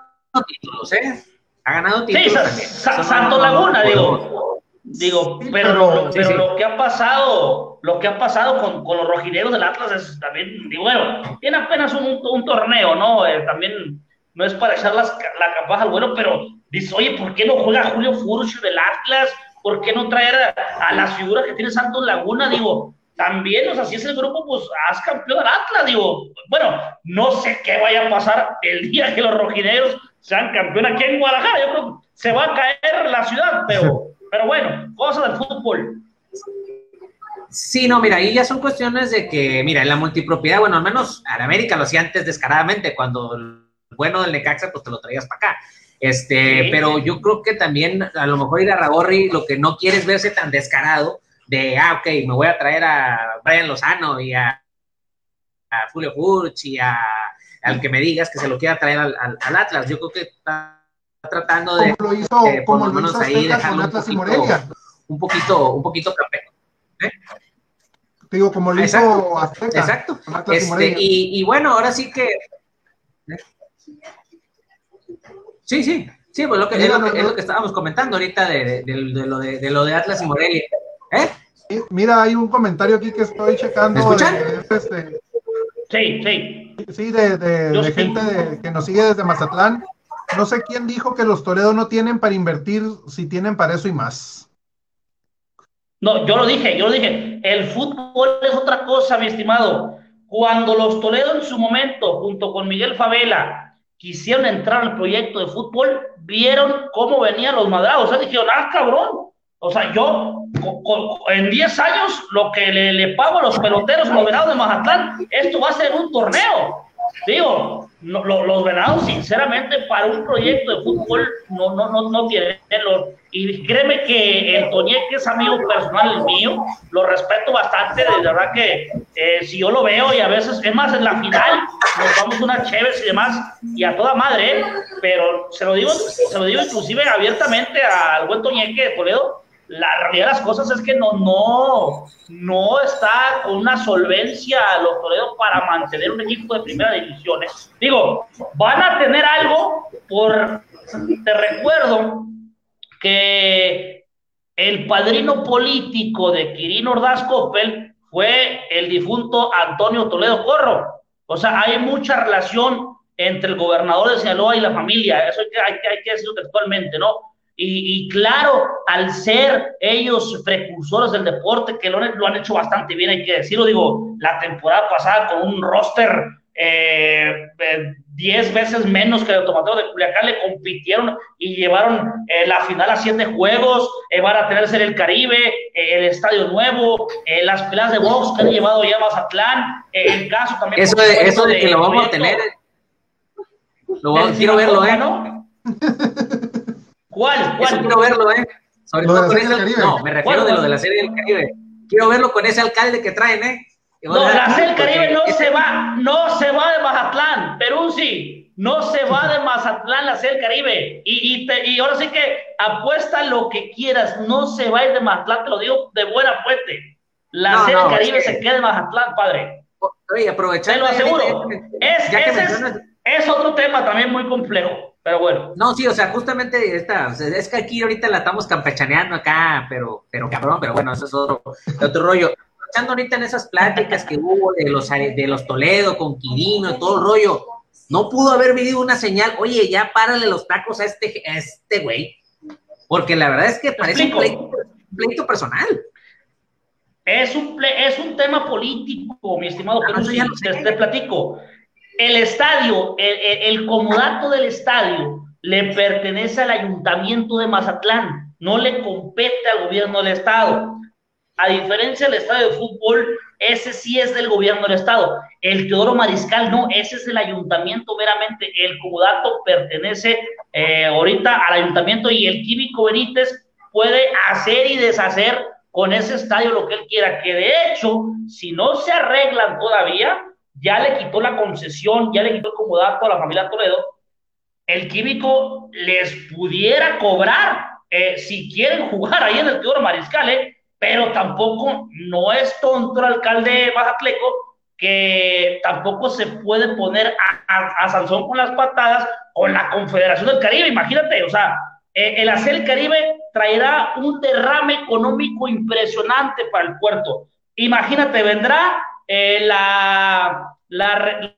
títulos, 0.47 0.93
¿eh? 0.93 1.23
Ha 1.65 1.73
ganado 1.73 2.05
títulos. 2.05 2.47
Sí, 2.49 2.65
Santo 2.65 3.39
Laguna, 3.39 3.83
digo. 3.83 4.61
Digo, 4.89 5.39
pero, 5.51 5.73
lo, 5.73 6.09
pero 6.11 6.37
lo 6.37 6.55
que 6.55 6.63
ha 6.63 6.77
pasado, 6.77 7.79
lo 7.81 7.99
que 7.99 8.07
ha 8.07 8.17
pasado 8.17 8.61
con, 8.61 8.85
con, 8.85 8.95
los 8.95 9.07
rojineros 9.09 9.51
del 9.51 9.61
Atlas 9.61 9.91
es 9.91 10.17
también, 10.17 10.69
digo, 10.69 10.83
bueno, 10.83 11.37
tiene 11.41 11.57
apenas 11.57 11.93
un, 11.93 12.19
un 12.23 12.45
torneo, 12.45 12.95
¿no? 12.95 13.25
Eh, 13.25 13.41
también 13.41 14.01
no 14.37 14.45
es 14.45 14.53
para 14.53 14.75
echar 14.75 14.93
las, 14.93 15.17
la 15.39 15.53
campaja 15.59 15.83
al 15.83 15.89
bueno, 15.89 16.13
pero 16.13 16.45
dice, 16.69 16.93
oye, 16.95 17.17
¿por 17.17 17.33
qué 17.33 17.45
no 17.45 17.55
juega 17.57 17.85
Julio 17.85 18.13
Furcio 18.13 18.61
del 18.61 18.77
Atlas? 18.77 19.33
¿Por 19.63 19.81
qué 19.81 19.93
no 19.93 20.09
traer 20.09 20.35
a, 20.35 20.93
las 20.93 21.17
figuras 21.17 21.43
que 21.43 21.53
tiene 21.53 21.71
Santos 21.71 22.05
Laguna? 22.05 22.47
Digo, 22.47 22.93
también, 23.15 23.67
o 23.67 23.73
sea, 23.73 23.83
si 23.83 23.95
es 23.95 24.05
el 24.05 24.15
grupo, 24.15 24.45
pues 24.45 24.61
haz 24.87 25.01
campeón 25.01 25.39
al 25.39 25.47
Atlas, 25.47 25.87
digo, 25.87 26.27
bueno, 26.49 26.79
no 27.05 27.31
sé 27.31 27.59
qué 27.63 27.79
vaya 27.81 28.05
a 28.05 28.09
pasar 28.11 28.57
el 28.61 28.91
día 28.91 29.15
que 29.15 29.23
los 29.23 29.33
rojineros 29.33 29.97
sean 30.19 30.53
campeón 30.53 30.85
aquí 30.85 31.03
en 31.03 31.19
Guadalajara, 31.19 31.59
yo 31.59 31.71
creo 31.71 32.01
que 32.01 32.07
se 32.13 32.31
va 32.31 32.43
a 32.43 32.53
caer 32.53 33.09
la 33.09 33.23
ciudad, 33.23 33.63
pero, 33.67 34.09
pero 34.31 34.45
bueno, 34.45 34.93
cosas 34.95 35.29
del 35.29 35.37
fútbol. 35.37 35.95
Sí, 37.49 37.87
no, 37.87 37.99
mira, 37.99 38.17
ahí 38.17 38.35
ya 38.35 38.45
son 38.45 38.59
cuestiones 38.59 39.09
de 39.09 39.27
que, 39.29 39.63
mira, 39.63 39.81
en 39.81 39.89
la 39.89 39.95
multipropiedad, 39.95 40.59
bueno, 40.59 40.77
al 40.77 40.83
menos 40.83 41.23
en 41.35 41.41
América 41.41 41.75
lo 41.75 41.83
hacía 41.83 42.01
antes 42.01 42.23
descaradamente, 42.23 42.93
cuando 42.93 43.65
bueno 43.97 44.21
del 44.21 44.31
Necaxa, 44.31 44.71
pues 44.71 44.83
te 44.83 44.91
lo 44.91 44.99
traías 44.99 45.27
para 45.27 45.37
acá. 45.37 45.57
Este, 45.99 46.69
pero 46.71 46.99
yo 46.99 47.19
creo 47.21 47.41
que 47.41 47.55
también 47.55 48.03
a 48.03 48.27
lo 48.27 48.37
mejor 48.37 48.61
ir 48.61 48.71
a 48.71 48.77
Ragorri 48.77 49.29
lo 49.29 49.45
que 49.45 49.57
no 49.57 49.77
quiere 49.77 49.97
es 49.97 50.05
verse 50.05 50.29
tan 50.29 50.51
descarado 50.51 51.21
de, 51.47 51.77
ah, 51.77 51.99
ok, 51.99 52.05
me 52.27 52.33
voy 52.33 52.47
a 52.47 52.57
traer 52.57 52.83
a 52.83 53.41
Brian 53.43 53.67
Lozano 53.67 54.19
y 54.19 54.33
a, 54.33 54.61
a 55.71 55.89
Julio 55.91 56.13
Furch 56.13 56.65
y 56.65 56.77
a, 56.77 56.97
al 57.63 57.81
que 57.81 57.89
me 57.89 57.99
digas 57.99 58.29
que 58.31 58.39
se 58.39 58.47
lo 58.47 58.57
quiera 58.57 58.77
traer 58.77 58.99
al, 58.99 59.15
al, 59.19 59.55
Atlas. 59.55 59.89
Yo 59.89 59.97
creo 59.97 60.09
que 60.11 60.21
está 60.21 60.85
tratando 61.29 61.77
de, 61.77 61.95
como 61.95 62.11
lo 62.11 62.19
hizo, 62.19 62.45
como 62.65 62.87
lo 62.87 63.07
hizo 63.07 63.19
ahí 63.19 63.47
dejarlo 63.47 63.85
un, 63.85 63.91
poquito, 63.91 64.63
un 65.07 65.19
poquito, 65.19 65.73
un 65.73 65.83
poquito, 65.83 66.15
¿eh? 67.01 67.09
Digo, 68.29 68.51
como 68.51 68.73
lo 68.73 68.83
hizo 68.83 69.37
Azteca. 69.37 69.79
Exacto. 69.79 70.19
Este, 70.51 70.95
y, 70.99 71.39
y, 71.39 71.43
bueno, 71.43 71.73
ahora 71.73 71.91
sí 71.93 72.11
que 72.11 72.27
Sí, 75.67 75.83
sí, 75.83 76.09
sí, 76.31 76.47
pues 76.47 76.61
lo 76.61 76.69
que, 76.69 76.75
es, 76.77 76.89
lo 76.89 77.11
que, 77.11 77.19
es, 77.19 77.25
lo 77.25 77.35
que, 77.35 77.41
estábamos 77.41 77.73
comentando 77.73 78.15
ahorita 78.15 78.47
de, 78.47 78.83
de, 78.83 78.95
lo, 78.95 79.39
de, 79.39 79.69
lo 79.69 79.83
de 79.83 79.93
Atlas 79.93 80.21
y 80.21 80.25
Morelia. 80.25 80.63
¿Eh? 81.11 81.29
Mira, 81.89 82.23
hay 82.23 82.35
un 82.35 82.47
comentario 82.47 82.95
aquí 82.95 83.11
que 83.11 83.23
estoy 83.23 83.57
checando. 83.57 83.99
¿Me 83.99 83.99
escuchan? 83.99 84.35
Este, 84.69 85.19
sí, 85.89 86.23
sí. 86.23 86.75
Sí, 86.89 87.11
de, 87.11 87.91
gente 87.93 88.21
que 88.63 88.71
nos 88.71 88.85
sigue 88.85 89.03
desde 89.03 89.25
Mazatlán. 89.25 89.83
No 90.37 90.45
sé 90.45 90.61
quién 90.61 90.87
dijo 90.87 91.13
que 91.13 91.25
los 91.25 91.43
Toledo 91.43 91.73
no 91.73 91.87
tienen 91.87 92.19
para 92.19 92.33
invertir, 92.33 92.83
si 93.09 93.27
tienen 93.27 93.57
para 93.57 93.73
eso 93.73 93.89
y 93.89 93.93
más. 93.93 94.49
No, 95.99 96.25
yo 96.25 96.37
lo 96.37 96.45
dije, 96.45 96.77
yo 96.77 96.87
lo 96.87 96.93
dije. 96.93 97.41
El 97.43 97.65
fútbol 97.65 98.29
es 98.41 98.55
otra 98.55 98.85
cosa, 98.85 99.17
mi 99.17 99.27
estimado. 99.27 99.97
Cuando 100.27 100.75
los 100.75 101.01
Toledo 101.01 101.35
en 101.35 101.41
su 101.41 101.59
momento, 101.59 102.21
junto 102.21 102.53
con 102.53 102.69
Miguel 102.69 102.95
Favela, 102.95 103.66
quisieron 103.97 104.45
entrar 104.45 104.83
al 104.83 104.95
proyecto 104.95 105.39
de 105.39 105.47
fútbol, 105.47 106.01
vieron 106.19 106.87
cómo 106.93 107.19
venían 107.19 107.55
los 107.55 107.69
madrados, 107.69 108.05
o 108.05 108.07
sea, 108.07 108.19
dijeron, 108.19 108.47
ah, 108.53 108.69
cabrón, 108.71 109.07
o 109.59 109.71
sea, 109.71 109.91
yo 109.91 110.43
en 111.29 111.49
10 111.49 111.79
años 111.79 112.23
lo 112.31 112.51
que 112.51 112.67
le, 112.71 112.93
le 112.93 113.15
pago 113.15 113.39
a 113.39 113.43
los 113.43 113.59
peloteros, 113.59 114.09
los 114.09 114.25
venados 114.25 114.49
de 114.49 114.55
Mazatlán, 114.55 115.27
esto 115.31 115.59
va 115.59 115.69
a 115.69 115.73
ser 115.73 115.93
un 115.95 116.11
torneo. 116.11 116.85
Digo, 117.25 117.86
los 118.01 118.63
venados, 118.63 119.05
sinceramente, 119.05 119.79
para 119.89 120.05
un 120.05 120.23
proyecto 120.25 120.77
de 120.77 120.83
fútbol 120.83 121.27
no, 121.49 121.75
no, 121.75 121.89
no, 121.89 122.09
no 122.09 122.27
tienen. 122.27 122.57
y 123.31 123.65
créeme 123.65 124.03
que 124.03 124.57
el 124.57 124.69
Toñé, 124.69 124.97
es 125.11 125.25
amigo 125.25 125.57
personal 125.67 126.23
mío, 126.25 126.63
lo 126.91 127.05
respeto 127.07 127.53
bastante. 127.53 128.03
De 128.03 128.21
verdad 128.21 128.51
que 128.53 128.91
eh, 129.15 129.45
si 129.45 129.59
yo 129.59 129.71
lo 129.71 129.83
veo 129.83 130.13
y 130.13 130.19
a 130.19 130.27
veces, 130.27 130.61
es 130.63 130.75
más, 130.75 130.93
en 130.93 131.03
la 131.03 131.19
final 131.19 131.59
nos 131.97 132.15
vamos 132.17 132.41
unas 132.41 132.69
chéves 132.69 133.01
y 133.03 133.07
demás, 133.07 133.57
y 133.75 133.83
a 133.83 133.97
toda 133.97 134.13
madre, 134.13 134.63
pero 135.01 135.47
se 135.51 135.65
lo 135.65 135.73
digo, 135.73 135.89
se 135.89 136.37
lo 136.37 136.45
digo 136.45 136.61
inclusive 136.61 137.03
abiertamente 137.03 137.81
al 137.81 138.27
buen 138.27 138.43
Toñeque 138.43 138.89
de 138.89 138.95
Toledo 138.95 139.46
la 139.67 139.97
realidad 139.99 140.27
de 140.27 140.31
las 140.33 140.41
cosas 140.41 140.71
es 140.71 140.81
que 140.81 140.95
no, 140.95 141.13
no, 141.13 142.05
no 142.29 142.81
está 142.81 143.41
con 143.43 143.57
una 143.57 143.83
solvencia 143.83 144.59
los 144.81 145.01
Toledo 145.01 145.35
para 145.37 145.65
mantener 145.65 146.11
un 146.11 146.21
equipo 146.21 146.53
de 146.53 146.63
primera 146.63 146.93
división. 146.93 147.43
¿eh? 147.43 147.47
Digo, 147.79 148.27
van 148.55 148.81
a 148.81 148.99
tener 148.99 149.25
algo 149.25 149.89
por, 150.07 150.61
te 151.23 151.33
recuerdo 151.33 152.23
que 153.01 154.05
el 154.55 154.87
padrino 154.87 155.43
político 155.43 156.31
de 156.31 156.53
Quirino 156.53 156.93
Ordaz 156.93 157.23
Coppel 157.23 157.93
fue 158.09 158.61
el 158.71 158.89
difunto 158.89 159.53
Antonio 159.53 160.07
Toledo 160.07 160.45
Corro. 160.45 160.87
O 161.27 161.37
sea, 161.37 161.61
hay 161.61 161.77
mucha 161.77 162.23
relación 162.23 162.95
entre 163.17 163.51
el 163.51 163.57
gobernador 163.57 164.11
de 164.11 164.19
Sinaloa 164.19 164.55
y 164.55 164.61
la 164.61 164.71
familia. 164.71 165.27
Eso 165.27 165.41
hay 165.41 165.49
que, 165.49 165.59
hay 165.59 165.79
que, 165.81 165.87
hay 165.87 166.03
que 166.03 166.11
decirlo 166.11 166.35
textualmente, 166.35 166.97
¿no? 166.97 167.26
Y, 167.59 168.07
claro, 168.09 168.67
al 168.85 169.11
ser 169.11 169.77
ellos 169.79 170.43
precursores 170.45 171.11
del 171.11 171.25
deporte, 171.25 171.79
que 171.79 171.89
lo, 171.89 171.97
han 171.97 172.35
hecho 172.35 172.53
bastante 172.53 172.93
bien, 172.93 173.09
hay 173.09 173.25
que 173.25 173.37
decirlo, 173.37 173.65
digo, 173.65 174.15
la 174.19 174.37
temporada 174.39 174.87
pasada 174.87 175.27
con 175.27 175.55
un 175.55 175.61
roster 175.63 176.23
10 176.55 176.59
eh, 176.59 178.51
veces 178.53 178.85
menos 178.85 179.23
que 179.23 179.31
el 179.31 179.45
Tomatero 179.45 179.75
de 179.75 179.91
Culiacán, 179.91 180.27
le 180.27 180.39
compitieron 180.41 181.17
y 181.39 181.55
llevaron 181.55 182.13
eh, 182.27 182.45
la 182.45 182.61
final 182.61 182.91
a 182.91 182.95
siete 182.95 183.25
juegos, 183.25 183.89
eh, 184.11 184.21
van 184.21 184.37
a 184.37 184.47
tener 184.47 184.81
el 184.81 184.93
Caribe, 184.93 185.53
el 185.73 186.05
Estadio 186.05 186.49
Nuevo, 186.49 187.07
las 187.43 187.63
peleas 187.63 187.91
de 187.91 187.99
box 187.99 188.37
que 188.37 188.43
han 188.43 188.51
llevado 188.51 188.83
ya 188.83 188.97
a 188.97 188.99
Mazatlán, 188.99 189.83
el 189.93 190.29
caso 190.29 190.57
también... 190.59 190.83
Eso, 190.83 190.95
de, 190.95 191.21
eso 191.27 191.45
de 191.45 191.59
que 191.59 191.69
lo 191.69 191.79
vamos 191.79 192.05
a 192.05 192.09
tener... 192.11 192.37
Lo, 194.03 194.31
quiero 194.37 194.55
verlo, 194.55 194.85
¿eh? 194.85 194.97
¿no? 194.97 195.47
¿Cuál? 197.17 197.57
¿Cuál? 197.57 197.79
quiero 197.79 197.99
verlo, 197.99 198.31
¿eh? 198.31 198.47
Sobre 198.85 199.07
todo 199.07 199.27
con 199.27 199.37
ese, 199.37 199.79
no, 199.79 199.99
me 199.99 200.13
refiero 200.13 200.45
de 200.45 200.53
lo 200.53 200.61
de 200.61 200.69
la 200.69 200.77
serie 200.77 201.01
del 201.01 201.15
Caribe. 201.15 201.51
Quiero 201.89 202.09
verlo 202.09 202.31
con 202.31 202.45
ese 202.45 202.61
alcalde 202.61 203.01
que 203.01 203.11
traen, 203.11 203.43
¿eh? 203.43 203.67
No, 204.03 204.29
la 204.29 204.55
del 204.55 204.75
Caribe 204.75 205.11
no 205.11 205.25
se 205.33 205.49
va, 205.49 205.95
no 205.97 206.29
se 206.37 206.51
va 206.51 206.73
de 206.73 206.83
Mazatlán, 206.83 207.57
Perú 207.57 207.91
sí, 207.91 208.53
no 208.55 208.83
se 208.83 209.03
va 209.05 209.33
de 209.33 209.39
Mazatlán 209.43 210.05
la 210.05 210.15
del 210.15 210.39
Caribe. 210.39 211.01
Y, 211.03 211.47
y, 211.65 211.79
ahora 211.79 211.95
sí 211.95 212.07
que 212.07 212.37
apuesta 212.59 213.23
lo 213.23 213.49
que 213.49 213.71
quieras, 213.71 214.21
no 214.21 214.45
se 214.45 214.69
va 214.69 214.79
a 214.79 214.85
ir 214.85 214.93
de 214.93 215.01
Mazatlán, 215.01 215.43
te 215.43 215.49
lo 215.49 215.57
digo 215.57 215.91
de 215.93 216.05
buena 216.05 216.43
fuente. 216.43 216.99
La 217.31 217.53
no, 217.53 217.65
del 217.65 217.97
Caribe 217.97 218.21
se 218.21 218.39
queda 218.39 218.57
en 218.57 218.61
Mazatlán, 218.61 219.15
padre. 219.15 219.63
Oye, 220.13 220.29
aprovechando. 220.29 220.85
Te 220.85 220.91
lo 220.91 220.95
aseguro. 220.95 221.49
es, 221.81 222.13
es 223.03 223.27
otro 223.27 223.55
tema 223.55 223.83
también 223.83 224.11
muy 224.11 224.29
complejo. 224.29 224.86
Pero 225.07 225.19
bueno. 225.19 225.53
No, 225.55 225.73
sí, 225.73 225.87
o 225.87 225.93
sea, 225.93 226.09
justamente 226.09 226.75
esta, 226.75 227.15
es 227.17 227.47
que 227.47 227.55
aquí 227.55 227.81
ahorita 227.81 228.09
la 228.09 228.17
estamos 228.17 228.45
campechaneando 228.45 229.15
acá, 229.15 229.65
pero, 229.69 230.03
pero 230.11 230.29
cabrón, 230.29 230.57
pero 230.59 230.73
bueno, 230.73 230.91
eso 230.91 231.05
es 231.05 231.13
otro, 231.13 231.41
otro 231.81 232.05
rollo. 232.05 232.33
Echando 232.73 232.91
ahorita 232.91 233.15
en 233.15 233.23
esas 233.23 233.47
pláticas 233.47 234.03
que 234.03 234.17
hubo 234.17 234.51
de 234.51 234.69
los, 234.69 234.89
de 234.89 235.23
los 235.25 235.47
Toledo 235.47 235.97
con 235.97 236.19
Quirino 236.19 236.71
y 236.71 236.77
todo 236.77 236.97
el 236.97 237.05
rollo, 237.05 237.45
no 237.87 238.09
pudo 238.09 238.33
haber 238.33 238.53
vivido 238.53 238.81
una 238.81 238.97
señal, 238.97 239.31
oye, 239.39 239.69
ya 239.69 239.91
párale 239.93 240.27
los 240.27 240.45
tacos 240.45 240.81
a 240.81 240.83
este, 240.83 241.23
a 241.25 241.37
este 241.37 241.79
güey. 241.79 242.17
Porque 242.89 243.15
la 243.15 243.29
verdad 243.29 243.45
es 243.45 243.59
que 243.59 243.71
parece 243.71 244.11
un 244.13 244.51
pleito, 244.93 245.25
personal. 245.25 245.85
Es 247.05 247.33
un, 247.33 247.63
es 247.63 247.97
un 247.97 248.17
tema 248.17 248.45
político, 248.45 249.39
mi 249.39 249.47
estimado, 249.47 249.79
pero 249.87 249.99
ah, 249.99 250.25
te, 250.43 250.53
te 250.63 250.73
platico 250.73 251.39
el 251.97 252.15
estadio, 252.15 252.95
el, 252.97 253.65
comodato 253.65 254.29
del 254.29 254.45
estadio 254.45 255.23
le 255.41 255.73
pertenece 255.73 256.41
al 256.41 256.51
ayuntamiento 256.51 257.37
de 257.37 257.47
Mazatlán, 257.47 258.35
no 258.39 258.57
le 258.57 258.81
compete 258.81 259.49
al 259.51 259.65
gobierno 259.65 260.03
del 260.03 260.13
estado. 260.13 260.75
A 261.39 261.49
diferencia 261.49 262.07
del 262.07 262.19
estadio 262.19 262.49
de 262.49 262.55
fútbol, 262.55 263.17
ese 263.39 263.71
sí 263.71 263.99
es 263.99 264.13
del 264.15 264.29
gobierno 264.29 264.63
del 264.63 264.73
estado. 264.73 265.19
El 265.41 265.67
Teodoro 265.67 265.93
Mariscal 265.93 266.49
no, 266.49 266.67
ese 266.73 266.95
es 266.95 267.07
el 267.07 267.17
ayuntamiento 267.17 267.95
meramente. 267.95 268.51
El 268.57 268.79
comodato 268.79 269.41
pertenece 269.45 270.19
eh, 270.53 270.85
ahorita 270.85 271.35
al 271.47 271.61
ayuntamiento 271.61 272.09
y 272.09 272.25
el 272.25 272.41
Químico 272.41 272.85
Benítez 272.85 273.47
puede 273.71 274.01
hacer 274.29 274.71
y 274.71 274.77
deshacer 274.77 275.45
con 275.69 275.93
ese 275.93 276.15
estadio 276.15 276.51
lo 276.51 276.67
que 276.67 276.73
él 276.73 276.87
quiera, 276.89 277.21
que 277.21 277.35
de 277.35 277.51
hecho, 277.71 278.05
si 278.27 278.51
no 278.51 278.75
se 278.77 278.91
arreglan 278.91 279.59
todavía, 279.59 280.26
ya 280.59 280.79
le 280.79 280.97
quitó 280.97 281.21
la 281.21 281.35
concesión, 281.35 282.11
ya 282.13 282.23
le 282.23 282.33
quitó 282.33 282.49
el 282.49 282.55
comodato 282.55 283.05
a 283.05 283.09
la 283.09 283.17
familia 283.17 283.49
Toledo, 283.49 283.85
el 284.65 284.87
químico 284.87 285.69
les 285.71 286.13
pudiera 286.35 286.97
cobrar 286.99 287.69
eh, 287.89 288.17
si 288.17 288.51
quieren 288.51 288.89
jugar 288.89 289.23
ahí 289.23 289.39
en 289.39 289.47
el 289.47 289.61
Teodoro 289.61 289.81
Mariscal, 289.81 290.29
eh, 290.29 290.57
pero 290.77 291.11
tampoco 291.11 291.87
no 291.91 292.31
es 292.31 292.59
tonto 292.59 292.99
el 292.99 293.13
alcalde 293.13 293.71
Bajatleco 293.73 294.47
que 294.77 295.59
tampoco 295.63 296.09
se 296.09 296.27
puede 296.27 296.75
poner 296.75 297.15
a, 297.47 297.85
a, 297.85 298.05
con 298.05 298.37
las 298.37 298.51
patadas 298.51 299.09
con 299.33 299.51
la 299.51 299.69
Confederación 299.69 300.27
del 300.27 300.39
Caribe, 300.39 300.67
imagínate, 300.67 301.23
o 301.23 301.29
sea, 301.29 301.57
eh, 301.93 302.15
el 302.17 302.29
hacer 302.29 302.55
el 302.55 302.63
Caribe 302.63 303.17
traerá 303.33 303.93
un 303.97 304.21
derrame 304.21 304.75
económico 304.83 305.47
impresionante 305.47 306.45
para 306.51 306.69
el 306.69 306.77
puerto. 306.79 307.27
Imagínate, 307.55 308.21
vendrá 308.21 308.83
eh, 309.07 309.39
la, 309.41 310.55
la, 310.69 311.33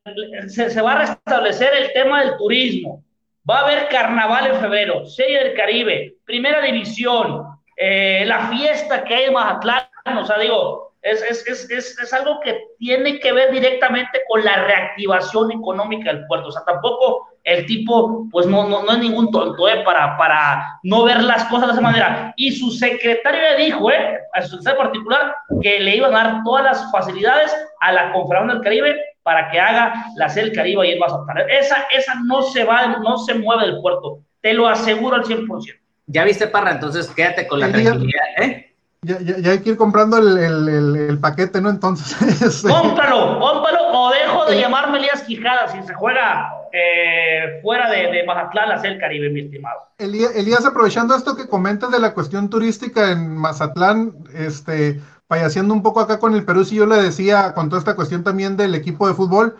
se, 0.47 0.82
va 0.82 0.93
a 0.93 0.99
restablecer 0.99 1.74
el 1.76 1.93
tema 1.93 2.24
del 2.24 2.38
turismo. 2.38 3.03
Va 3.49 3.59
a 3.59 3.63
haber 3.63 3.88
carnaval 3.89 4.47
en 4.47 4.59
febrero, 4.59 5.05
Serie 5.05 5.43
del 5.43 5.55
Caribe, 5.55 6.15
Primera 6.26 6.61
División, 6.61 7.45
eh, 7.78 8.24
la 8.26 8.47
fiesta 8.49 9.03
que 9.03 9.15
hay 9.15 9.26
en 9.26 9.34
Mazatlán. 9.34 9.88
O 10.17 10.26
sea, 10.26 10.38
digo, 10.39 10.89
es, 11.02 11.22
es, 11.24 11.70
es, 11.70 11.97
es, 11.97 12.14
algo 12.14 12.39
que 12.41 12.60
tiene 12.78 13.20
que 13.20 13.32
ver 13.32 13.52
directamente 13.52 14.22
con 14.28 14.43
la 14.43 14.64
reactivación 14.66 15.52
económica 15.52 16.12
del 16.12 16.26
puerto. 16.28 16.50
O 16.50 16.52
sea, 16.52 16.64
tampoco 16.66 17.28
el 17.43 17.66
tipo, 17.66 18.28
pues 18.32 18.45
no, 18.45 18.68
no, 18.68 18.84
no 18.84 18.91
es 18.91 19.00
ningún 19.00 19.32
tonto, 19.32 19.68
¿eh? 19.70 19.82
Para, 19.86 20.18
para 20.18 20.80
no 20.84 21.04
ver 21.04 21.24
las 21.24 21.45
cosas 21.45 21.68
de 21.68 21.74
esa 21.74 21.82
manera. 21.82 22.34
Y 22.36 22.52
su 22.52 22.70
secretario 22.72 23.41
le 23.41 23.64
dijo, 23.64 23.91
¿eh? 23.91 24.20
A 24.34 24.41
su 24.41 24.58
secretario 24.58 24.80
particular, 24.80 25.36
que 25.62 25.80
le 25.80 25.95
iban 25.95 26.16
a 26.16 26.24
dar 26.24 26.43
todas 26.43 26.64
las 26.66 26.91
facilidades 26.91 27.56
a 27.80 27.91
la 27.93 28.12
Confederación 28.12 28.50
del 28.50 28.62
Caribe 28.62 29.02
para 29.24 29.50
que 29.52 29.60
haga 29.60 30.06
la 30.16 30.28
sede 30.28 30.45
del 30.45 30.56
Caribe 30.56 30.88
y 30.88 30.91
el 30.91 31.00
Mazatlán. 31.00 31.50
Esa, 31.50 31.88
esa 31.95 32.16
no 32.26 32.41
se 32.41 32.64
va, 32.64 32.88
no 32.88 33.18
se 33.18 33.36
mueve 33.36 33.68
del 33.68 33.82
puerto. 33.82 34.20
Te 34.41 34.54
lo 34.54 34.68
aseguro 34.68 35.16
al 35.16 35.24
100%. 35.24 35.80
Ya 36.08 36.24
viste, 36.24 36.47
Parra, 36.47 36.72
entonces 36.72 37.08
quédate 37.10 37.47
con 37.47 37.60
la 37.60 37.72
tranquilidad, 37.72 38.24
¿eh? 38.41 38.68
Ya, 39.02 39.18
ya, 39.22 39.52
hay 39.52 39.60
que 39.60 39.70
ir 39.72 39.78
comprando 39.78 40.18
el, 40.18 40.38
el, 40.38 40.95
el, 40.97 41.20
paquete, 41.20 41.62
¿no? 41.62 41.70
Entonces. 41.70 42.18
Este, 42.41 42.68
cómpralo, 42.68 43.39
cómpralo 43.39 43.80
o 43.93 44.12
dejo 44.12 44.45
de 44.45 44.60
llamarme 44.60 44.97
Elías 44.97 45.24
Quijada 45.24 45.70
si 45.70 45.82
se 45.84 45.93
juega 45.93 46.52
eh, 46.74 47.60
fuera 47.62 47.89
de, 47.89 48.12
de 48.12 48.26
Mazatlán 48.26 48.72
hacia 48.72 48.89
el 48.89 49.00
Caribe, 49.00 49.30
mi 49.30 49.41
estimado. 49.41 49.80
Elías, 49.97 50.66
aprovechando 50.66 51.16
esto 51.16 51.38
que 51.38 51.47
comentas 51.47 51.91
de 51.91 52.00
la 52.00 52.14
cuestión 52.14 52.50
turística 52.50 53.12
en 53.12 53.38
Mazatlán, 53.38 54.16
este, 54.34 55.00
payaseando 55.28 55.74
un 55.74 55.82
poco 55.82 56.02
acá 56.02 56.20
con 56.20 56.36
el 56.36 56.43
Perú, 56.43 56.66
si 56.66 56.76
yo 56.76 56.86
le 56.86 57.02
decía 57.02 57.54
con 57.54 57.70
toda 57.70 57.80
esta 57.80 57.95
cuestión 57.95 58.24
también 58.26 58.58
del 58.58 58.76
equipo 58.76 59.08
de 59.08 59.14
fútbol, 59.14 59.56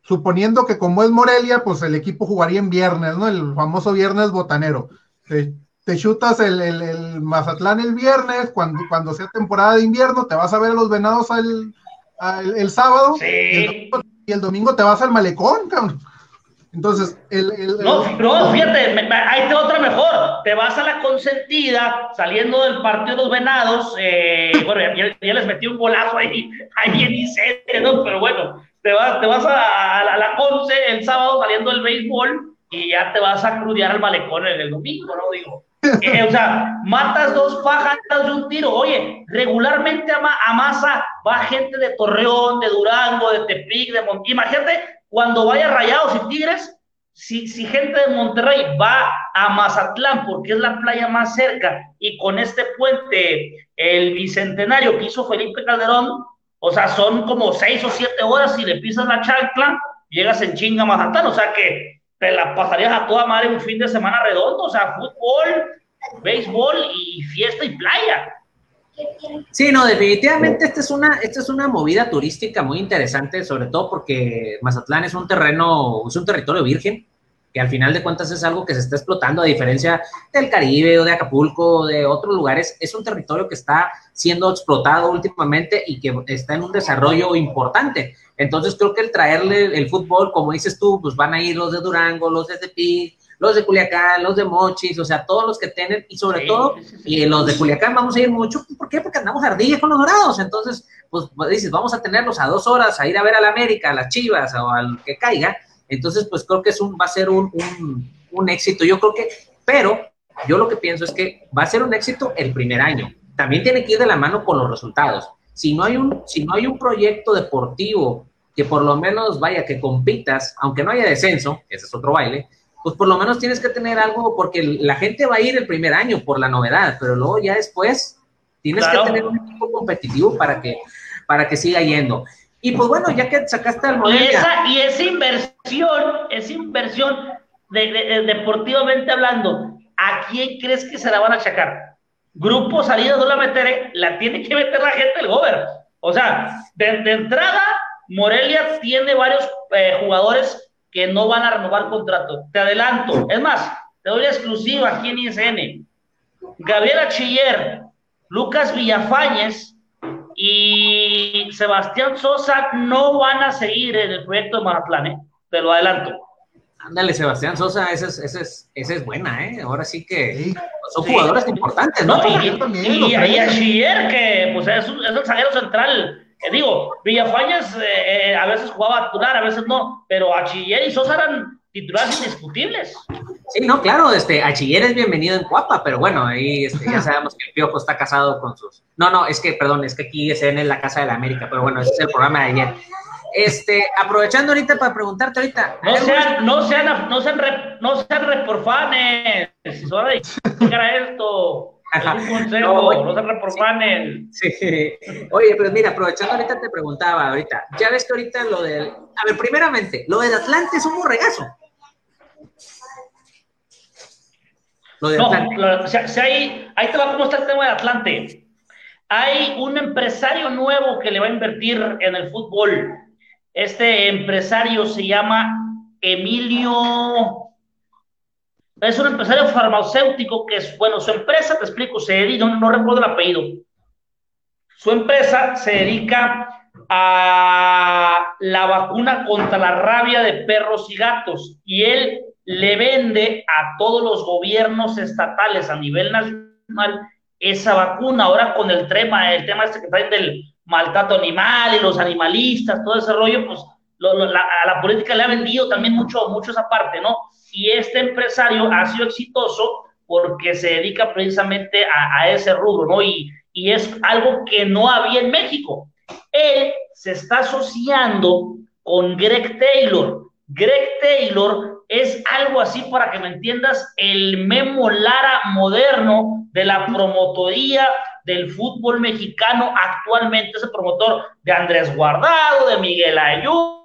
suponiendo 0.00 0.64
que 0.64 0.78
como 0.78 1.02
es 1.02 1.10
Morelia, 1.10 1.64
pues 1.64 1.82
el 1.82 1.94
equipo 1.94 2.24
jugaría 2.24 2.58
en 2.58 2.70
viernes, 2.70 3.18
¿no? 3.18 3.28
El 3.28 3.54
famoso 3.54 3.92
viernes 3.92 4.30
botanero 4.30 4.88
te 5.90 5.96
chutas 5.96 6.38
el, 6.38 6.60
el, 6.62 7.20
Mazatlán 7.20 7.80
el 7.80 7.96
viernes, 7.96 8.52
cuando, 8.54 8.78
cuando 8.88 9.12
sea 9.12 9.26
temporada 9.26 9.74
de 9.74 9.82
invierno, 9.82 10.24
te 10.24 10.36
vas 10.36 10.54
a 10.54 10.60
ver 10.60 10.70
a 10.70 10.74
los 10.74 10.88
venados 10.88 11.28
el, 11.30 11.74
el, 12.56 12.70
sábado 12.70 13.16
y, 13.20 13.90
el 14.28 14.40
domingo, 14.40 14.76
te 14.76 14.84
vas 14.84 15.02
al 15.02 15.10
malecón, 15.10 15.68
cabrón. 15.68 15.98
Entonces, 16.72 17.18
el, 17.30 17.50
el, 17.58 17.78
no, 17.78 18.08
no, 18.18 18.52
fíjate, 18.52 18.78
ahí 18.78 19.48
te 19.48 19.54
otra 19.56 19.80
mejor. 19.80 20.44
Te 20.44 20.54
vas 20.54 20.78
a 20.78 20.84
la 20.84 21.00
consentida, 21.00 22.10
saliendo 22.16 22.62
del 22.62 22.82
partido 22.82 23.16
de 23.16 23.22
los 23.24 23.30
venados. 23.32 23.96
Eh, 23.98 24.52
bueno, 24.64 24.80
ya, 24.96 25.34
les 25.34 25.46
metí 25.46 25.66
un 25.66 25.76
golazo 25.76 26.16
ahí, 26.18 26.48
ahí 26.76 27.02
en 27.02 27.14
Icete, 27.14 27.80
¿no? 27.80 28.04
Pero 28.04 28.20
bueno, 28.20 28.64
te 28.84 28.92
vas, 28.92 29.20
te 29.20 29.26
vas 29.26 29.44
a, 29.44 29.98
a, 29.98 30.16
la 30.16 30.36
Conce 30.36 30.74
el 30.90 31.04
sábado 31.04 31.40
saliendo 31.42 31.72
del 31.72 31.82
béisbol 31.82 32.54
y 32.70 32.90
ya 32.92 33.12
te 33.12 33.18
vas 33.18 33.44
a 33.44 33.60
crudear 33.60 33.90
al 33.90 33.98
malecón 33.98 34.46
el, 34.46 34.60
el 34.60 34.70
domingo, 34.70 35.16
¿no? 35.16 35.22
Digo, 35.32 35.64
eh, 35.82 36.22
o 36.28 36.30
sea, 36.30 36.78
matas 36.84 37.34
dos 37.34 37.62
pájaros 37.64 38.26
de 38.26 38.32
un 38.32 38.48
tiro. 38.48 38.72
Oye, 38.72 39.24
regularmente 39.28 40.12
a, 40.12 40.52
Masa 40.52 41.04
va 41.26 41.38
gente 41.44 41.76
de 41.78 41.94
Torreón, 41.96 42.60
de 42.60 42.68
Durango, 42.68 43.32
de 43.32 43.40
Tepic, 43.46 43.92
de 43.92 44.02
Monterrey. 44.02 44.32
Imagínate 44.32 44.80
cuando 45.08 45.46
vaya 45.46 45.68
Rayados 45.68 46.16
y 46.16 46.28
Tigres, 46.28 46.76
si, 47.12 47.48
si 47.48 47.66
gente 47.66 47.98
de 48.00 48.14
Monterrey 48.14 48.76
va 48.78 49.10
a 49.34 49.48
Mazatlán 49.50 50.26
porque 50.26 50.52
es 50.52 50.58
la 50.58 50.78
playa 50.80 51.08
más 51.08 51.34
cerca 51.34 51.82
y 51.98 52.16
con 52.18 52.38
este 52.38 52.64
puente, 52.76 53.68
el 53.76 54.14
bicentenario 54.14 54.98
que 54.98 55.06
hizo 55.06 55.28
Felipe 55.28 55.64
Calderón, 55.64 56.24
o 56.58 56.70
sea, 56.70 56.88
son 56.88 57.22
como 57.22 57.52
seis 57.52 57.82
o 57.84 57.90
siete 57.90 58.22
horas 58.22 58.54
si 58.54 58.64
le 58.64 58.76
pisas 58.76 59.06
la 59.06 59.22
chancla, 59.22 59.80
llegas 60.10 60.42
en 60.42 60.54
chinga 60.54 60.82
a 60.82 60.86
Mazatlán. 60.86 61.26
O 61.26 61.34
sea 61.34 61.52
que 61.54 61.99
te 62.20 62.30
la 62.30 62.54
pasarías 62.54 62.92
a 62.92 63.06
toda 63.06 63.26
madre 63.26 63.48
un 63.48 63.60
fin 63.60 63.78
de 63.78 63.88
semana 63.88 64.22
redondo, 64.22 64.64
o 64.64 64.68
sea, 64.68 64.94
fútbol, 64.94 65.80
béisbol 66.22 66.76
y 66.94 67.22
fiesta 67.22 67.64
y 67.64 67.76
playa. 67.76 68.34
Sí, 69.50 69.72
no, 69.72 69.86
definitivamente 69.86 70.66
esta 70.66 70.80
es 70.80 70.90
una, 70.90 71.18
esta 71.22 71.40
es 71.40 71.48
una 71.48 71.66
movida 71.66 72.10
turística 72.10 72.62
muy 72.62 72.78
interesante, 72.78 73.42
sobre 73.42 73.66
todo 73.66 73.88
porque 73.88 74.58
Mazatlán 74.60 75.04
es 75.04 75.14
un 75.14 75.26
terreno, 75.26 76.02
es 76.06 76.14
un 76.14 76.26
territorio 76.26 76.62
virgen, 76.62 77.06
que 77.52 77.60
al 77.60 77.68
final 77.68 77.92
de 77.92 78.02
cuentas 78.02 78.30
es 78.30 78.44
algo 78.44 78.64
que 78.64 78.74
se 78.74 78.80
está 78.80 78.96
explotando, 78.96 79.42
a 79.42 79.46
diferencia 79.46 80.02
del 80.32 80.48
Caribe 80.48 80.98
o 80.98 81.04
de 81.04 81.12
Acapulco 81.12 81.80
o 81.80 81.86
de 81.86 82.06
otros 82.06 82.34
lugares, 82.34 82.76
es 82.78 82.94
un 82.94 83.02
territorio 83.02 83.48
que 83.48 83.54
está 83.54 83.90
siendo 84.12 84.50
explotado 84.50 85.10
últimamente 85.10 85.82
y 85.86 86.00
que 86.00 86.14
está 86.28 86.54
en 86.54 86.62
un 86.62 86.72
desarrollo 86.72 87.34
importante. 87.34 88.14
Entonces 88.36 88.76
creo 88.76 88.94
que 88.94 89.00
el 89.02 89.10
traerle 89.10 89.76
el 89.76 89.88
fútbol, 89.90 90.32
como 90.32 90.52
dices 90.52 90.78
tú, 90.78 91.00
pues 91.00 91.16
van 91.16 91.34
a 91.34 91.42
ir 91.42 91.56
los 91.56 91.72
de 91.72 91.80
Durango, 91.80 92.30
los 92.30 92.46
de 92.46 92.58
Tepic, 92.58 93.18
los 93.40 93.54
de 93.54 93.64
Culiacán, 93.64 94.22
los 94.22 94.36
de 94.36 94.44
Mochis, 94.44 94.98
o 94.98 95.04
sea, 95.04 95.24
todos 95.24 95.46
los 95.46 95.58
que 95.58 95.68
tienen, 95.68 96.04
y 96.08 96.18
sobre 96.18 96.46
todo, 96.46 96.76
y 97.04 97.24
los 97.24 97.46
de 97.46 97.56
Culiacán 97.56 97.94
vamos 97.94 98.14
a 98.14 98.20
ir 98.20 98.30
mucho, 98.30 98.64
¿por 98.76 98.88
qué? 98.88 99.00
Porque 99.00 99.18
andamos 99.18 99.42
ardillas 99.42 99.80
con 99.80 99.88
los 99.88 99.98
dorados, 99.98 100.38
entonces, 100.38 100.86
pues, 101.08 101.24
pues 101.34 101.48
dices, 101.48 101.70
vamos 101.70 101.94
a 101.94 102.02
tenerlos 102.02 102.38
a 102.38 102.46
dos 102.46 102.66
horas 102.66 103.00
a 103.00 103.08
ir 103.08 103.16
a 103.16 103.22
ver 103.22 103.34
a 103.34 103.40
la 103.40 103.48
América, 103.48 103.90
a 103.90 103.94
las 103.94 104.10
Chivas 104.10 104.54
o 104.54 104.70
al 104.70 105.02
que 105.04 105.16
caiga, 105.16 105.56
entonces, 105.90 106.26
pues 106.30 106.44
creo 106.44 106.62
que 106.62 106.70
es 106.70 106.80
un, 106.80 106.92
va 106.92 107.04
a 107.04 107.08
ser 107.08 107.28
un, 107.28 107.50
un, 108.30 108.48
éxito. 108.48 108.84
Yo 108.84 108.98
creo 109.00 109.12
que, 109.12 109.28
pero 109.64 109.98
yo 110.46 110.56
lo 110.56 110.68
que 110.68 110.76
pienso 110.76 111.04
es 111.04 111.12
que 111.12 111.48
va 111.56 111.64
a 111.64 111.66
ser 111.66 111.82
un 111.82 111.92
éxito 111.92 112.32
el 112.36 112.52
primer 112.52 112.80
año. 112.80 113.12
También 113.36 113.62
tiene 113.62 113.84
que 113.84 113.92
ir 113.92 113.98
de 113.98 114.06
la 114.06 114.16
mano 114.16 114.44
con 114.44 114.58
los 114.58 114.70
resultados. 114.70 115.28
Si 115.52 115.74
no 115.74 115.84
hay 115.84 115.96
un, 115.96 116.22
si 116.26 116.44
no 116.44 116.54
hay 116.54 116.66
un 116.66 116.78
proyecto 116.78 117.32
deportivo 117.34 118.26
que 118.54 118.64
por 118.64 118.82
lo 118.82 118.96
menos 118.96 119.40
vaya, 119.40 119.64
que 119.64 119.80
compitas, 119.80 120.54
aunque 120.60 120.84
no 120.84 120.92
haya 120.92 121.04
descenso, 121.04 121.60
ese 121.68 121.86
es 121.86 121.94
otro 121.94 122.12
baile, 122.12 122.48
pues 122.82 122.94
por 122.94 123.08
lo 123.08 123.18
menos 123.18 123.38
tienes 123.38 123.60
que 123.60 123.68
tener 123.68 123.98
algo, 123.98 124.34
porque 124.36 124.62
la 124.62 124.96
gente 124.96 125.26
va 125.26 125.36
a 125.36 125.40
ir 125.40 125.56
el 125.56 125.66
primer 125.66 125.94
año 125.94 126.20
por 126.24 126.38
la 126.38 126.48
novedad, 126.48 126.96
pero 127.00 127.14
luego 127.14 127.38
ya 127.40 127.54
después 127.54 128.18
tienes 128.62 128.86
que 128.86 128.98
tener 129.04 129.24
un 129.24 129.36
equipo 129.38 129.70
competitivo 129.70 130.36
para 130.36 130.60
que 130.60 130.76
para 131.26 131.48
que 131.48 131.56
siga 131.56 131.80
yendo. 131.80 132.24
Y 132.60 132.72
pues 132.72 132.88
bueno, 132.88 133.10
ya 133.10 133.28
que 133.28 133.48
sacaste 133.48 133.86
al 133.86 133.98
modelo. 133.98 134.20
Y 134.20 134.28
esa, 134.28 134.66
y 134.66 134.80
esa 134.80 135.02
inversión, 135.02 136.02
esa 136.30 136.52
inversión, 136.52 137.30
de, 137.70 138.22
deportivamente 138.26 139.10
hablando, 139.10 139.78
¿a 139.96 140.26
quién 140.28 140.58
crees 140.60 140.84
que 140.90 140.98
se 140.98 141.10
la 141.10 141.20
van 141.20 141.32
a 141.32 141.36
achacar? 141.36 141.96
Grupo 142.34 142.82
salida 142.82 143.16
no 143.16 143.24
la 143.24 143.36
meteré, 143.36 143.90
la 143.94 144.18
tiene 144.18 144.42
que 144.42 144.54
meter 144.54 144.80
la 144.80 144.90
gente 144.90 145.18
del 145.18 145.28
Gober. 145.28 145.64
O 146.00 146.12
sea, 146.12 146.62
de, 146.74 147.10
entrada, 147.10 147.62
Morelia 148.08 148.80
tiene 148.80 149.14
varios 149.14 149.48
eh, 149.70 149.98
jugadores 150.04 150.70
que 150.90 151.06
no 151.06 151.28
van 151.28 151.42
a 151.42 151.50
renovar 151.50 151.88
contrato. 151.88 152.44
Te 152.52 152.58
adelanto. 152.58 153.26
Es 153.30 153.40
más, 153.40 153.72
te 154.02 154.10
doy 154.10 154.22
la 154.22 154.28
exclusiva 154.28 154.96
aquí 154.96 155.10
en 155.10 155.18
ISN. 155.18 155.86
Gabriela 156.58 157.08
Chiller, 157.08 157.82
Lucas 158.28 158.74
Villafañez 158.74 159.74
y 160.42 161.48
Sebastián 161.52 162.16
Sosa 162.16 162.68
no 162.72 163.18
van 163.18 163.42
a 163.42 163.52
seguir 163.52 163.96
en 163.96 164.10
el 164.10 164.24
proyecto 164.24 164.58
de 164.58 164.64
Mazatlán, 164.64 165.06
¿eh? 165.06 165.18
te 165.50 165.60
lo 165.60 165.72
adelanto. 165.72 166.18
Ándale, 166.78 167.12
Sebastián 167.12 167.56
Sosa, 167.56 167.92
esa 167.92 168.06
es, 168.06 168.18
esa 168.18 168.40
es, 168.40 168.70
esa 168.74 168.94
es 168.94 169.04
buena, 169.04 169.46
¿eh? 169.46 169.60
Ahora 169.60 169.84
sí 169.84 170.06
que 170.06 170.54
son 170.94 171.04
jugadores 171.04 171.46
importantes, 171.46 172.06
¿no? 172.06 172.20
y, 172.26 173.12
y, 173.12 173.14
a 173.14 173.48
Chiller, 173.48 174.08
que 174.08 174.50
pues, 174.54 174.66
es, 174.66 174.86
es 174.86 174.88
el 174.88 175.26
zaguero 175.26 175.52
central 175.52 176.26
eh, 176.42 176.50
digo, 176.50 176.96
Villafañas 177.04 177.76
eh, 177.76 178.30
eh, 178.30 178.34
a 178.34 178.46
veces 178.46 178.70
jugaba 178.70 178.98
a 178.98 179.10
titular, 179.10 179.36
a 179.36 179.44
veces 179.44 179.64
no, 179.66 180.06
pero 180.08 180.34
Achiller 180.34 180.88
y 180.88 180.90
Sosa 180.90 181.14
eran 181.14 181.60
titulares 181.72 182.18
indiscutibles. 182.18 182.96
Sí, 183.52 183.66
no, 183.66 183.82
claro, 183.82 184.12
este, 184.12 184.42
Achiller 184.42 184.84
es 184.84 184.94
bienvenido 184.94 185.36
en 185.36 185.44
Cuapa, 185.44 185.82
pero 185.82 185.98
bueno, 185.98 186.24
ahí 186.24 186.66
este, 186.66 186.84
ya 186.84 187.00
sabemos 187.00 187.34
que 187.36 187.48
el 187.48 187.52
Piojo 187.52 187.78
está 187.78 187.96
casado 187.96 188.40
con 188.40 188.56
sus... 188.56 188.84
No, 188.96 189.10
no, 189.10 189.26
es 189.26 189.40
que, 189.40 189.54
perdón, 189.54 189.82
es 189.84 189.96
que 189.96 190.04
aquí 190.04 190.30
es 190.30 190.42
en 190.42 190.68
la 190.68 190.80
Casa 190.80 191.00
de 191.00 191.06
la 191.06 191.14
América, 191.14 191.48
pero 191.50 191.62
bueno, 191.62 191.80
ese 191.80 191.90
es 191.90 192.00
el 192.00 192.08
programa 192.08 192.44
de 192.44 192.52
ayer. 192.52 192.74
Este, 193.34 193.84
aprovechando 193.98 194.52
ahorita 194.52 194.76
para 194.76 194.94
preguntarte 194.94 195.40
ahorita. 195.40 195.78
No 195.82 195.96
sean, 195.96 196.46
no 196.46 196.68
sean, 196.68 197.08
no 197.08 197.20
sean, 197.20 197.40
no 197.80 198.04
sean 198.04 198.26
reporfanes, 198.26 199.50
esto. 199.64 199.96
un 202.14 202.28
consejo, 202.28 203.04
no, 203.04 203.14
se 203.14 203.22
reprofanen. 203.22 204.32
Sí. 204.32 204.98
Oye, 205.32 205.56
pero 205.56 205.72
mira, 205.72 205.90
aprovechando 205.90 206.34
ahorita 206.34 206.60
te 206.60 206.70
preguntaba 206.70 207.30
ahorita, 207.30 207.66
ya 207.78 207.90
ves 207.90 208.04
que 208.04 208.12
ahorita 208.12 208.44
lo 208.44 208.62
del, 208.62 208.88
a 208.90 209.24
ver, 209.26 209.36
primeramente, 209.36 210.04
lo 210.08 210.20
del 210.20 210.34
Atlante 210.34 210.76
es 210.76 210.86
un 210.86 210.96
borregazo. 210.96 211.46
Lo 215.00 215.08
del 215.08 215.18
no, 215.18 216.22
ahí, 216.22 216.68
ahí 216.76 216.88
te 216.88 216.98
va 216.98 217.12
cómo 217.12 217.24
está 217.24 217.38
el 217.38 217.46
tema 217.46 217.64
de 217.64 217.70
Atlante. 217.70 218.46
Hay 219.08 219.56
un 219.58 219.76
empresario 219.76 220.50
nuevo 220.50 220.98
que 220.98 221.10
le 221.10 221.20
va 221.20 221.26
a 221.26 221.30
invertir 221.30 221.98
en 222.00 222.14
el 222.14 222.30
fútbol. 222.30 222.94
Este 223.54 224.08
empresario 224.08 224.86
se 224.86 225.06
llama 225.06 225.56
Emilio 226.00 227.50
es 228.80 228.98
un 228.98 229.08
empresario 229.08 229.46
farmacéutico 229.48 230.46
que 230.46 230.56
es, 230.56 230.76
bueno, 230.78 231.00
su 231.00 231.10
empresa, 231.10 231.58
te 231.58 231.64
explico, 231.64 232.00
se 232.00 232.14
dedica, 232.14 232.46
no, 232.46 232.58
no 232.58 232.70
recuerdo 232.70 232.98
el 232.98 233.12
apellido. 233.12 233.42
Su 234.76 234.90
empresa 234.90 235.56
se 235.56 235.72
dedica 235.72 236.70
a 236.88 238.34
la 238.40 238.66
vacuna 238.66 239.26
contra 239.26 239.58
la 239.58 239.72
rabia 239.72 240.22
de 240.22 240.44
perros 240.44 240.90
y 240.90 240.96
gatos 240.96 241.58
y 241.64 241.84
él 241.84 242.20
le 242.44 242.76
vende 242.76 243.44
a 243.46 243.76
todos 243.78 244.02
los 244.02 244.24
gobiernos 244.24 244.98
estatales 244.98 245.70
a 245.70 245.76
nivel 245.76 246.12
nacional 246.12 247.00
esa 247.38 247.74
vacuna. 247.74 248.24
Ahora 248.24 248.54
con 248.54 248.70
el 248.70 248.86
tema, 248.88 249.34
el 249.34 249.46
tema 249.46 249.64
este 249.64 249.80
que 249.80 249.88
traen 249.88 250.10
del 250.10 250.44
maltrato 250.64 251.16
animal 251.16 251.74
y 251.74 251.80
los 251.80 251.98
animalistas, 251.98 252.84
todo 252.84 252.98
ese 252.98 253.12
rollo, 253.12 253.46
pues 253.46 253.60
a 254.02 254.66
la 254.66 254.80
política 254.80 255.14
le 255.14 255.24
ha 255.24 255.28
vendido 255.28 255.68
también 255.68 255.94
mucho, 255.94 256.28
mucho 256.28 256.52
esa 256.52 256.68
parte, 256.68 257.00
¿no? 257.00 257.16
Y 257.52 257.70
este 257.70 257.98
empresario 257.98 258.70
ha 258.72 258.86
sido 258.86 259.06
exitoso 259.06 259.84
porque 260.06 260.54
se 260.54 260.74
dedica 260.74 261.12
precisamente 261.12 261.84
a, 261.84 262.30
ese 262.30 262.54
rubro, 262.54 262.86
¿no? 262.86 263.02
Y, 263.02 263.30
y 263.52 263.70
es 263.72 263.96
algo 264.02 264.44
que 264.44 264.64
no 264.64 264.88
había 264.88 265.20
en 265.20 265.30
México. 265.30 265.88
Él 266.32 266.72
se 266.94 267.12
está 267.12 267.38
asociando 267.38 268.56
con 268.82 269.16
Greg 269.16 269.58
Taylor. 269.58 270.30
Greg 270.48 270.88
Taylor 271.00 271.69
es 271.90 272.22
algo 272.30 272.60
así, 272.60 272.82
para 272.90 273.10
que 273.10 273.18
me 273.18 273.28
entiendas, 273.28 273.92
el 273.96 274.46
Memo 274.46 274.88
Lara 274.88 275.40
moderno 275.46 276.46
de 276.52 276.64
la 276.64 276.86
promotoría 276.86 277.88
del 278.24 278.50
fútbol 278.50 279.00
mexicano 279.00 279.74
actualmente, 279.76 280.52
es 280.56 280.62
el 280.62 280.70
promotor 280.70 281.24
de 281.42 281.52
Andrés 281.52 281.94
Guardado, 281.96 282.68
de 282.68 282.78
Miguel 282.78 283.18
Ayú, 283.18 283.80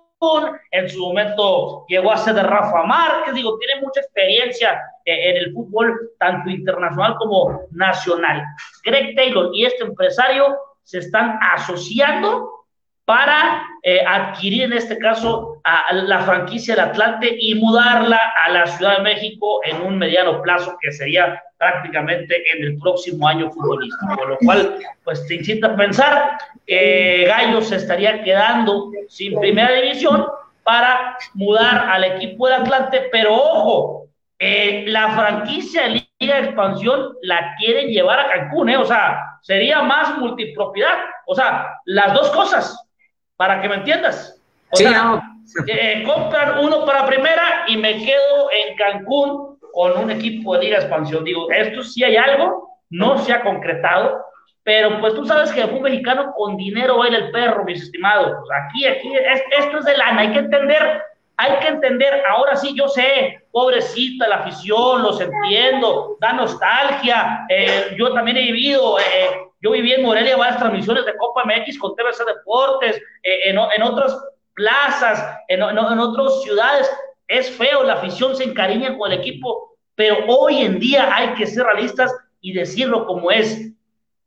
en 0.72 0.90
su 0.90 1.00
momento 1.00 1.86
llegó 1.88 2.12
a 2.12 2.18
ser 2.18 2.36
de 2.36 2.44
Rafa 2.44 2.84
Márquez, 2.84 3.34
digo, 3.34 3.58
tiene 3.58 3.82
mucha 3.82 4.02
experiencia 4.02 4.82
eh, 5.04 5.30
en 5.30 5.38
el 5.38 5.54
fútbol, 5.54 6.12
tanto 6.20 6.50
internacional 6.50 7.16
como 7.18 7.62
nacional. 7.72 8.44
Greg 8.84 9.16
Taylor 9.16 9.50
y 9.54 9.66
este 9.66 9.84
empresario 9.84 10.58
se 10.84 11.00
están 11.00 11.38
asociando 11.42 12.66
para 13.06 13.64
eh, 13.84 14.04
adquirir 14.06 14.64
en 14.64 14.74
este 14.74 14.98
caso 14.98 15.55
a, 15.66 15.94
la 15.94 16.20
franquicia 16.20 16.76
del 16.76 16.86
Atlante 16.86 17.36
y 17.40 17.56
mudarla 17.56 18.20
a 18.44 18.50
la 18.50 18.68
Ciudad 18.68 18.98
de 18.98 19.04
México 19.04 19.62
en 19.64 19.82
un 19.82 19.98
mediano 19.98 20.42
plazo 20.42 20.78
que 20.80 20.92
sería 20.92 21.42
prácticamente 21.58 22.44
en 22.54 22.64
el 22.64 22.78
próximo 22.78 23.28
año 23.28 23.50
futbolístico, 23.52 24.16
con 24.16 24.30
lo 24.30 24.38
cual 24.38 24.78
pues 25.04 25.26
te 25.28 25.36
incita 25.36 25.68
a 25.68 25.76
pensar 25.76 26.38
que 26.68 27.26
Gallo 27.28 27.62
se 27.62 27.78
estaría 27.78 28.24
quedando 28.24 28.92
sin 29.10 29.40
primera 29.40 29.74
división 29.74 30.28
para 30.64 31.18
mudar 31.34 31.90
al 31.90 32.04
equipo 32.04 32.48
del 32.48 32.62
Atlante, 32.62 33.10
pero 33.12 33.34
ojo, 33.34 34.08
eh, 34.38 34.86
la 34.88 35.10
franquicia 35.12 35.84
de 35.84 36.08
Liga 36.20 36.36
de 36.36 36.46
Expansión 36.46 37.16
la 37.24 37.56
quieren 37.58 37.88
llevar 37.88 38.20
a 38.20 38.30
Cancún, 38.30 38.70
¿eh? 38.70 38.78
o 38.78 38.86
sea, 38.86 39.40
sería 39.42 39.82
más 39.82 40.16
multipropiedad, 40.20 40.98
o 41.26 41.34
sea, 41.34 41.80
las 41.86 42.14
dos 42.14 42.30
cosas, 42.30 42.88
para 43.36 43.62
que 43.62 43.70
me 43.70 43.76
entiendas. 43.76 44.40
O 44.72 44.78
sea, 44.78 45.22
eh, 45.68 46.04
compran 46.06 46.60
uno 46.60 46.86
para 46.86 47.06
primera 47.06 47.66
y 47.68 47.78
me 47.78 47.98
quedo 47.98 48.52
en 48.52 48.76
Cancún 48.76 49.58
con 49.74 49.98
un 49.98 50.12
equipo 50.12 50.54
de 50.54 50.66
liga 50.66 50.78
expansión. 50.78 51.24
Digo, 51.24 51.52
esto 51.52 51.84
sí 51.84 52.04
hay 52.04 52.16
algo, 52.16 52.80
no 52.90 53.18
se 53.18 53.34
ha 53.34 53.44
concretado, 53.44 54.24
pero 54.64 55.00
pues 55.00 55.14
tú 55.14 55.26
sabes 55.26 55.52
que 55.52 55.68
fue 55.68 55.78
un 55.78 55.84
mexicano 55.84 56.34
con 56.36 56.58
dinero 56.58 57.04
él 57.04 57.14
el 57.14 57.32
perro, 57.32 57.66
mis 57.66 57.84
estimados. 57.84 58.34
Pues, 58.40 58.50
aquí, 58.64 58.88
aquí, 58.88 59.14
esto 59.58 59.78
es 59.80 59.86
de 59.86 59.98
lana, 59.98 60.22
hay 60.22 60.32
que 60.32 60.40
entender, 60.40 61.02
hay 61.38 61.60
que 61.60 61.68
entender, 61.68 62.24
ahora 62.28 62.56
sí 62.56 62.74
yo 62.76 62.88
sé, 62.88 63.44
pobrecita 63.52 64.28
la 64.28 64.38
afición, 64.38 65.04
los 65.04 65.20
entiendo, 65.20 66.18
da 66.22 66.34
nostalgia, 66.34 67.46
eh, 67.50 67.96
yo 67.98 68.14
también 68.14 68.38
he 68.38 68.44
vivido, 68.44 68.98
eh, 68.98 69.50
yo 69.62 69.72
viví 69.72 69.94
en 69.94 70.04
Morelia 70.04 70.38
varias 70.38 70.58
transmisiones 70.58 71.06
de 71.06 71.16
Copa 71.18 71.44
MX 71.44 71.78
con 71.78 71.96
TVC 71.96 72.24
Deportes, 72.26 72.98
eh, 73.24 73.50
en, 73.50 73.58
en, 73.58 73.84
otras 73.84 74.18
plazas, 74.56 75.24
en, 75.48 75.62
en, 75.62 76.00
otras 76.00 76.42
ciudades. 76.42 76.90
Es 77.28 77.52
feo, 77.52 77.84
la 77.84 77.94
afición 77.94 78.36
se 78.36 78.46
encariña 78.46 78.98
con 78.98 79.12
el 79.12 79.20
equipo, 79.20 79.78
pero 79.96 80.18
hoy 80.28 80.62
en 80.62 80.80
día 80.80 81.14
hay 81.14 81.34
que 81.36 81.46
ser 81.46 81.66
realistas 81.66 82.14
y 82.42 82.54
decirlo 82.54 83.06
como 83.06 83.32
es. 83.32 83.72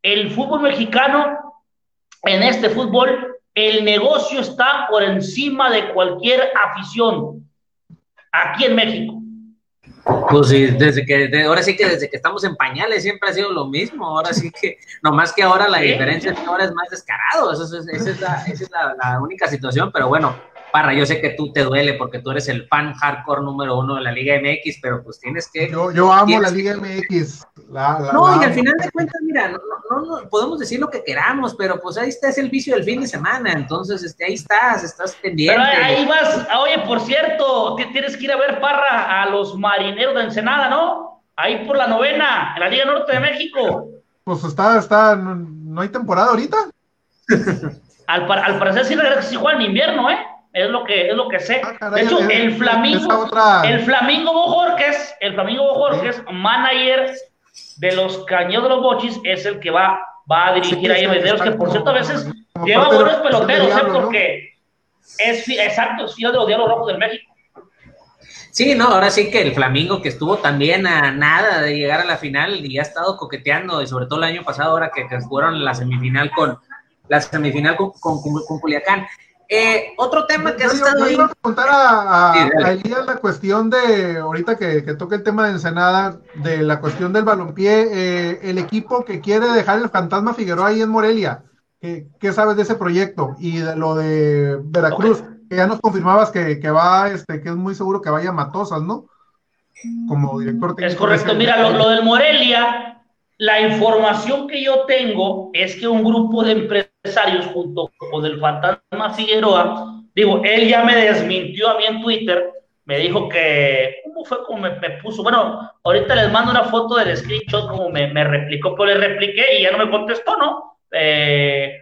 El 0.03 0.31
fútbol 0.31 0.61
mexicano, 0.61 1.61
en 2.25 2.43
este 2.43 2.71
fútbol, 2.71 3.37
el 3.55 3.85
negocio 3.85 4.41
está 4.41 4.87
por 4.89 5.03
encima 5.03 5.71
de 5.71 5.93
cualquier 5.93 6.53
afición 6.55 7.49
aquí 8.33 8.65
en 8.65 8.77
México. 8.77 9.18
Pues 10.31 10.49
sí, 10.49 10.67
desde 10.69 11.05
que, 11.05 11.31
ahora 11.45 11.63
sí 11.63 11.77
que 11.77 11.87
desde 11.87 12.09
que 12.09 12.17
estamos 12.17 12.43
en 12.45 12.57
pañales 12.57 13.03
siempre 13.03 13.29
ha 13.29 13.33
sido 13.33 13.53
lo 13.53 13.67
mismo, 13.67 14.07
ahora 14.07 14.33
sí 14.33 14.51
que, 14.51 14.79
nomás 15.03 15.35
que 15.35 15.43
ahora 15.43 15.69
la 15.69 15.81
diferencia 15.81 16.33
es 16.33 16.39
que 16.39 16.47
ahora 16.47 16.65
es 16.65 16.73
más 16.73 16.89
descarado, 16.89 17.53
esa 17.53 17.65
es, 17.65 18.21
la, 18.21 18.43
esa 18.47 18.65
es 18.65 18.71
la, 18.71 19.21
única 19.21 19.49
situación, 19.49 19.91
pero 19.93 20.09
bueno, 20.09 20.35
Parra, 20.73 20.93
yo 20.93 21.07
sé 21.07 21.21
que 21.21 21.31
tú 21.31 21.53
te 21.53 21.63
duele 21.63 21.95
porque 21.95 22.19
tú 22.21 22.31
eres 22.31 22.49
el 22.49 22.67
fan 22.69 22.95
hardcore 22.95 23.43
número 23.43 23.79
uno 23.79 23.97
de 23.97 24.03
la 24.03 24.13
Liga 24.13 24.37
MX, 24.41 24.79
pero 24.83 25.03
pues 25.03 25.19
tienes 25.19 25.51
que... 25.53 25.71
Yo, 25.71 25.91
yo 25.93 26.13
amo 26.13 26.41
la 26.41 26.51
Liga 26.51 26.77
MX. 26.77 27.47
no, 28.13 28.41
y 28.41 28.45
al 28.45 28.53
final 28.53 28.75
de 28.79 28.91
cuentas, 28.91 29.21
mira, 29.23 29.49
no, 29.49 29.59
no, 30.01 30.29
podemos 30.29 30.59
decir 30.59 30.81
lo 30.81 30.89
que 30.89 31.03
queramos, 31.03 31.55
pero 31.55 31.81
pues 31.81 31.97
ahí 31.99 32.09
está, 32.11 32.29
es 32.29 32.39
el 32.39 32.51
vicio 32.51 32.75
del 32.75 32.85
fin 32.85 33.01
de 33.01 33.09
semana, 33.09 33.53
entonces 33.53 34.03
este, 34.03 34.25
ahí 34.25 34.35
estás, 34.35 34.85
estás 34.85 35.15
pendiente. 35.17 35.61
Pero 35.61 35.85
ahí 35.85 36.07
vas, 36.07 36.47
oye, 36.59 36.79
por 36.87 37.01
cierto, 37.01 37.77
tienes 37.93 38.17
que 38.17 38.25
ir 38.25 38.33
a 38.33 38.37
ver, 38.37 38.61
Parra, 38.61 39.23
a 39.23 39.31
los 39.31 39.57
marineros 39.57 40.15
de 40.15 40.23
Ensenada, 40.23 40.69
¿no? 40.69 41.23
Ahí 41.37 41.65
por 41.67 41.77
la 41.77 41.87
novena, 41.87 42.53
en 42.55 42.61
la 42.61 42.69
Liga 42.69 42.85
Norte 42.85 43.13
de 43.13 43.21
México. 43.21 43.89
Pues 44.25 44.45
está, 44.45 44.79
está, 44.79 45.17
no, 45.17 45.81
hay 45.81 45.89
temporada 45.89 46.31
ahorita. 46.31 46.57
al, 48.07 48.31
al 48.31 48.59
parecer 48.59 48.85
sí, 48.85 48.97
sí 49.23 49.37
juega 49.37 49.59
en 49.59 49.67
invierno, 49.67 50.11
¿eh? 50.11 50.19
Es 50.53 50.71
lo 50.71 50.85
que 50.85 51.09
es 51.09 51.15
lo 51.15 51.29
que 51.29 51.41
sé. 51.41 51.63
Ah, 51.81 51.91
de 51.91 52.03
hecho, 52.03 52.19
el 52.21 52.55
Flamingo, 52.55 53.29
el 53.65 53.81
Flamingo 53.81 54.33
Bojorques, 54.33 55.15
el 55.21 55.35
Flamingo 55.35 55.65
Bojorques, 55.65 56.23
manager 56.33 57.15
de 57.77 57.93
los 57.93 58.25
Cañeros 58.25 58.65
de 58.65 58.69
los 58.71 58.83
Bochis, 58.83 59.21
es 59.25 59.47
el 59.47 59.61
que 59.61 59.71
va 59.71 60.01
va 60.31 60.49
a 60.49 60.55
dirigir 60.55 60.93
ahí 60.93 61.05
a 61.05 61.09
Medeiros, 61.09 61.41
que 61.41 61.53
por 61.53 61.71
cierto 61.71 61.91
a 61.91 61.95
veces 61.95 62.27
lleva 62.65 62.89
buenos 62.89 63.17
peloteros, 63.17 63.71
¿eh? 63.71 63.85
Porque 63.93 64.55
es, 65.19 65.49
exacto, 65.49 66.05
es 66.05 66.15
fiel 66.15 66.33
de 66.33 66.39
los 66.39 66.47
Diablos 66.47 66.69
Rojos 66.69 66.89
del 66.89 66.99
México. 66.99 67.35
Sí, 68.51 68.75
no, 68.75 68.89
ahora 68.89 69.11
sí 69.11 69.31
que 69.31 69.43
el 69.43 69.55
Flamingo 69.55 70.03
que 70.03 70.09
estuvo 70.09 70.37
también 70.39 70.87
a 70.87 71.13
nada 71.13 71.63
de 71.63 71.77
llegar 71.77 72.01
a 72.01 72.05
la 72.05 72.17
final 72.17 72.65
y 72.65 72.79
ha 72.79 72.83
estado 72.83 73.17
coqueteando, 73.17 73.81
y 73.83 73.87
sobre 73.87 74.07
todo 74.07 74.19
el 74.19 74.25
año 74.25 74.45
pasado, 74.45 74.73
ahora 74.73 74.91
que, 74.95 75.07
que 75.07 75.21
fueron 75.21 75.65
la 75.65 75.75
semifinal 75.75 76.31
con 76.31 76.59
la 77.09 77.21
semifinal 77.21 77.77
con, 77.77 77.93
con, 77.93 78.21
con 78.21 78.61
Culiacán. 78.61 79.07
Eh, 79.51 79.95
otro 79.97 80.27
tema 80.27 80.55
que 80.55 80.65
yo, 80.65 80.73
estado 80.73 81.07
yo 81.07 81.11
iba 81.11 81.25
a 81.25 81.29
preguntar 81.29 81.69
a, 81.71 82.33
a, 82.35 82.73
Elías 82.73 83.07
la 83.07 83.17
cuestión 83.17 83.71
de, 83.71 84.19
ahorita 84.19 84.59
que, 84.59 84.85
que 84.85 84.93
toca 84.93 85.17
el 85.17 85.23
tema 85.23 85.47
de 85.47 85.53
Ensenada, 85.53 86.21
de 86.35 86.59
la 86.59 86.81
cuestión 86.81 87.15
del 87.15 87.25
balompié, 87.25 87.89
eh, 87.91 88.41
el 88.43 88.59
equipo 88.59 89.07
que 89.07 89.23
quiere 89.23 89.47
dejar 89.47 89.79
el 89.79 89.89
fantasma 89.89 90.35
Figueroa 90.35 90.67
ahí 90.67 90.83
en 90.83 90.91
Morelia, 90.91 91.45
¿qué, 91.81 92.09
qué 92.21 92.35
sabes 92.35 92.57
de 92.57 92.65
ese 92.65 92.75
proyecto? 92.75 93.37
Y 93.39 93.57
de 93.59 93.75
lo 93.75 93.95
de 93.95 94.59
Veracruz, 94.65 95.25
que 95.49 95.57
ya 95.57 95.67
nos 95.67 95.81
confirmabas 95.81 96.31
que, 96.31 96.61
que, 96.61 96.71
va, 96.71 97.09
este, 97.09 97.41
que 97.41 97.49
es 97.49 97.57
muy 97.57 97.75
seguro 97.75 98.03
que 98.03 98.11
vaya 98.11 98.29
a 98.29 98.35
Matosas, 98.35 98.83
¿no? 98.83 99.07
Como 100.09 100.41
director 100.41 100.75
técnico. 100.75 100.93
Es 100.93 100.99
correcto, 100.99 101.35
mira, 101.35 101.57
lo, 101.63 101.71
lo 101.71 101.89
del 101.89 102.05
Morelia, 102.05 103.03
la 103.39 103.63
información 103.63 104.47
que 104.47 104.63
yo 104.63 104.85
tengo 104.87 105.49
es 105.55 105.77
que 105.77 105.89
un 105.89 106.05
grupo 106.05 106.45
de 106.45 106.53
empresarios 106.53 106.88
junto 107.53 107.91
con 108.11 108.25
el 108.25 108.39
fantasma 108.39 109.11
Figueroa, 109.15 110.03
digo, 110.15 110.43
él 110.45 110.69
ya 110.69 110.85
me 110.85 110.97
desmintió 110.97 111.69
a 111.71 111.79
mí 111.79 111.85
en 111.87 112.01
Twitter, 112.03 112.53
me 112.85 112.99
dijo 112.99 113.29
que, 113.29 114.01
¿cómo 114.05 114.25
fue 114.25 114.45
como 114.45 114.63
me, 114.63 114.91
puso? 115.03 115.23
Bueno, 115.23 115.71
ahorita 115.85 116.15
les 116.15 116.33
mando 116.33 116.51
una 116.51 116.65
foto 116.65 116.97
del 116.97 117.17
screenshot 117.17 117.69
como 117.69 117.91
me, 117.91 118.09
me 118.13 118.25
replicó, 118.25 118.75
pero 118.75 118.87
le 118.87 119.09
repliqué 119.09 119.59
y 119.59 119.63
ya 119.63 119.73
no 119.73 119.85
me 119.85 119.91
contestó, 119.91 120.37
¿no? 120.37 120.79
Eh, 120.93 121.79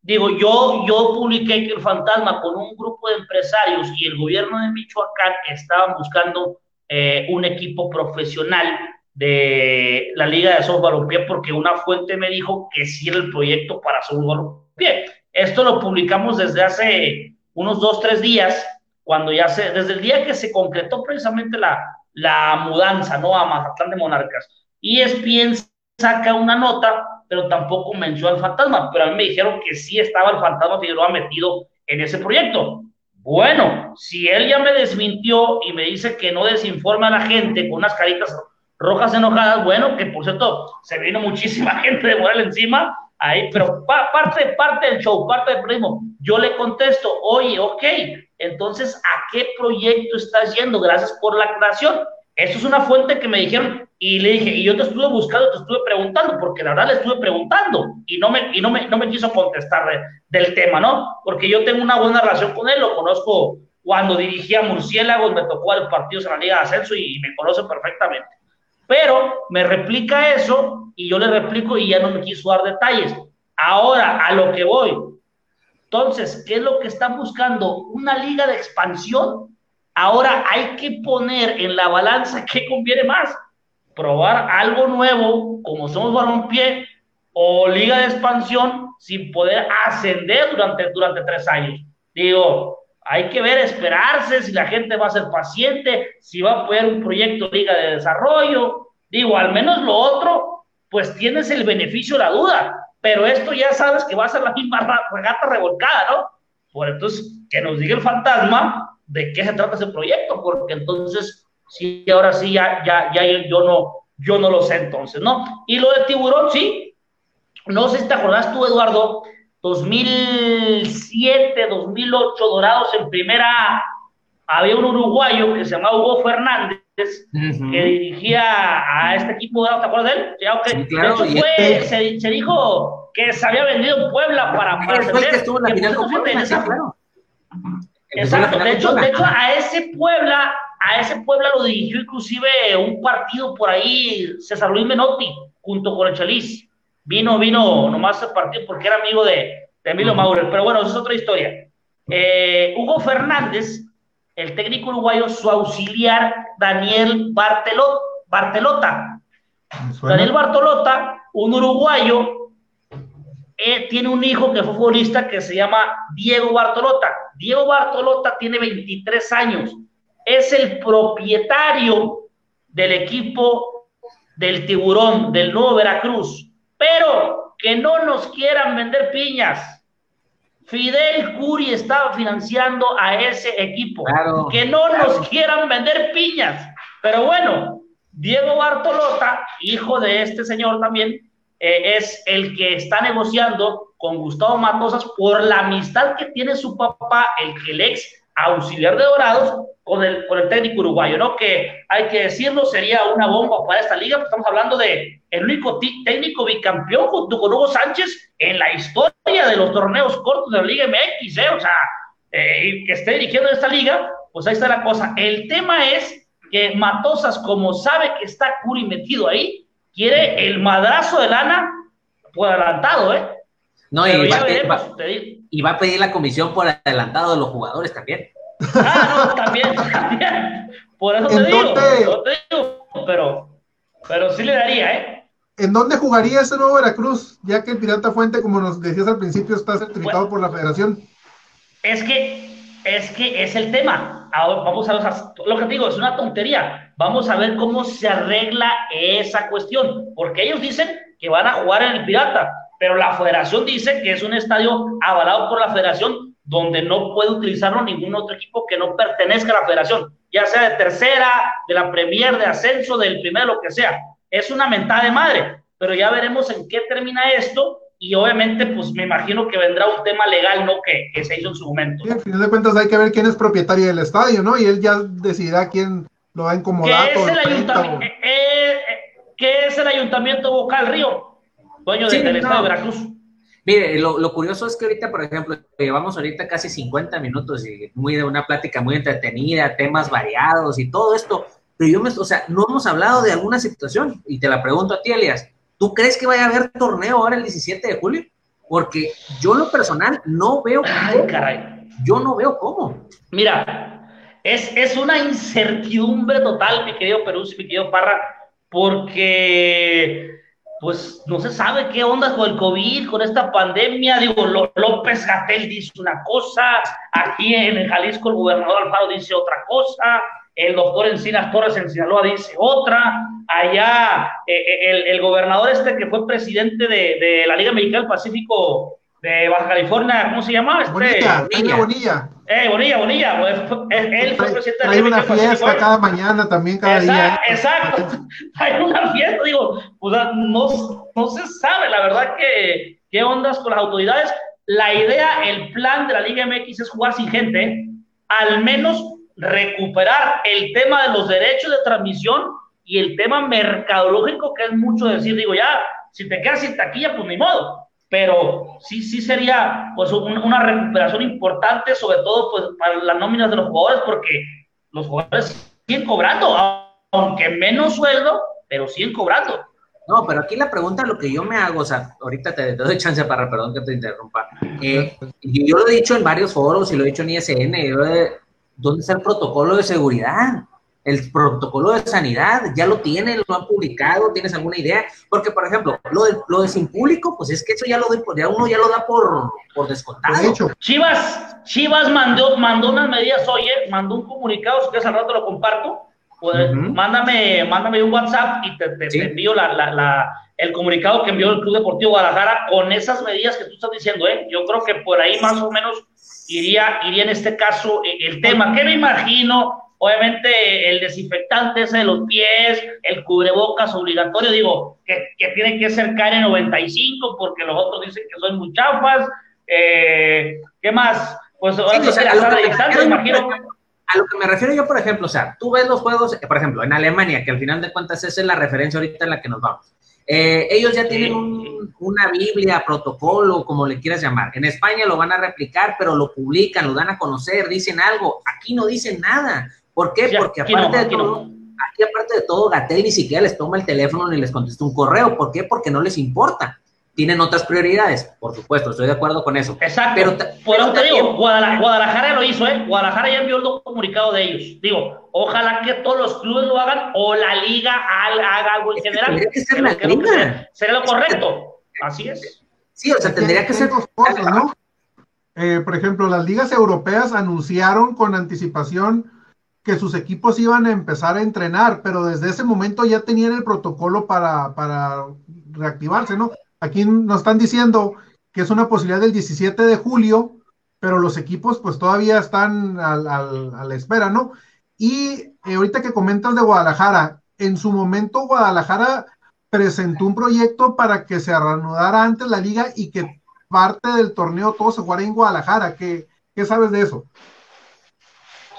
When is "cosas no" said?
464.14-464.72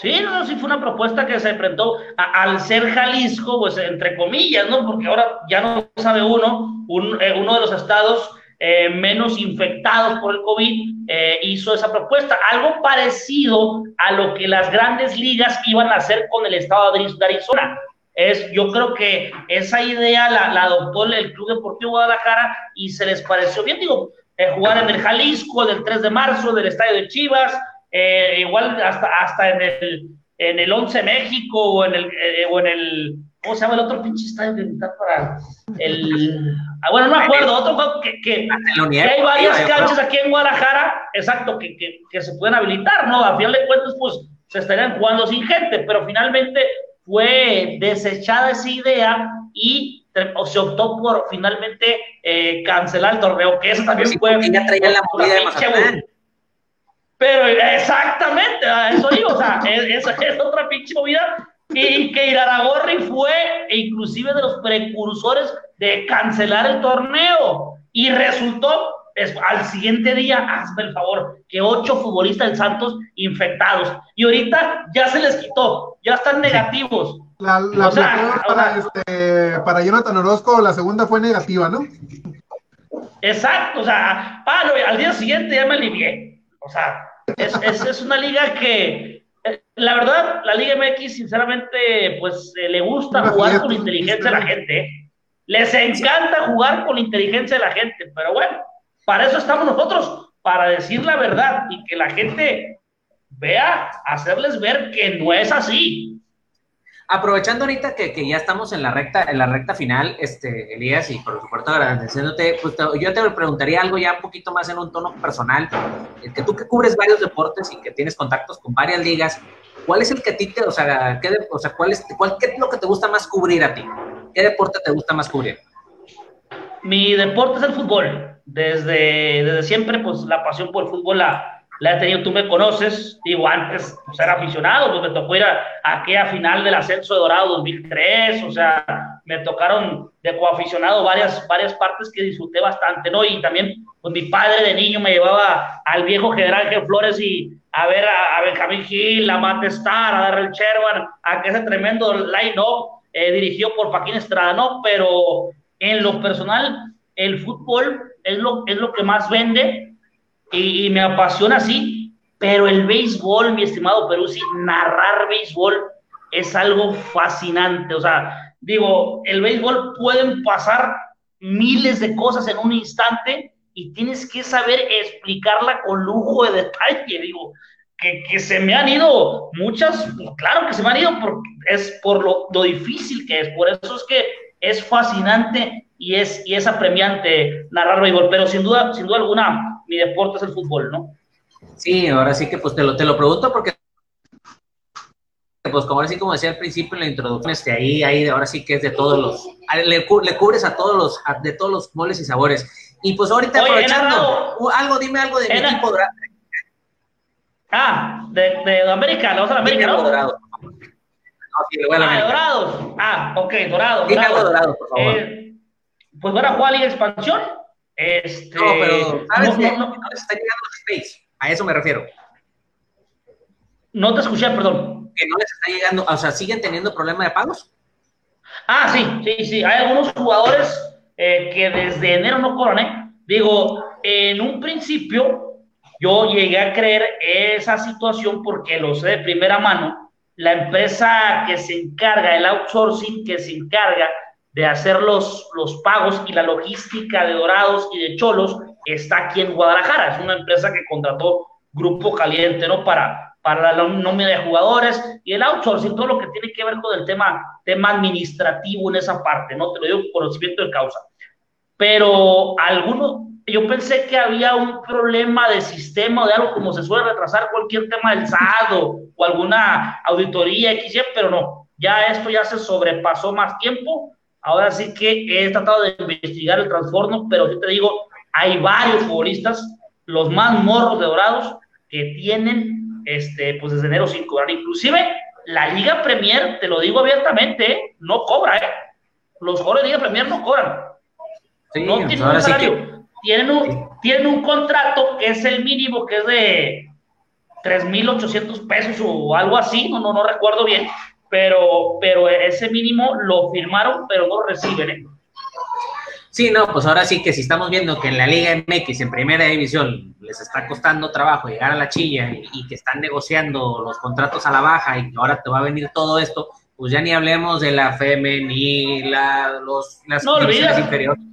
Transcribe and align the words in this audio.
Sí, 0.05 0.21
no, 0.21 0.45
sí 0.45 0.53
fue 0.57 0.67
una 0.67 0.79
propuesta 0.79 1.25
que 1.25 1.39
se 1.39 1.49
enfrentó 1.49 1.97
al 2.15 2.59
ser 2.59 2.91
Jalisco, 2.91 3.57
pues 3.57 3.75
entre 3.79 4.15
comillas, 4.15 4.69
¿no? 4.69 4.85
Porque 4.85 5.07
ahora 5.07 5.39
ya 5.49 5.61
no 5.61 5.89
sabe 5.95 6.21
uno, 6.21 6.85
eh, 7.19 7.33
uno 7.35 7.55
de 7.55 7.61
los 7.61 7.71
estados 7.71 8.29
eh, 8.59 8.87
menos 8.89 9.39
infectados 9.39 10.19
por 10.19 10.35
el 10.35 10.43
COVID 10.43 11.07
eh, 11.07 11.39
hizo 11.41 11.73
esa 11.73 11.91
propuesta, 11.91 12.37
algo 12.51 12.83
parecido 12.83 13.81
a 13.97 14.11
lo 14.11 14.35
que 14.35 14.47
las 14.47 14.71
grandes 14.71 15.17
ligas 15.17 15.59
iban 15.65 15.87
a 15.87 15.95
hacer 15.95 16.27
con 16.29 16.45
el 16.45 16.53
estado 16.53 16.91
de 16.91 17.25
Arizona. 17.25 17.75
Es, 18.13 18.51
yo 18.51 18.71
creo 18.71 18.93
que 18.93 19.31
esa 19.47 19.81
idea 19.81 20.29
la, 20.29 20.53
la 20.53 20.65
adoptó 20.65 21.05
el 21.05 21.33
Club 21.33 21.55
Deportivo 21.55 21.93
Guadalajara 21.93 22.55
y 22.75 22.89
se 22.89 23.07
les 23.07 23.23
pareció 23.23 23.63
bien, 23.63 23.79
digo, 23.79 24.11
jugar 24.53 24.83
en 24.83 24.89
el 24.91 25.01
Jalisco, 25.01 25.65
del 25.65 25.83
3 25.83 26.03
de 26.03 26.09
marzo, 26.11 26.53
del 26.53 26.67
estadio 26.67 26.93
de 26.93 27.07
Chivas, 27.07 27.59
eh, 27.97 28.41
igual 28.41 28.81
hasta, 28.81 29.07
hasta 29.07 29.51
en 29.51 29.61
el 29.61 30.09
en 30.37 30.59
el 30.59 30.69
11 30.69 31.01
México 31.03 31.75
o 31.75 31.85
en 31.85 31.95
el, 31.95 32.05
eh, 32.05 32.45
o 32.51 32.59
en 32.59 32.67
el 32.67 33.15
¿cómo 33.41 33.55
se 33.55 33.61
llama 33.61 33.75
el 33.75 33.79
otro 33.81 34.01
pinche 34.01 34.25
estadio 34.25 34.55
que 34.55 34.63
está 34.63 34.91
para 34.97 35.37
el... 35.77 36.57
Ah, 36.81 36.91
bueno, 36.91 37.07
no 37.07 37.17
me 37.17 37.23
acuerdo, 37.23 37.55
otro 37.55 37.75
juego 37.75 38.01
que, 38.01 38.19
que, 38.21 38.49
que 38.91 39.01
hay 39.01 39.21
varias 39.21 39.61
canchas 39.61 39.99
aquí 39.99 40.17
en 40.17 40.31
Guadalajara, 40.31 41.09
exacto, 41.13 41.57
que, 41.57 41.77
que, 41.77 41.99
que 42.09 42.21
se 42.21 42.33
pueden 42.37 42.55
habilitar, 42.55 43.07
¿no? 43.07 43.23
A 43.23 43.37
final 43.37 43.53
de 43.53 43.65
cuentas, 43.67 43.95
pues 43.97 44.19
se 44.47 44.59
estarían 44.59 44.97
jugando 44.97 45.27
sin 45.27 45.45
gente, 45.45 45.79
pero 45.79 46.05
finalmente 46.05 46.59
fue 47.05 47.77
desechada 47.79 48.51
esa 48.51 48.69
idea 48.69 49.29
y 49.53 50.05
se 50.45 50.59
optó 50.59 50.97
por 50.97 51.27
finalmente 51.29 51.99
eh, 52.23 52.63
cancelar 52.63 53.15
el 53.15 53.19
torneo, 53.19 53.59
que 53.59 53.71
eso 53.71 53.83
también 53.85 54.09
fue... 54.19 54.37
Ya 54.51 54.65
traía 54.65 54.89
la 54.89 55.01
movida 55.13 55.35
de 55.35 56.03
Pero 57.17 57.45
exactamente, 57.47 58.65
eso 58.91 59.09
digo, 59.09 59.29
o 59.29 59.37
sea, 59.37 59.61
esa 59.65 60.11
es, 60.11 60.39
otra 60.39 60.67
pinche 60.67 60.93
movida 60.93 61.47
y 61.69 62.11
que 62.11 62.31
Iraragorri 62.31 62.97
fue 63.07 63.31
inclusive 63.69 64.33
de 64.33 64.41
los 64.41 64.55
precursores 64.61 65.53
de 65.77 66.05
cancelar 66.07 66.69
el 66.69 66.81
torneo 66.81 67.75
y 67.93 68.09
resultó 68.09 68.95
al 69.49 69.63
siguiente 69.65 70.13
día, 70.13 70.39
hazme 70.39 70.83
el 70.83 70.93
favor, 70.93 71.39
que 71.47 71.61
ocho 71.61 71.95
futbolistas 72.01 72.49
del 72.49 72.57
Santos 72.57 72.97
infectados 73.15 73.93
y 74.15 74.25
ahorita 74.25 74.87
ya 74.93 75.07
se 75.07 75.19
les 75.19 75.37
quitó, 75.37 75.97
ya 76.03 76.15
están 76.15 76.41
negativos. 76.41 77.19
La, 77.39 77.61
la 77.61 77.89
para, 78.45 78.77
este, 78.77 79.59
para 79.65 79.81
Jonathan 79.81 80.17
Orozco, 80.17 80.61
la 80.61 80.73
segunda 80.73 81.07
fue 81.07 81.21
negativa, 81.21 81.69
¿no? 81.69 81.87
Exacto, 83.21 83.81
o 83.81 83.83
sea, 83.83 84.43
ah, 84.45 84.61
al 84.87 84.97
día 84.97 85.13
siguiente 85.13 85.55
ya 85.55 85.65
me 85.65 85.75
alivié. 85.75 86.34
O 86.65 86.69
sea, 86.69 87.07
es, 87.37 87.55
es, 87.61 87.85
es 87.85 88.01
una 88.01 88.17
liga 88.17 88.55
que, 88.55 89.23
eh, 89.43 89.63
la 89.75 89.93
verdad, 89.93 90.41
la 90.43 90.55
Liga 90.55 90.75
MX, 90.75 91.15
sinceramente, 91.15 92.17
pues 92.19 92.51
eh, 92.59 92.69
le 92.69 92.81
gusta 92.81 93.27
jugar 93.27 93.61
con 93.61 93.71
inteligencia 93.71 94.29
a 94.29 94.39
la 94.39 94.41
gente. 94.41 94.79
¿eh? 94.79 94.89
Les 95.45 95.71
encanta 95.75 96.47
jugar 96.47 96.87
con 96.87 96.97
inteligencia 96.97 97.59
de 97.59 97.65
la 97.65 97.71
gente, 97.71 98.11
pero 98.15 98.33
bueno, 98.33 98.57
para 99.05 99.27
eso 99.27 99.37
estamos 99.37 99.67
nosotros, 99.67 100.31
para 100.41 100.69
decir 100.69 101.05
la 101.05 101.17
verdad 101.17 101.65
y 101.69 101.83
que 101.83 101.95
la 101.95 102.09
gente 102.09 102.79
vea, 103.29 103.91
hacerles 104.05 104.59
ver 104.59 104.89
que 104.89 105.19
no 105.19 105.33
es 105.33 105.51
así. 105.51 106.14
Aprovechando 107.07 107.65
ahorita 107.65 107.93
que, 107.93 108.27
ya 108.27 108.37
estamos 108.37 108.73
en 108.73 108.81
la 108.81 108.89
recta, 108.89 109.25
en 109.29 109.37
la 109.37 109.45
recta 109.45 109.75
final, 109.75 110.17
este, 110.19 110.73
Elías, 110.73 111.11
y 111.11 111.19
por 111.19 111.39
supuesto 111.39 111.69
agradeciéndote, 111.71 112.57
pues 112.63 112.75
yo 112.99 113.13
te 113.13 113.29
preguntaría 113.29 113.81
algo 113.81 113.99
ya 113.99 114.13
un 114.13 114.21
poquito 114.21 114.51
más 114.51 114.69
en 114.69 114.79
un 114.79 114.91
tono 114.91 115.13
personal, 115.21 115.69
que 116.33 116.41
tú 116.41 116.55
que 116.55 116.67
cubres 116.67 116.95
varios 116.95 117.19
deportes 117.19 117.71
y 117.71 117.79
que 117.79 117.91
tienes 117.91 118.15
contactos 118.15 118.57
con 118.57 118.73
varias 118.73 119.01
ligas, 119.01 119.39
¿cuál 119.85 120.01
es 120.01 120.09
el 120.09 120.23
que 120.23 120.31
a 120.31 120.37
ti 120.37 120.47
te, 120.47 120.63
o 120.63 120.71
sea, 120.71 121.19
qué, 121.21 121.29
o 121.51 121.59
sea 121.59 121.75
cuál 121.75 121.91
es, 121.91 122.03
cuál, 122.17 122.37
qué 122.39 122.47
es 122.47 122.59
lo 122.59 122.69
que 122.69 122.77
te 122.77 122.87
gusta 122.87 123.07
más 123.07 123.27
cubrir 123.27 123.63
a 123.63 123.75
ti? 123.75 123.85
¿Qué 124.33 124.41
deporte 124.41 124.79
te 124.83 124.91
gusta 124.91 125.13
más 125.13 125.29
cubrir? 125.29 125.59
Mi 126.81 127.13
deporte 127.13 127.59
es 127.59 127.63
el 127.65 127.73
fútbol. 127.73 128.31
Desde, 128.45 129.43
desde 129.43 129.63
siempre, 129.63 129.99
pues 129.99 130.21
la 130.21 130.43
pasión 130.43 130.71
por 130.71 130.85
el 130.85 130.89
fútbol 130.89 131.19
la, 131.19 131.54
la 131.79 131.95
he 131.95 131.99
tenido, 131.99 132.23
tú 132.23 132.31
me 132.31 132.47
conoces, 132.47 133.19
digo, 133.25 133.47
antes 133.47 133.97
pues, 134.05 134.19
era 134.19 134.33
aficionado, 134.33 134.91
pues 134.91 135.09
me 135.09 135.19
tocó 135.19 135.35
ir 135.35 135.43
a, 135.43 135.61
aquella 135.83 136.27
final 136.27 136.63
del 136.63 136.73
ascenso 136.73 137.13
de 137.13 137.19
Dorado 137.19 137.57
2003, 137.57 138.43
o 138.43 138.51
sea, 138.51 138.85
me 139.25 139.39
tocaron 139.39 140.09
de 140.23 140.37
coaficionado 140.37 141.03
varias, 141.03 141.45
varias 141.47 141.73
partes 141.73 142.11
que 142.13 142.23
disfruté 142.23 142.61
bastante, 142.61 143.11
¿no? 143.11 143.25
Y 143.25 143.41
también, 143.41 143.83
pues 144.01 144.13
mi 144.13 144.23
padre 144.23 144.63
de 144.63 144.73
niño 144.73 144.99
me 144.99 145.11
llevaba 145.11 145.81
al 145.85 146.03
viejo 146.03 146.31
general 146.31 146.69
G. 146.69 146.85
Flores 146.85 147.19
y 147.19 147.51
a 147.71 147.87
ver 147.87 148.05
a, 148.05 148.41
Benjamín 148.45 148.83
Gil, 148.83 149.29
a 149.29 149.37
Matt 149.37 149.63
Star, 149.65 150.15
a 150.15 150.21
Darrell 150.21 150.51
Sherman, 150.51 151.07
a 151.23 151.41
ese 151.41 151.61
tremendo 151.61 152.13
line-up 152.13 153.01
eh, 153.11 153.31
dirigido 153.31 153.73
por 153.75 153.91
Paquín 153.91 154.15
Estrada, 154.15 154.53
¿no? 154.53 154.81
Pero 154.81 155.49
en 155.79 156.03
lo 156.03 156.21
personal, 156.21 156.93
el 157.15 157.39
fútbol 157.39 158.01
es 158.23 158.37
lo, 158.37 158.63
es 158.67 158.77
lo 158.77 158.93
que 158.93 159.03
más 159.03 159.29
vende, 159.29 159.94
y, 160.51 160.89
me 160.89 161.01
apasiona 161.01 161.57
así, 161.57 162.13
pero 162.37 162.67
el 162.67 162.85
béisbol, 162.85 163.53
mi 163.53 163.63
estimado 163.63 164.07
Peruzzi, 164.07 164.39
narrar 164.57 165.27
béisbol 165.29 165.83
es 166.31 166.55
algo 166.55 166.93
fascinante. 166.93 167.95
O 167.95 168.01
sea, 168.01 168.53
digo, 168.61 169.21
el 169.25 169.41
béisbol 169.41 169.93
pueden 169.97 170.43
pasar 170.43 170.95
miles 171.39 171.99
de 171.99 172.15
cosas 172.15 172.47
en 172.47 172.57
un 172.57 172.71
instante 172.71 173.53
y 173.73 173.93
tienes 173.93 174.29
que 174.29 174.43
saber 174.43 174.79
explicarla 175.01 175.81
con 175.85 176.03
lujo 176.03 176.45
de 176.45 176.63
detalle. 176.63 177.21
Digo, 177.21 177.53
que, 177.97 178.23
que 178.29 178.39
se 178.39 178.59
me 178.59 178.75
han 178.75 178.89
ido 178.89 179.49
muchas, 179.53 180.09
claro 180.37 180.67
que 180.67 180.73
se 180.73 180.83
me 180.83 180.89
han 180.89 180.97
ido, 180.97 181.11
es 181.69 181.99
por 182.03 182.23
lo, 182.23 182.47
lo 182.53 182.63
difícil 182.63 183.25
que 183.25 183.41
es. 183.41 183.49
Por 183.55 183.69
eso 183.69 183.95
es 183.95 184.05
que 184.07 184.25
es 184.59 184.83
fascinante 184.83 185.87
y 185.97 186.15
es, 186.15 186.43
y 186.45 186.55
es 186.55 186.67
apremiante 186.67 187.67
narrar 187.71 188.01
béisbol, 188.01 188.29
pero 188.29 188.47
sin 188.47 188.63
duda, 188.63 188.93
sin 188.93 189.07
duda 189.07 189.17
alguna, 189.17 189.74
mi 189.87 189.97
deporte 189.97 190.37
es 190.37 190.43
el 190.43 190.53
fútbol, 190.53 190.91
¿no? 190.91 191.15
Sí, 191.77 192.07
ahora 192.07 192.33
sí 192.33 192.49
que 192.49 192.57
pues 192.57 192.75
te 192.75 192.83
lo, 192.83 192.95
te 192.95 193.05
lo 193.05 193.17
pregunto 193.17 193.51
porque 193.51 193.75
pues 195.71 195.85
como 195.85 196.01
así 196.01 196.17
como 196.17 196.31
decía 196.31 196.51
al 196.51 196.57
principio 196.57 196.93
en 196.95 196.99
la 197.01 197.07
introducción, 197.07 197.51
este, 197.51 197.71
ahí, 197.71 198.03
ahí 198.03 198.27
ahora 198.27 198.45
sí 198.45 198.63
que 198.63 198.75
es 198.75 198.81
de 198.81 198.91
todos 198.91 199.19
los, 199.19 199.47
le, 199.85 200.05
cubres 200.05 200.63
a 200.63 200.75
todos 200.75 200.95
los, 200.95 201.19
de 201.41 201.53
todos 201.53 201.71
los 201.71 201.95
moles 201.95 202.19
y 202.19 202.25
sabores. 202.25 202.69
Y 203.03 203.13
pues 203.15 203.31
ahorita 203.31 203.61
aprovechando, 203.61 204.71
algo, 204.73 204.99
dime 204.99 205.19
algo 205.19 205.39
de 205.39 205.49
mi 205.49 205.59
equipo 205.59 205.91
dorado. 205.91 206.09
Ah, 207.71 208.25
de, 208.29 208.61
de 208.65 208.89
América, 208.89 209.33
la 209.33 209.43
otra 209.43 209.59
América, 209.59 209.87
¿no? 209.87 210.03
Dorado. 210.03 210.39
No, 210.61 211.65
sí, 211.69 211.79
ah, 211.91 212.21
dorados. 212.25 212.93
Ah, 212.97 213.33
ok, 213.37 213.53
dorados. 213.69 214.07
Dime 214.07 214.25
algo 214.25 214.43
dorado, 214.43 214.75
por 214.77 214.89
favor. 214.89 215.17
Eh, 215.17 215.53
pues 216.21 216.33
van 216.33 216.45
a 216.45 216.53
jugar 216.53 216.73
Liga 216.73 216.85
Expansión. 216.85 217.41
Este, 217.95 218.55
no, 218.55 218.73
pero 218.79 219.25
¿sabes 219.33 219.57
no, 219.57 219.77
no, 219.77 219.95
está 220.13 220.33
llegando 220.33 220.63
el 220.89 220.95
Space? 220.97 221.27
A 221.39 221.51
eso 221.51 221.63
me 221.63 221.73
refiero. 221.73 222.05
No 223.93 224.13
te 224.13 224.21
escuché, 224.21 224.49
perdón. 224.49 225.11
Que 225.15 225.25
no 225.27 225.37
les 225.37 225.51
está 225.51 225.71
llegando, 225.71 226.05
o 226.07 226.17
sea, 226.17 226.31
¿siguen 226.31 226.59
teniendo 226.59 226.93
problema 226.93 227.23
de 227.23 227.31
pagos? 227.31 227.71
Ah, 228.67 228.89
sí, 228.91 229.05
sí, 229.23 229.45
sí. 229.45 229.63
Hay 229.63 229.85
algunos 229.85 230.11
jugadores 230.11 230.77
eh, 231.15 231.49
que 231.53 231.69
desde 231.69 232.15
enero 232.15 232.39
no 232.39 232.55
cobran, 232.55 232.79
¿eh? 232.79 233.11
Digo, 233.25 233.83
en 234.03 234.41
un 234.41 234.59
principio 234.59 235.61
yo 235.99 236.31
llegué 236.31 236.59
a 236.59 236.73
creer 236.73 237.03
esa 237.21 237.77
situación 237.77 238.43
porque 238.43 238.79
lo 238.79 238.93
sé 238.93 239.09
de 239.09 239.17
primera 239.19 239.59
mano. 239.59 240.11
La 240.35 240.51
empresa 240.51 241.45
que 241.47 241.57
se 241.57 241.79
encarga, 241.79 242.35
el 242.35 242.45
outsourcing 242.45 243.25
que 243.25 243.39
se 243.39 243.55
encarga 243.55 244.09
de 244.55 244.65
hacer 244.65 245.01
los, 245.01 245.49
los 245.53 245.81
pagos 245.81 246.21
y 246.27 246.31
la 246.31 246.41
logística 246.43 247.25
de 247.25 247.33
Dorados 247.33 247.89
y 247.91 247.99
de 247.99 248.15
Cholos 248.15 248.57
está 248.85 249.25
aquí 249.25 249.41
en 249.41 249.53
Guadalajara. 249.53 250.15
Es 250.15 250.23
una 250.23 250.37
empresa 250.37 250.71
que 250.71 250.85
contrató 250.89 251.45
Grupo 251.73 252.15
Caliente, 252.15 252.65
¿no? 252.65 252.85
Para, 252.85 253.35
para 253.41 253.73
la 253.73 253.83
nómina 253.83 254.29
de 254.29 254.45
jugadores 254.45 255.21
y 255.25 255.33
el 255.33 255.43
outsourcing, 255.43 255.93
todo 255.97 256.07
lo 256.07 256.19
que 256.19 256.27
tiene 256.27 256.53
que 256.53 256.63
ver 256.63 256.75
con 256.81 256.97
el 256.97 257.05
tema, 257.05 257.43
tema 257.65 257.89
administrativo 257.89 258.89
en 258.89 258.95
esa 258.95 259.21
parte, 259.21 259.57
¿no? 259.57 259.73
Te 259.73 259.81
lo 259.81 259.97
digo 259.97 260.09
conocimiento 260.13 260.63
de 260.63 260.71
causa. 260.71 260.99
Pero 261.75 262.57
algunos, 262.57 263.27
yo 263.45 263.67
pensé 263.67 264.07
que 264.07 264.17
había 264.17 264.55
un 264.55 264.81
problema 264.83 265.49
de 265.49 265.59
sistema 265.59 266.25
de 266.27 266.33
algo 266.33 266.53
como 266.53 266.71
se 266.71 266.81
suele 266.81 267.09
retrasar 267.09 267.49
cualquier 267.51 267.89
tema 267.89 268.15
del 268.15 268.25
SAD 268.25 268.71
o, 268.71 269.01
alguna 269.19 269.99
auditoría, 270.05 270.71
pero 271.13 271.29
no. 271.29 271.67
Ya 271.77 272.05
esto 272.05 272.29
ya 272.29 272.45
se 272.45 272.57
sobrepasó 272.57 273.33
más 273.33 273.57
tiempo 273.57 274.14
Ahora 274.45 274.69
sí 274.69 274.93
que 274.93 275.25
he 275.27 275.49
tratado 275.49 275.81
de 275.81 275.95
investigar 275.97 276.59
el 276.59 276.69
trastorno, 276.69 277.25
pero 277.27 277.51
yo 277.51 277.59
te 277.59 277.67
digo, 277.67 278.07
hay 278.31 278.59
varios 278.59 279.01
futbolistas, 279.05 279.59
los 280.05 280.29
más 280.29 280.63
morros 280.63 280.99
de 280.99 281.07
dorados, 281.07 281.55
que 281.89 282.13
tienen, 282.15 283.01
este, 283.05 283.55
pues 283.55 283.73
desde 283.73 283.87
enero 283.87 284.05
sin 284.05 284.27
cobrar. 284.27 284.51
Inclusive 284.51 285.15
la 285.47 285.69
Liga 285.69 286.03
Premier, 286.03 286.59
te 286.59 286.67
lo 286.67 286.79
digo 286.79 286.99
abiertamente, 286.99 287.95
no 287.99 288.23
cobra, 288.25 288.57
¿eh? 288.57 288.69
Los 289.41 289.59
jugadores 289.61 289.81
de 289.81 289.89
Liga 289.89 289.99
Premier 289.99 290.29
no 290.29 290.43
cobran. 290.43 290.75
no 291.73 292.05
tienen 292.05 292.27
un 292.27 292.41
salario. 292.41 293.05
tienen, 293.23 293.49
un, 293.49 293.89
tienen 294.03 294.27
un 294.27 294.43
contrato 294.43 295.17
que 295.17 295.25
es 295.25 295.43
el 295.43 295.63
mínimo, 295.63 296.05
que 296.05 296.17
es 296.17 296.25
de 296.27 296.89
3.800 297.63 298.67
pesos 298.67 299.01
o 299.03 299.35
algo 299.35 299.57
así, 299.57 299.89
no, 299.89 299.99
no, 299.99 300.13
no 300.13 300.23
recuerdo 300.23 300.65
bien 300.65 300.87
pero, 301.29 301.97
pero 301.99 302.29
ese 302.29 302.69
mínimo 302.69 303.15
lo 303.23 303.51
firmaron, 303.51 304.07
pero 304.07 304.27
no 304.27 304.41
lo 304.41 304.47
reciben. 304.47 304.89
¿eh? 304.89 305.05
Sí, 306.35 306.51
no, 306.51 306.67
pues 306.67 306.85
ahora 306.85 307.05
sí 307.05 307.23
que 307.23 307.31
si 307.31 307.39
estamos 307.39 307.69
viendo 307.69 307.97
que 307.97 308.09
en 308.09 308.17
la 308.17 308.27
Liga 308.27 308.53
MX, 308.67 308.99
en 308.99 309.09
primera 309.09 309.45
división, 309.45 310.13
les 310.19 310.41
está 310.41 310.67
costando 310.67 311.09
trabajo 311.09 311.47
llegar 311.47 311.71
a 311.71 311.75
la 311.75 311.87
chilla 311.87 312.29
y, 312.29 312.67
que 312.67 312.75
están 312.75 312.99
negociando 312.99 313.81
los 313.81 313.97
contratos 313.99 314.45
a 314.45 314.51
la 314.51 314.59
baja 314.59 314.99
y 314.99 315.11
que 315.11 315.17
ahora 315.17 315.41
te 315.41 315.49
va 315.49 315.59
a 315.59 315.63
venir 315.63 315.91
todo 315.93 316.19
esto, 316.19 316.49
pues 316.75 316.91
ya 316.91 316.99
ni 316.99 317.13
hablemos 317.13 317.61
de 317.61 317.71
la 317.71 317.91
FM 317.91 318.41
ni 318.47 319.03
la, 319.03 319.61
los, 319.63 320.01
las 320.07 320.25
divisiones 320.25 320.77
inferiores. 320.77 321.23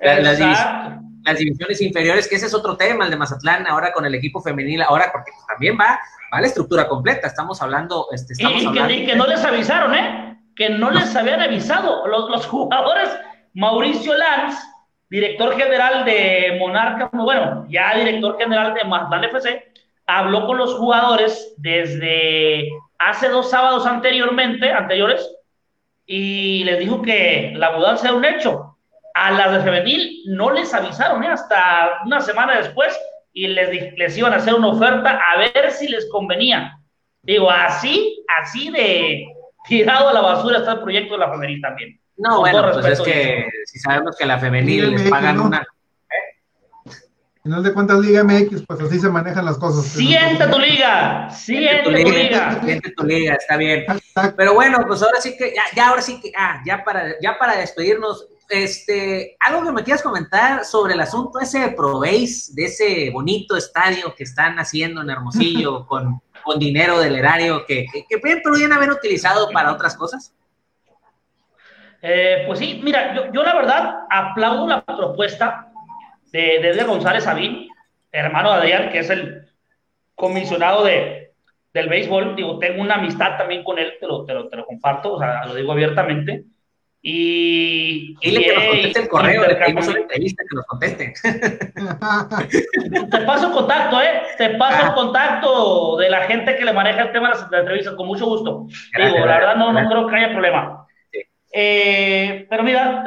las, 0.00 1.38
divisiones 1.38 1.80
inferiores, 1.80 2.28
que 2.28 2.36
ese 2.36 2.44
es 2.44 2.52
otro 2.52 2.76
tema, 2.76 3.06
el 3.06 3.10
de 3.10 3.16
Mazatlán, 3.16 3.66
ahora 3.66 3.90
con 3.94 4.04
el 4.04 4.14
equipo 4.14 4.42
femenil, 4.42 4.82
ahora 4.82 5.08
porque 5.12 5.32
también 5.48 5.78
va 5.80 5.98
va 6.32 6.40
la 6.40 6.46
estructura 6.46 6.88
completa. 6.88 7.26
Estamos 7.26 7.60
hablando, 7.62 8.08
este, 8.12 8.34
estamos 8.34 8.62
y, 8.62 8.66
hablando 8.66 8.88
que, 8.88 9.06
que, 9.06 9.16
no 9.16 9.26
les 9.26 9.44
avisaron, 9.44 9.94
¿eh? 9.94 10.38
que 10.54 10.70
no 10.70 10.90
les 10.90 11.14
habían 11.14 11.40
avisado. 11.40 12.06
Los, 12.06 12.30
los 12.30 12.46
jugadores, 12.46 13.08
Mauricio 13.54 14.16
Lanz, 14.16 14.58
director 15.08 15.56
general 15.56 16.04
de 16.04 16.56
Monarca, 16.58 17.10
bueno, 17.12 17.66
ya 17.68 17.94
director 17.94 18.38
general 18.38 18.74
de 18.74 18.84
Mazatlán 18.84 19.24
FC, 19.24 19.72
habló 20.06 20.46
con 20.46 20.58
los 20.58 20.74
jugadores 20.74 21.54
desde 21.58 22.68
hace 22.98 23.28
dos 23.28 23.50
sábados 23.50 23.86
anteriormente, 23.86 24.70
anteriores, 24.72 25.28
y 26.06 26.64
les 26.64 26.78
dijo 26.78 27.02
que 27.02 27.52
la 27.56 27.72
mudanza 27.72 28.08
era 28.08 28.16
un 28.16 28.24
hecho. 28.24 28.76
A 29.14 29.30
las 29.32 29.52
de 29.52 29.60
femenil 29.60 30.22
no 30.26 30.50
les 30.50 30.72
avisaron 30.74 31.24
¿eh? 31.24 31.28
hasta 31.28 32.02
una 32.04 32.20
semana 32.20 32.58
después 32.58 32.96
y 33.36 33.48
les, 33.48 33.92
les 33.98 34.16
iban 34.16 34.32
a 34.32 34.36
hacer 34.36 34.54
una 34.54 34.68
oferta 34.68 35.20
a 35.20 35.38
ver 35.38 35.70
si 35.70 35.86
les 35.88 36.08
convenía. 36.10 36.80
Digo, 37.20 37.50
así, 37.50 38.24
así 38.40 38.70
de 38.70 39.26
tirado 39.68 40.08
a 40.08 40.14
la 40.14 40.22
basura 40.22 40.58
está 40.58 40.72
el 40.72 40.80
proyecto 40.80 41.14
de 41.14 41.20
la 41.20 41.30
femenil 41.30 41.60
también. 41.60 42.00
No, 42.16 42.40
bueno, 42.40 42.72
pues 42.72 42.86
es 42.86 43.00
que 43.02 43.46
si 43.66 43.78
sabemos 43.78 44.16
que 44.16 44.24
la 44.24 44.38
femenil 44.38 44.92
les 44.92 45.10
pagan 45.10 45.38
una... 45.38 45.58
¿eh? 45.60 46.92
final 47.42 47.62
de 47.62 47.74
cuentas, 47.74 47.98
Liga 47.98 48.24
MX, 48.24 48.64
pues 48.66 48.80
así 48.80 48.98
se 48.98 49.10
manejan 49.10 49.44
las 49.44 49.58
cosas. 49.58 49.84
Siente 49.84 50.46
tu 50.46 50.58
liga, 50.58 51.28
siente 51.28 51.82
tu 51.82 51.90
liga. 51.90 52.60
Siente 52.64 52.90
tu 52.92 53.04
liga, 53.04 53.34
está 53.34 53.58
bien. 53.58 53.84
Pero 54.34 54.54
bueno, 54.54 54.78
pues 54.86 55.02
ahora 55.02 55.20
sí 55.20 55.36
que, 55.36 55.54
ya, 55.74 55.88
ahora 55.88 56.00
sí 56.00 56.18
que, 56.22 56.32
ah, 56.34 56.62
ya 56.64 56.82
para, 56.82 57.20
ya 57.20 57.36
para 57.38 57.58
despedirnos, 57.58 58.28
este, 58.48 59.36
algo 59.40 59.64
que 59.64 59.72
me 59.72 59.82
quieras 59.82 60.02
comentar 60.02 60.64
sobre 60.64 60.94
el 60.94 61.00
asunto 61.00 61.40
ese 61.40 61.60
de 61.60 61.68
Proveis, 61.70 62.54
de 62.54 62.64
ese 62.64 63.10
bonito 63.10 63.56
estadio 63.56 64.14
que 64.14 64.24
están 64.24 64.58
haciendo 64.58 65.02
en 65.02 65.10
Hermosillo 65.10 65.86
con, 65.88 66.20
con 66.44 66.58
dinero 66.58 66.98
del 66.98 67.16
erario 67.16 67.64
que, 67.66 67.86
que, 67.92 68.04
que 68.08 68.40
podrían 68.42 68.72
haber 68.72 68.90
utilizado 68.90 69.50
para 69.50 69.72
otras 69.72 69.96
cosas. 69.96 70.34
Eh, 72.02 72.44
pues 72.46 72.58
sí, 72.58 72.80
mira, 72.84 73.14
yo, 73.14 73.32
yo, 73.32 73.42
la 73.42 73.54
verdad 73.54 74.00
aplaudo 74.10 74.68
la 74.68 74.84
propuesta 74.84 75.72
de, 76.30 76.60
de 76.60 76.84
González 76.84 77.24
Sabín, 77.24 77.68
hermano 78.12 78.52
de 78.52 78.58
Adrián, 78.58 78.90
que 78.90 78.98
es 79.00 79.10
el 79.10 79.48
comisionado 80.14 80.84
de, 80.84 81.32
del 81.72 81.88
béisbol. 81.88 82.36
Digo, 82.36 82.58
tengo 82.58 82.82
una 82.82 82.94
amistad 82.94 83.36
también 83.36 83.64
con 83.64 83.78
él, 83.78 83.94
te 83.98 84.06
lo, 84.06 84.24
te 84.24 84.34
lo, 84.34 84.48
te 84.48 84.56
lo 84.56 84.66
comparto, 84.66 85.14
o 85.14 85.18
sea, 85.18 85.46
lo 85.46 85.54
digo 85.54 85.72
abiertamente. 85.72 86.44
Y, 87.02 88.16
Dile 88.20 88.42
que 88.42 88.54
nos 88.54 88.64
conteste 88.64 89.00
el 89.00 89.08
correo, 89.08 89.46
le 89.46 89.54
pedimos 89.54 89.86
una 89.86 90.00
entrevista 90.00 90.42
que 90.48 90.56
nos 90.56 90.66
conteste. 90.66 91.14
Te 93.10 93.18
paso 93.20 93.46
el 93.46 93.52
contacto, 93.52 94.02
¿eh? 94.02 94.22
Te 94.36 94.50
paso 94.50 94.86
el 94.86 94.90
ah. 94.90 94.94
contacto 94.94 95.96
de 95.98 96.10
la 96.10 96.22
gente 96.22 96.56
que 96.56 96.64
le 96.64 96.72
maneja 96.72 97.02
el 97.02 97.12
tema 97.12 97.28
de 97.28 97.34
las 97.34 97.52
entrevistas, 97.52 97.94
con 97.94 98.08
mucho 98.08 98.26
gusto. 98.26 98.66
Digo, 98.96 99.24
la 99.24 99.38
verdad 99.38 99.56
no, 99.56 99.72
no 99.72 99.88
creo 99.88 100.06
que 100.08 100.16
haya 100.16 100.32
problema. 100.32 100.86
Eh, 101.52 102.46
pero 102.50 102.62
mira, 102.62 103.04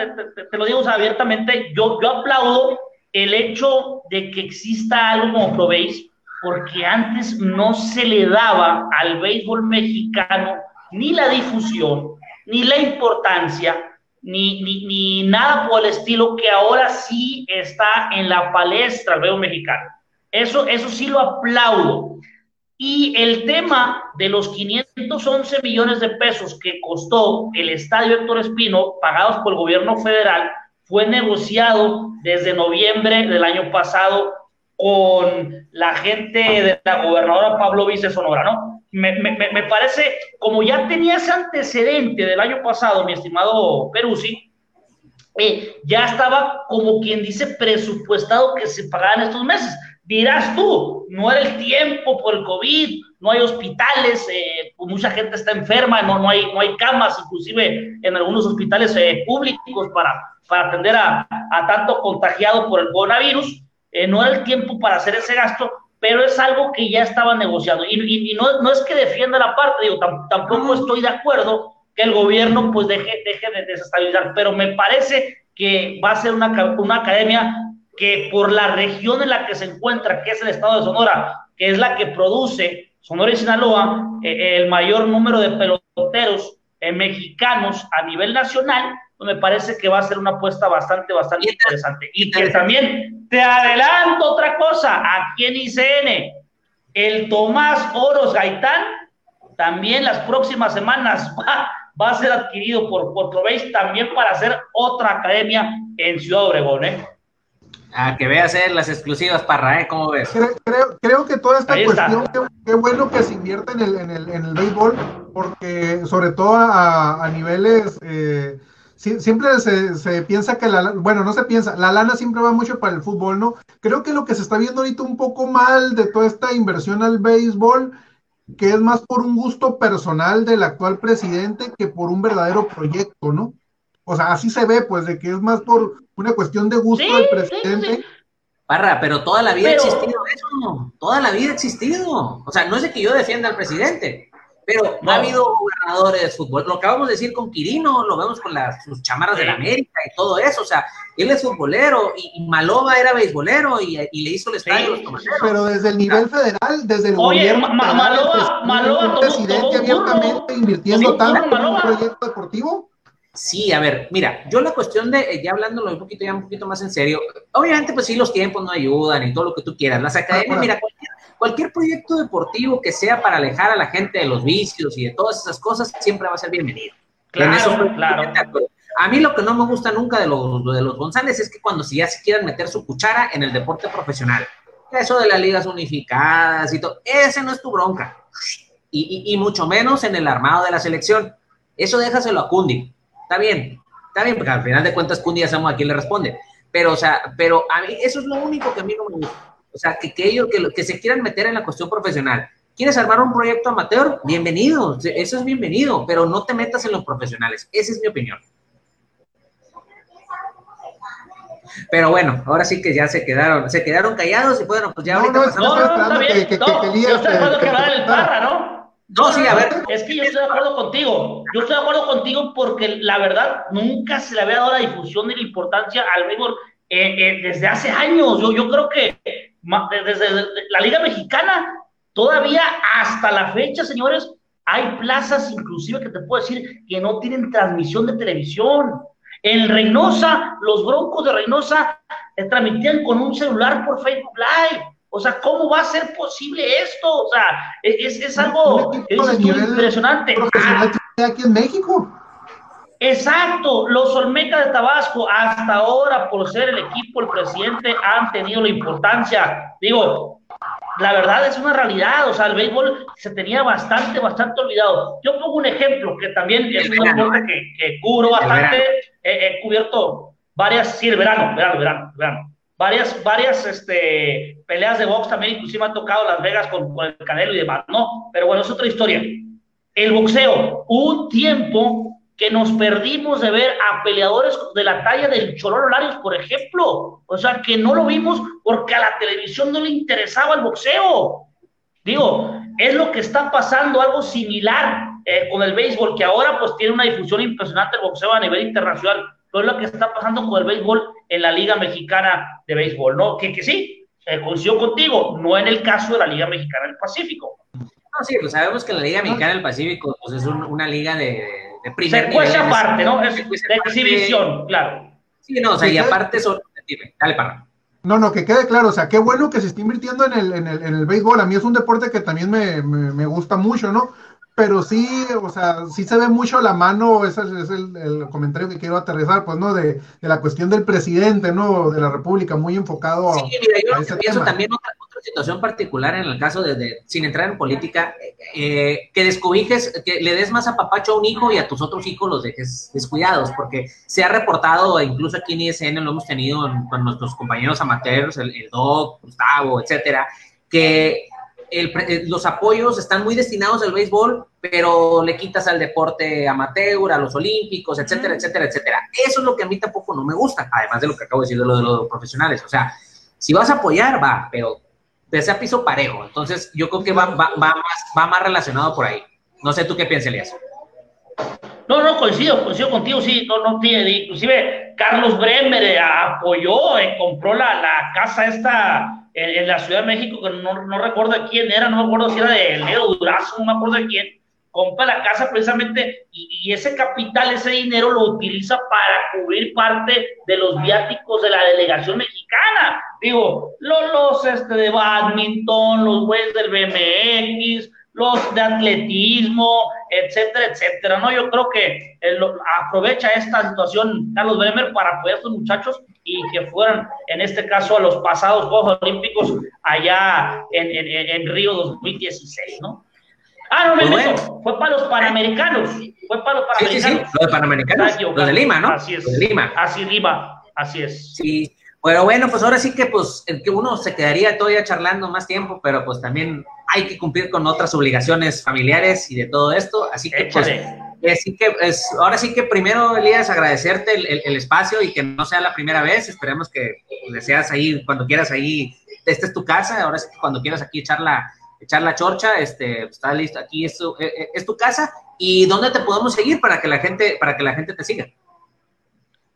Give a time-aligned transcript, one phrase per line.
[0.49, 2.79] te, lo digo abiertamente, yo, yo aplaudo
[3.11, 6.09] el hecho de que exista algo como ProBase,
[6.41, 10.55] porque antes no se le daba al béisbol mexicano
[10.91, 12.15] ni la difusión,
[12.49, 13.75] ni la importancia,
[14.21, 19.21] ni, ni, ni nada por el estilo que ahora sí está en la palestra el
[19.21, 19.89] béisbol mexicano.
[20.31, 22.17] Eso, eso sí lo aplaudo.
[22.77, 28.95] Y el tema de los 511 millones de pesos que costó el estadio Héctor Espino,
[29.01, 30.49] pagados por el gobierno federal,
[30.83, 34.33] fue negociado desde noviembre del año pasado
[34.79, 38.81] con la gente de la gobernadora Pablo Vice Sonora, ¿no?
[38.91, 44.51] Me, me, me, parece, como ya tenía ese antecedente del año pasado, mi estimado Peruzzi,
[45.37, 49.77] eh, ya estaba como quien dice presupuestado que se pagaran estos meses
[50.09, 55.11] dirás tú, no era el tiempo por el COVID, no hay hospitales, eh, pues mucha
[55.11, 59.87] gente está enferma, no, no, hay, no hay camas, inclusive en algunos hospitales eh, públicos
[59.93, 63.61] para, para atender a, a, tanto contagiado por el coronavirus.
[63.91, 67.35] Eh, no era el tiempo para hacer ese gasto, pero es algo que ya estaba
[67.35, 67.83] negociando.
[67.85, 72.03] Y, y, no, no, es que defienda la parte, digo, tampoco estoy de acuerdo que
[72.03, 76.75] el gobierno pues deje, deje de desestabilizar, pero me parece que va a ser una,
[76.77, 77.53] una academia
[77.97, 81.47] que por la región en la que se encuentra, que es el estado de Sonora,
[81.57, 86.93] que es la que produce Sonora y Sinaloa, eh, el mayor número de peloteros eh,
[86.93, 92.09] mexicanos a nivel nacional, me parece que va a ser una apuesta bastante, bastante interesante.
[92.13, 96.33] Y que también te adelanto otra cosa, aquí en ICN,
[96.93, 98.83] el Tomás Oros Gaitán,
[99.57, 103.29] también las próximas semanas va, va a ser adquirido por, por
[103.73, 107.07] también para hacer otra academia en Ciudad Obregón, ¿eh?
[107.91, 109.87] Ah, que veas eh, las exclusivas para, ¿eh?
[109.87, 110.29] ¿Cómo ves?
[110.29, 112.27] Creo, creo, que toda esta cuestión,
[112.63, 114.95] qué, bueno que se invierte en el, en el, en el béisbol,
[115.33, 118.59] porque sobre todo a, a niveles, eh,
[118.99, 122.79] siempre se, se, piensa que la, bueno, no se piensa, la lana siempre va mucho
[122.79, 123.55] para el fútbol, ¿no?
[123.79, 127.01] Creo que lo que se está viendo ahorita un poco mal de toda esta inversión
[127.01, 127.93] al béisbol,
[128.57, 133.31] que es más por un gusto personal del actual presidente que por un verdadero proyecto,
[133.31, 133.53] ¿no?
[134.03, 137.05] O sea, así se ve, pues, de que es más por una cuestión de gusto
[137.05, 138.03] del presidente.
[138.65, 142.43] Parra, pero toda la vida ha existido eso, toda la vida ha existido.
[142.45, 144.28] O sea, no es de que yo defienda al presidente,
[144.71, 145.11] pero no.
[145.11, 146.63] ha habido gobernadores de fútbol.
[146.67, 149.99] Lo acabamos de decir con Quirino, lo vemos con las, sus chamarras de la América
[150.05, 150.61] y todo eso.
[150.61, 150.85] O sea,
[151.17, 155.03] él es futbolero y, Maloba era beisbolero y, y, le hizo el estadio sí,
[155.41, 157.73] Pero desde el nivel federal, desde el Oye, gobierno.
[157.73, 162.89] Ma Maloba, Maloba, el presidente abiertamente invirtiendo tanto en un proyecto deportivo.
[163.33, 166.43] Sí, a ver, mira, yo la cuestión de, eh, ya hablándolo un poquito, ya un
[166.43, 167.21] poquito más en serio,
[167.53, 170.01] obviamente pues sí, los tiempos no ayudan y todo lo que tú quieras.
[170.01, 170.79] Las academias, mira,
[171.39, 175.11] cualquier, proyecto deportivo que sea para alejar a la gente de los vicios y de
[175.11, 176.93] todas esas cosas, siempre va a ser bienvenido.
[177.31, 178.31] Claro, claro.
[178.97, 181.61] A mí lo que no me gusta nunca de los, de los González es que
[181.61, 184.45] cuando si ya se quieran meter su cuchara en el deporte profesional,
[184.91, 188.17] eso de las ligas unificadas y todo, ese no es tu bronca.
[188.91, 191.33] Y, y, y mucho menos en el armado de la selección.
[191.77, 195.47] Eso déjaselo a Cundi Está bien, está bien, porque al final de cuentas Cundi ya
[195.47, 196.39] sabemos a quién le responde.
[196.71, 199.15] Pero, o sea, pero a mí eso es lo único que a mí no me
[199.17, 199.48] gusta.
[199.73, 202.49] O sea, que, que ellos, que, que se quieran meter en la cuestión profesional,
[202.79, 204.21] ¿Quieres armar un proyecto amateur?
[204.23, 207.67] Bienvenido, eso es bienvenido, pero no te metas en los profesionales.
[207.73, 208.39] Esa es mi opinión.
[211.91, 215.15] Pero bueno, ahora sí que ya se quedaron, se quedaron callados y bueno, pues ya
[215.15, 215.77] no, ahorita no, pasamos.
[215.77, 216.33] No, no, está bien.
[216.33, 218.93] Que, que, no, que yo estoy de acuerdo que hablar el parra, ¿no?
[219.09, 219.69] No, sí, a ver.
[219.89, 221.43] Es que yo estoy de acuerdo contigo.
[221.53, 225.27] Yo estoy de acuerdo contigo porque la verdad nunca se le había dado la difusión
[225.27, 226.55] ni la importancia al béisbol
[226.87, 228.39] eh, eh, desde hace años.
[228.39, 229.19] Yo, yo creo que
[230.05, 231.73] desde la Liga Mexicana,
[232.13, 232.61] todavía
[232.95, 234.31] hasta la fecha, señores,
[234.65, 239.01] hay plazas inclusive que te puedo decir que no tienen transmisión de televisión.
[239.41, 241.99] En Reynosa, los Broncos de Reynosa
[242.35, 244.83] eh, transmitían con un celular por Facebook Live.
[245.09, 247.25] O sea, ¿cómo va a ser posible esto?
[247.25, 250.33] O sea, es, es algo es impresionante.
[250.35, 250.91] Profesional
[251.23, 252.18] aquí en México.
[253.01, 258.61] Exacto, los Olmecas de Tabasco hasta ahora por ser el equipo, el presidente, han tenido
[258.61, 259.73] la importancia.
[259.79, 260.41] Digo,
[260.99, 265.19] la verdad es una realidad, o sea, el béisbol se tenía bastante, bastante olvidado.
[265.23, 268.83] Yo pongo un ejemplo que también es un deporte que, que cubro bastante,
[269.23, 272.55] he, cubierto varias, sí, el verano, verano, verano, verano.
[272.75, 277.07] Varias, varias este, peleas de box también, inclusive me ha tocado Las Vegas con, con
[277.07, 278.29] el Canelo y demás, ¿no?
[278.33, 279.21] Pero bueno, es otra historia.
[279.95, 285.57] El boxeo, un tiempo que nos perdimos de ver a peleadores de la talla del
[285.57, 287.21] Chololo Larios, por ejemplo.
[287.25, 291.47] O sea, que no lo vimos porque a la televisión no le interesaba el boxeo.
[292.05, 296.77] Digo, es lo que está pasando, algo similar eh, con el béisbol, que ahora pues
[296.77, 299.25] tiene una difusión impresionante el boxeo a nivel internacional.
[299.51, 303.17] Pero es lo que está pasando con el béisbol en la Liga Mexicana de Béisbol,
[303.17, 303.35] ¿no?
[303.35, 306.97] Que, que sí, eh, coincido contigo, no en el caso de la Liga Mexicana del
[306.97, 307.57] Pacífico.
[307.73, 311.68] No, sí, pues sabemos que la Liga Mexicana del Pacífico pues, es una liga de
[311.83, 313.23] de primer se aparte, ¿no?
[313.23, 315.11] Es de exhibición, claro.
[315.39, 316.59] Sí, no, o sea, y aparte son...
[317.19, 317.65] Dale, para.
[318.03, 320.53] No, no, que quede claro, o sea, qué bueno que se esté invirtiendo en el,
[320.53, 321.41] en el, en el béisbol.
[321.41, 324.13] A mí es un deporte que también me, me, gusta mucho, ¿no?
[324.55, 328.69] Pero sí, o sea, sí se ve mucho la mano, ese es el, el comentario
[328.69, 329.73] que quiero aterrizar, pues, ¿no?
[329.73, 331.91] De, de, la cuestión del presidente, ¿no?
[331.91, 334.91] De la República, muy enfocado sí, mira, yo a ese pienso también otra,
[335.21, 338.15] situación particular en el caso de, sin entrar en política,
[338.55, 341.81] eh, que descubijes, que le des más a papacho a un hijo y a tus
[341.81, 346.25] otros hijos los dejes descuidados, porque se ha reportado, incluso aquí en ISN lo hemos
[346.25, 350.27] tenido con nuestros compañeros amateurs, el, el Doc, Gustavo, etcétera,
[350.69, 351.27] que
[351.71, 357.17] eh, los apoyos están muy destinados al béisbol, pero le quitas al deporte amateur, a
[357.17, 359.09] los olímpicos, etcétera, etcétera, etcétera.
[359.27, 361.41] Eso es lo que a mí tampoco no me gusta, además de lo que acabo
[361.41, 362.63] de decir de lo de los profesionales.
[362.65, 362.93] O sea,
[363.37, 364.81] si vas a apoyar, va, pero
[365.29, 366.25] de a piso parejo.
[366.25, 369.23] Entonces, yo creo que va, va, va, más, va más relacionado por ahí.
[369.61, 370.55] No sé tú qué piensas, Elías.
[371.87, 377.15] No, no, coincido, coincido contigo, sí, no, no tiene, inclusive Carlos Bremer eh, apoyó, eh,
[377.17, 381.71] compró la, la, casa esta en, la Ciudad de México, que no, no recuerdo quién
[381.71, 384.38] era, no me acuerdo si era de Leo Durazo, no me acuerdo de quién,
[384.79, 390.57] compra la casa precisamente y, ese capital, ese dinero lo utiliza para cubrir parte de
[390.57, 393.03] los viáticos de la delegación mexicana.
[393.21, 401.19] Digo, los, los este, de badminton, los güeyes del BMX, los de atletismo, etcétera, etcétera,
[401.19, 401.29] ¿no?
[401.31, 402.39] Yo creo que eh,
[402.81, 407.67] aprovecha esta situación Carlos Bremer para apoyar a estos muchachos y que fueran, en este
[407.67, 413.03] caso, a los pasados Juegos Olímpicos allá en, en, en Río 2016, ¿no?
[413.71, 415.89] Ah, no, pues fue para los Panamericanos.
[416.27, 416.79] Fue para los Panamericanos.
[416.79, 418.21] Sí, sí, sí, los de Panamericanos.
[418.21, 418.87] Los de Lima, ¿no?
[418.89, 419.23] Así es.
[419.23, 419.71] Los de Lima.
[419.75, 421.35] Así Lima, así es.
[421.35, 421.75] Sí.
[422.01, 425.45] Pero bueno, pues ahora sí que pues el que uno se quedaría todavía charlando más
[425.45, 430.09] tiempo, pero pues también hay que cumplir con otras obligaciones familiares y de todo esto,
[430.13, 430.67] así que pues,
[431.29, 435.43] así que es, ahora sí que primero Elías agradecerte el, el, espacio y que no
[435.43, 437.03] sea la primera vez, esperemos que
[437.33, 438.95] deseas ahí cuando quieras ahí,
[439.25, 442.59] esta es tu casa, ahora sí que cuando quieras aquí echar la, echar la chorcha,
[442.59, 446.33] este, está listo, aquí es tu, eh, eh, es tu casa y dónde te podemos
[446.33, 448.27] seguir para que la gente, para que la gente te siga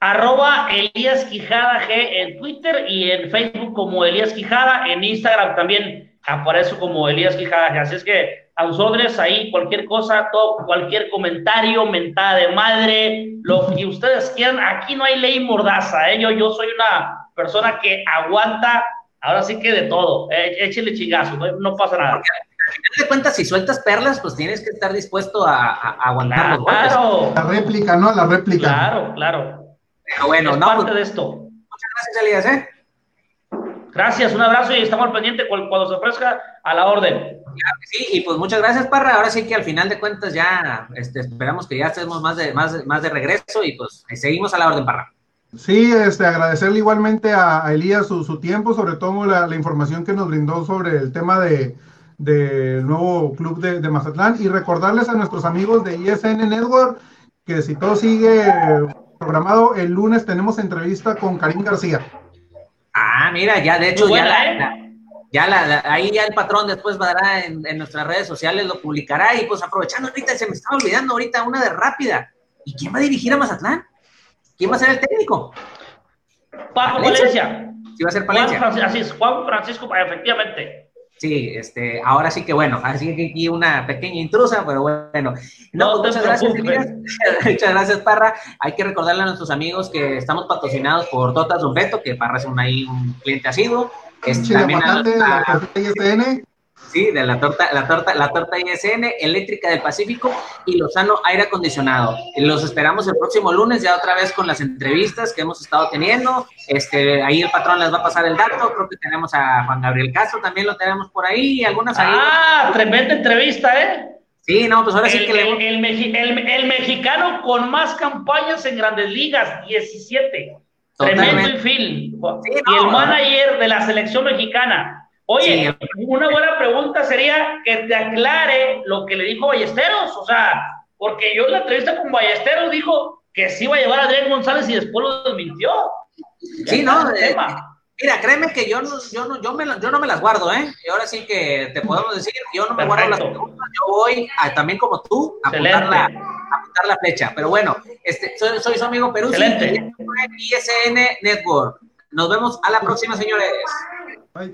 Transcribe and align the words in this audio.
arroba 0.04 0.68
Elías 0.70 1.24
Quijada 1.26 1.80
G 1.88 1.90
en 1.90 2.38
Twitter 2.38 2.86
y 2.90 3.10
en 3.10 3.32
Facebook 3.32 3.74
como 3.74 4.04
Elías 4.04 4.34
Quijada, 4.34 4.92
en 4.92 5.02
Instagram 5.02 5.56
también 5.56 6.12
aparece 6.28 6.76
como 6.76 7.08
Elías 7.08 7.38
Quijada 7.38 7.70
G. 7.70 7.80
Así 7.80 7.96
es 7.96 8.04
que 8.04 8.50
a 8.58 8.66
nosotros 8.66 9.18
ahí 9.18 9.50
cualquier 9.50 9.86
cosa, 9.86 10.28
todo, 10.34 10.58
cualquier 10.66 11.10
comentario, 11.10 11.86
mentada 11.86 12.40
de 12.40 12.50
madre, 12.50 13.28
lo 13.44 13.74
que 13.74 13.86
ustedes 13.86 14.30
quieran, 14.36 14.60
aquí 14.60 14.94
no 14.94 15.06
hay 15.06 15.20
ley 15.20 15.40
mordaza, 15.40 16.12
¿eh? 16.12 16.20
yo 16.20 16.52
soy 16.52 16.68
una 16.76 17.30
persona 17.34 17.80
que 17.80 18.04
aguanta, 18.06 18.84
ahora 19.24 19.42
sí 19.44 19.60
que 19.60 19.72
de 19.72 19.82
todo, 19.84 20.30
eh, 20.32 20.58
échele 20.60 20.94
chingazo, 20.94 21.36
no, 21.38 21.76
pasa 21.76 21.98
nada. 21.98 22.14
Porque, 22.14 23.02
de 23.02 23.08
cuentas, 23.08 23.36
si 23.36 23.44
sueltas 23.44 23.80
perlas, 23.80 24.20
pues 24.20 24.36
tienes 24.36 24.62
que 24.62 24.70
estar 24.70 24.94
dispuesto 24.94 25.46
a, 25.46 25.74
a, 25.74 25.90
aguantar 26.10 26.60
claro. 26.60 27.32
La 27.36 27.42
réplica, 27.42 27.96
¿no? 27.98 28.14
La 28.14 28.26
réplica. 28.26 28.68
Claro, 28.68 29.14
claro 29.16 29.64
bueno, 30.26 30.56
no. 30.56 30.66
Parte 30.66 30.84
pues, 30.84 30.96
de 30.96 31.02
esto. 31.02 31.32
Muchas 31.32 31.90
gracias, 31.96 32.24
Elías, 32.24 32.46
¿eh? 32.46 32.70
Gracias, 33.92 34.34
un 34.34 34.42
abrazo 34.42 34.74
y 34.74 34.82
estamos 34.82 35.06
al 35.06 35.12
pendiente 35.12 35.48
cuando 35.48 35.88
se 35.88 35.96
ofrezca 35.96 36.42
a 36.64 36.74
la 36.74 36.88
orden. 36.88 37.42
sí, 37.86 38.08
y 38.12 38.22
pues 38.22 38.38
muchas 38.38 38.60
gracias, 38.60 38.88
Parra. 38.88 39.16
Ahora 39.16 39.30
sí 39.30 39.48
que 39.48 39.54
al 39.54 39.64
final 39.64 39.88
de 39.88 40.00
cuentas 40.00 40.34
ya 40.34 40.88
este, 40.96 41.20
esperamos 41.20 41.68
que 41.68 41.78
ya 41.78 41.88
estemos 41.88 42.20
más 42.22 42.38
de, 42.38 42.54
más, 42.54 42.86
más 42.88 43.04
de 43.04 43.10
regreso 43.10 43.64
y 43.64 43.74
pues 43.74 44.04
seguimos 44.16 44.54
a 44.54 44.58
la 44.58 44.68
orden, 44.68 44.86
Parra. 44.86 45.14
Sí, 45.56 45.92
este, 45.92 46.26
agradecerle 46.26 46.80
igualmente 46.80 47.32
a, 47.32 47.72
Elías 47.72 48.08
su, 48.08 48.24
su, 48.24 48.40
tiempo, 48.40 48.74
sobre 48.74 48.96
todo 48.96 49.26
la, 49.26 49.46
la, 49.46 49.56
información 49.56 50.04
que 50.04 50.14
nos 50.14 50.28
brindó 50.28 50.66
sobre 50.66 50.98
el 50.98 51.12
tema 51.12 51.40
de, 51.40 51.78
del 52.18 52.86
nuevo 52.88 53.34
club 53.36 53.60
de, 53.60 53.80
de, 53.80 53.90
Mazatlán 53.90 54.38
y 54.40 54.48
recordarles 54.48 55.10
a 55.10 55.14
nuestros 55.14 55.46
amigos 55.46 55.84
de 55.84 55.96
ISN 55.96 56.50
Network 56.50 57.00
que 57.46 57.62
si 57.62 57.76
todo 57.76 57.96
sigue 57.96 58.44
programado, 59.20 59.76
el 59.76 59.92
lunes 59.92 60.26
tenemos 60.26 60.58
entrevista 60.58 61.16
con 61.16 61.38
Karim 61.38 61.62
García. 61.64 62.02
Ah, 62.94 63.30
mira, 63.32 63.64
ya 63.64 63.78
de 63.78 63.90
hecho 63.90 64.08
ya, 64.10 64.26
la, 64.26 64.52
¿eh? 64.52 64.96
ya 65.32 65.48
la, 65.48 65.84
ahí 65.86 66.12
ya 66.12 66.24
el 66.24 66.34
patrón 66.34 66.68
después 66.68 67.00
va 67.00 67.14
a 67.22 67.42
en, 67.42 67.66
en 67.66 67.78
nuestras 67.78 68.08
redes 68.08 68.28
sociales, 68.28 68.66
lo 68.66 68.82
publicará 68.82 69.36
y 69.36 69.46
pues 69.46 69.62
aprovechando 69.62 70.10
ahorita, 70.10 70.36
se 70.36 70.48
me 70.48 70.54
estaba 70.54 70.78
olvidando 70.78 71.14
ahorita 71.14 71.44
una 71.44 71.62
de 71.62 71.70
rápida. 71.70 72.30
¿Y 72.66 72.76
quién 72.76 72.94
va 72.94 73.00
a 73.00 73.02
dirigir 73.02 73.34
a 73.34 73.38
Mazatlán? 73.38 73.86
¿Quién 74.58 74.72
va 74.72 74.76
a 74.76 74.80
ser 74.80 74.90
el 74.90 75.00
técnico? 75.00 75.54
Paco 76.74 77.02
Valencia. 77.02 77.74
Sí, 77.98 78.04
va 78.04 78.10
a 78.10 78.12
ser 78.12 78.26
Palencia. 78.26 78.60
Juan 78.60 78.74
Francisco, 78.74 79.18
Juan 79.18 79.46
Francisco, 79.46 79.96
efectivamente. 79.96 80.84
Sí, 81.18 81.54
este, 81.56 82.02
ahora 82.04 82.32
sí 82.32 82.44
que 82.44 82.54
bueno, 82.54 82.82
así 82.84 83.16
que 83.16 83.30
aquí 83.30 83.48
una 83.48 83.86
pequeña 83.88 84.20
intrusa, 84.20 84.66
pero 84.66 84.82
bueno. 84.82 85.34
No, 85.72 86.02
pues, 86.02 86.16
muchas 86.16 86.24
gracias, 86.24 86.54
muchas 87.46 87.72
gracias, 87.72 87.98
Parra. 88.00 88.34
Hay 88.60 88.74
que 88.74 88.84
recordarle 88.84 89.22
a 89.22 89.26
nuestros 89.28 89.52
amigos 89.52 89.90
que 89.90 90.18
estamos 90.18 90.48
patrocinados 90.48 91.08
por 91.08 91.34
Totas 91.34 91.62
Beto, 91.74 92.02
que 92.02 92.16
Parra 92.16 92.40
es 92.40 92.46
un, 92.46 92.60
ahí 92.60 92.84
un 92.86 93.14
cliente 93.24 93.48
asiduo. 93.48 93.92
Este, 94.26 94.54
también 94.54 94.82
a, 94.84 95.44
a, 95.46 95.62
Sí, 96.92 97.12
de 97.12 97.24
la 97.24 97.40
torta, 97.40 97.70
la 97.74 97.88
torta, 97.88 98.14
la 98.14 98.30
torta 98.30 98.58
ISN, 98.60 99.14
Eléctrica 99.20 99.70
del 99.70 99.82
Pacífico 99.82 100.32
y 100.66 100.78
Lozano 100.78 101.16
Aire 101.24 101.44
Acondicionado. 101.44 102.18
Los 102.38 102.64
esperamos 102.64 103.08
el 103.08 103.16
próximo 103.18 103.52
lunes, 103.52 103.82
ya 103.82 103.96
otra 103.96 104.16
vez 104.16 104.32
con 104.32 104.46
las 104.46 104.62
entrevistas 104.62 105.34
que 105.34 105.42
hemos 105.42 105.62
estado 105.62 105.90
teniendo. 105.90 106.48
Este, 106.68 107.24
ahí 107.24 107.42
el 107.42 107.50
patrón 107.50 107.80
les 107.80 107.92
va 107.92 107.98
a 107.98 108.04
pasar 108.04 108.26
el 108.26 108.38
dato. 108.38 108.74
Creo 108.76 108.90
que 108.90 108.98
tenemos 108.98 109.34
a 109.34 109.66
Juan 109.66 109.82
Gabriel 109.82 110.12
Castro, 110.14 110.40
también 110.42 110.68
lo 110.68 110.78
tenemos 110.78 111.10
por 111.10 111.26
ahí, 111.26 111.64
algunas 111.64 111.98
ahí. 111.98 112.14
Ah, 112.16 112.70
tremenda 112.74 113.16
entrevista, 113.16 113.82
¿eh? 113.82 114.10
Sí, 114.42 114.68
no, 114.68 114.84
pues 114.84 114.96
ahora 114.96 115.08
el, 115.08 115.14
sí 115.14 115.20
que 115.26 115.32
el, 115.32 115.38
le... 115.58 115.70
el, 115.70 116.48
el, 116.48 116.68
mexicano 116.68 117.42
con 117.44 117.72
más 117.72 117.96
campañas 117.96 118.66
en 118.66 118.78
grandes 118.78 119.10
ligas, 119.10 119.66
17. 119.68 120.58
Totalmente. 120.98 121.60
Tremendo. 121.60 121.64
Sí, 121.64 122.12
no, 122.20 122.42
y 122.44 122.78
el 122.78 122.92
manager 122.92 123.58
de 123.58 123.68
la 123.68 123.86
selección 123.86 124.26
mexicana, 124.26 125.03
Oye, 125.26 125.76
sí. 125.80 125.88
una 126.08 126.30
buena 126.30 126.58
pregunta 126.58 127.04
sería 127.04 127.62
que 127.64 127.78
te 127.78 127.96
aclare 127.96 128.82
lo 128.86 129.06
que 129.06 129.16
le 129.16 129.24
dijo 129.24 129.48
Ballesteros, 129.48 130.18
o 130.18 130.26
sea, 130.26 130.62
porque 130.98 131.36
yo 131.36 131.46
en 131.46 131.54
la 131.54 131.58
entrevista 131.60 132.02
con 132.02 132.12
Ballesteros 132.12 132.72
dijo 132.72 133.24
que 133.34 133.50
sí 133.50 133.64
iba 133.66 133.78
a 133.78 133.80
llevar 133.80 134.00
a 134.00 134.04
Adrián 134.04 134.30
González 134.30 134.68
y 134.70 134.76
después 134.76 135.04
lo 135.04 135.24
desmintió. 135.24 135.72
Sí, 136.68 136.84
no, 136.84 137.10
eh, 137.16 137.36
mira, 138.02 138.22
créeme 138.22 138.54
que 138.54 138.70
yo 138.70 138.82
no, 138.82 138.90
yo 139.12 139.26
no, 139.26 139.42
yo 139.42 139.54
me, 139.54 139.66
yo 139.80 139.92
no 139.92 140.00
me 140.00 140.08
las 140.08 140.20
guardo, 140.20 140.52
¿eh? 140.52 140.72
Y 140.86 140.90
ahora 140.90 141.08
sí 141.08 141.26
que 141.26 141.72
te 141.74 141.82
podemos 141.82 142.16
decir, 142.16 142.34
yo 142.54 142.66
no 142.66 142.76
me 142.76 142.86
Perfecto. 142.86 142.96
guardo 142.96 143.10
las 143.10 143.20
preguntas, 143.20 143.70
yo 143.80 143.94
voy 143.94 144.30
a, 144.40 144.54
también 144.54 144.78
como 144.78 145.02
tú 145.02 145.40
a 145.44 145.50
apuntar, 145.50 145.90
la, 145.90 146.04
a 146.04 146.06
apuntar, 146.06 146.86
la, 146.86 146.98
flecha. 146.98 147.32
Pero 147.34 147.50
bueno, 147.50 147.78
este, 148.04 148.38
soy, 148.38 148.60
soy 148.60 148.78
su 148.78 148.86
amigo 148.86 149.12
Perú, 149.14 149.32
ISN 149.32 150.96
Network. 151.22 151.80
Nos 152.12 152.30
vemos 152.30 152.60
a 152.62 152.70
la 152.70 152.82
próxima, 152.82 153.16
señores. 153.16 153.52
Bye. 154.34 154.54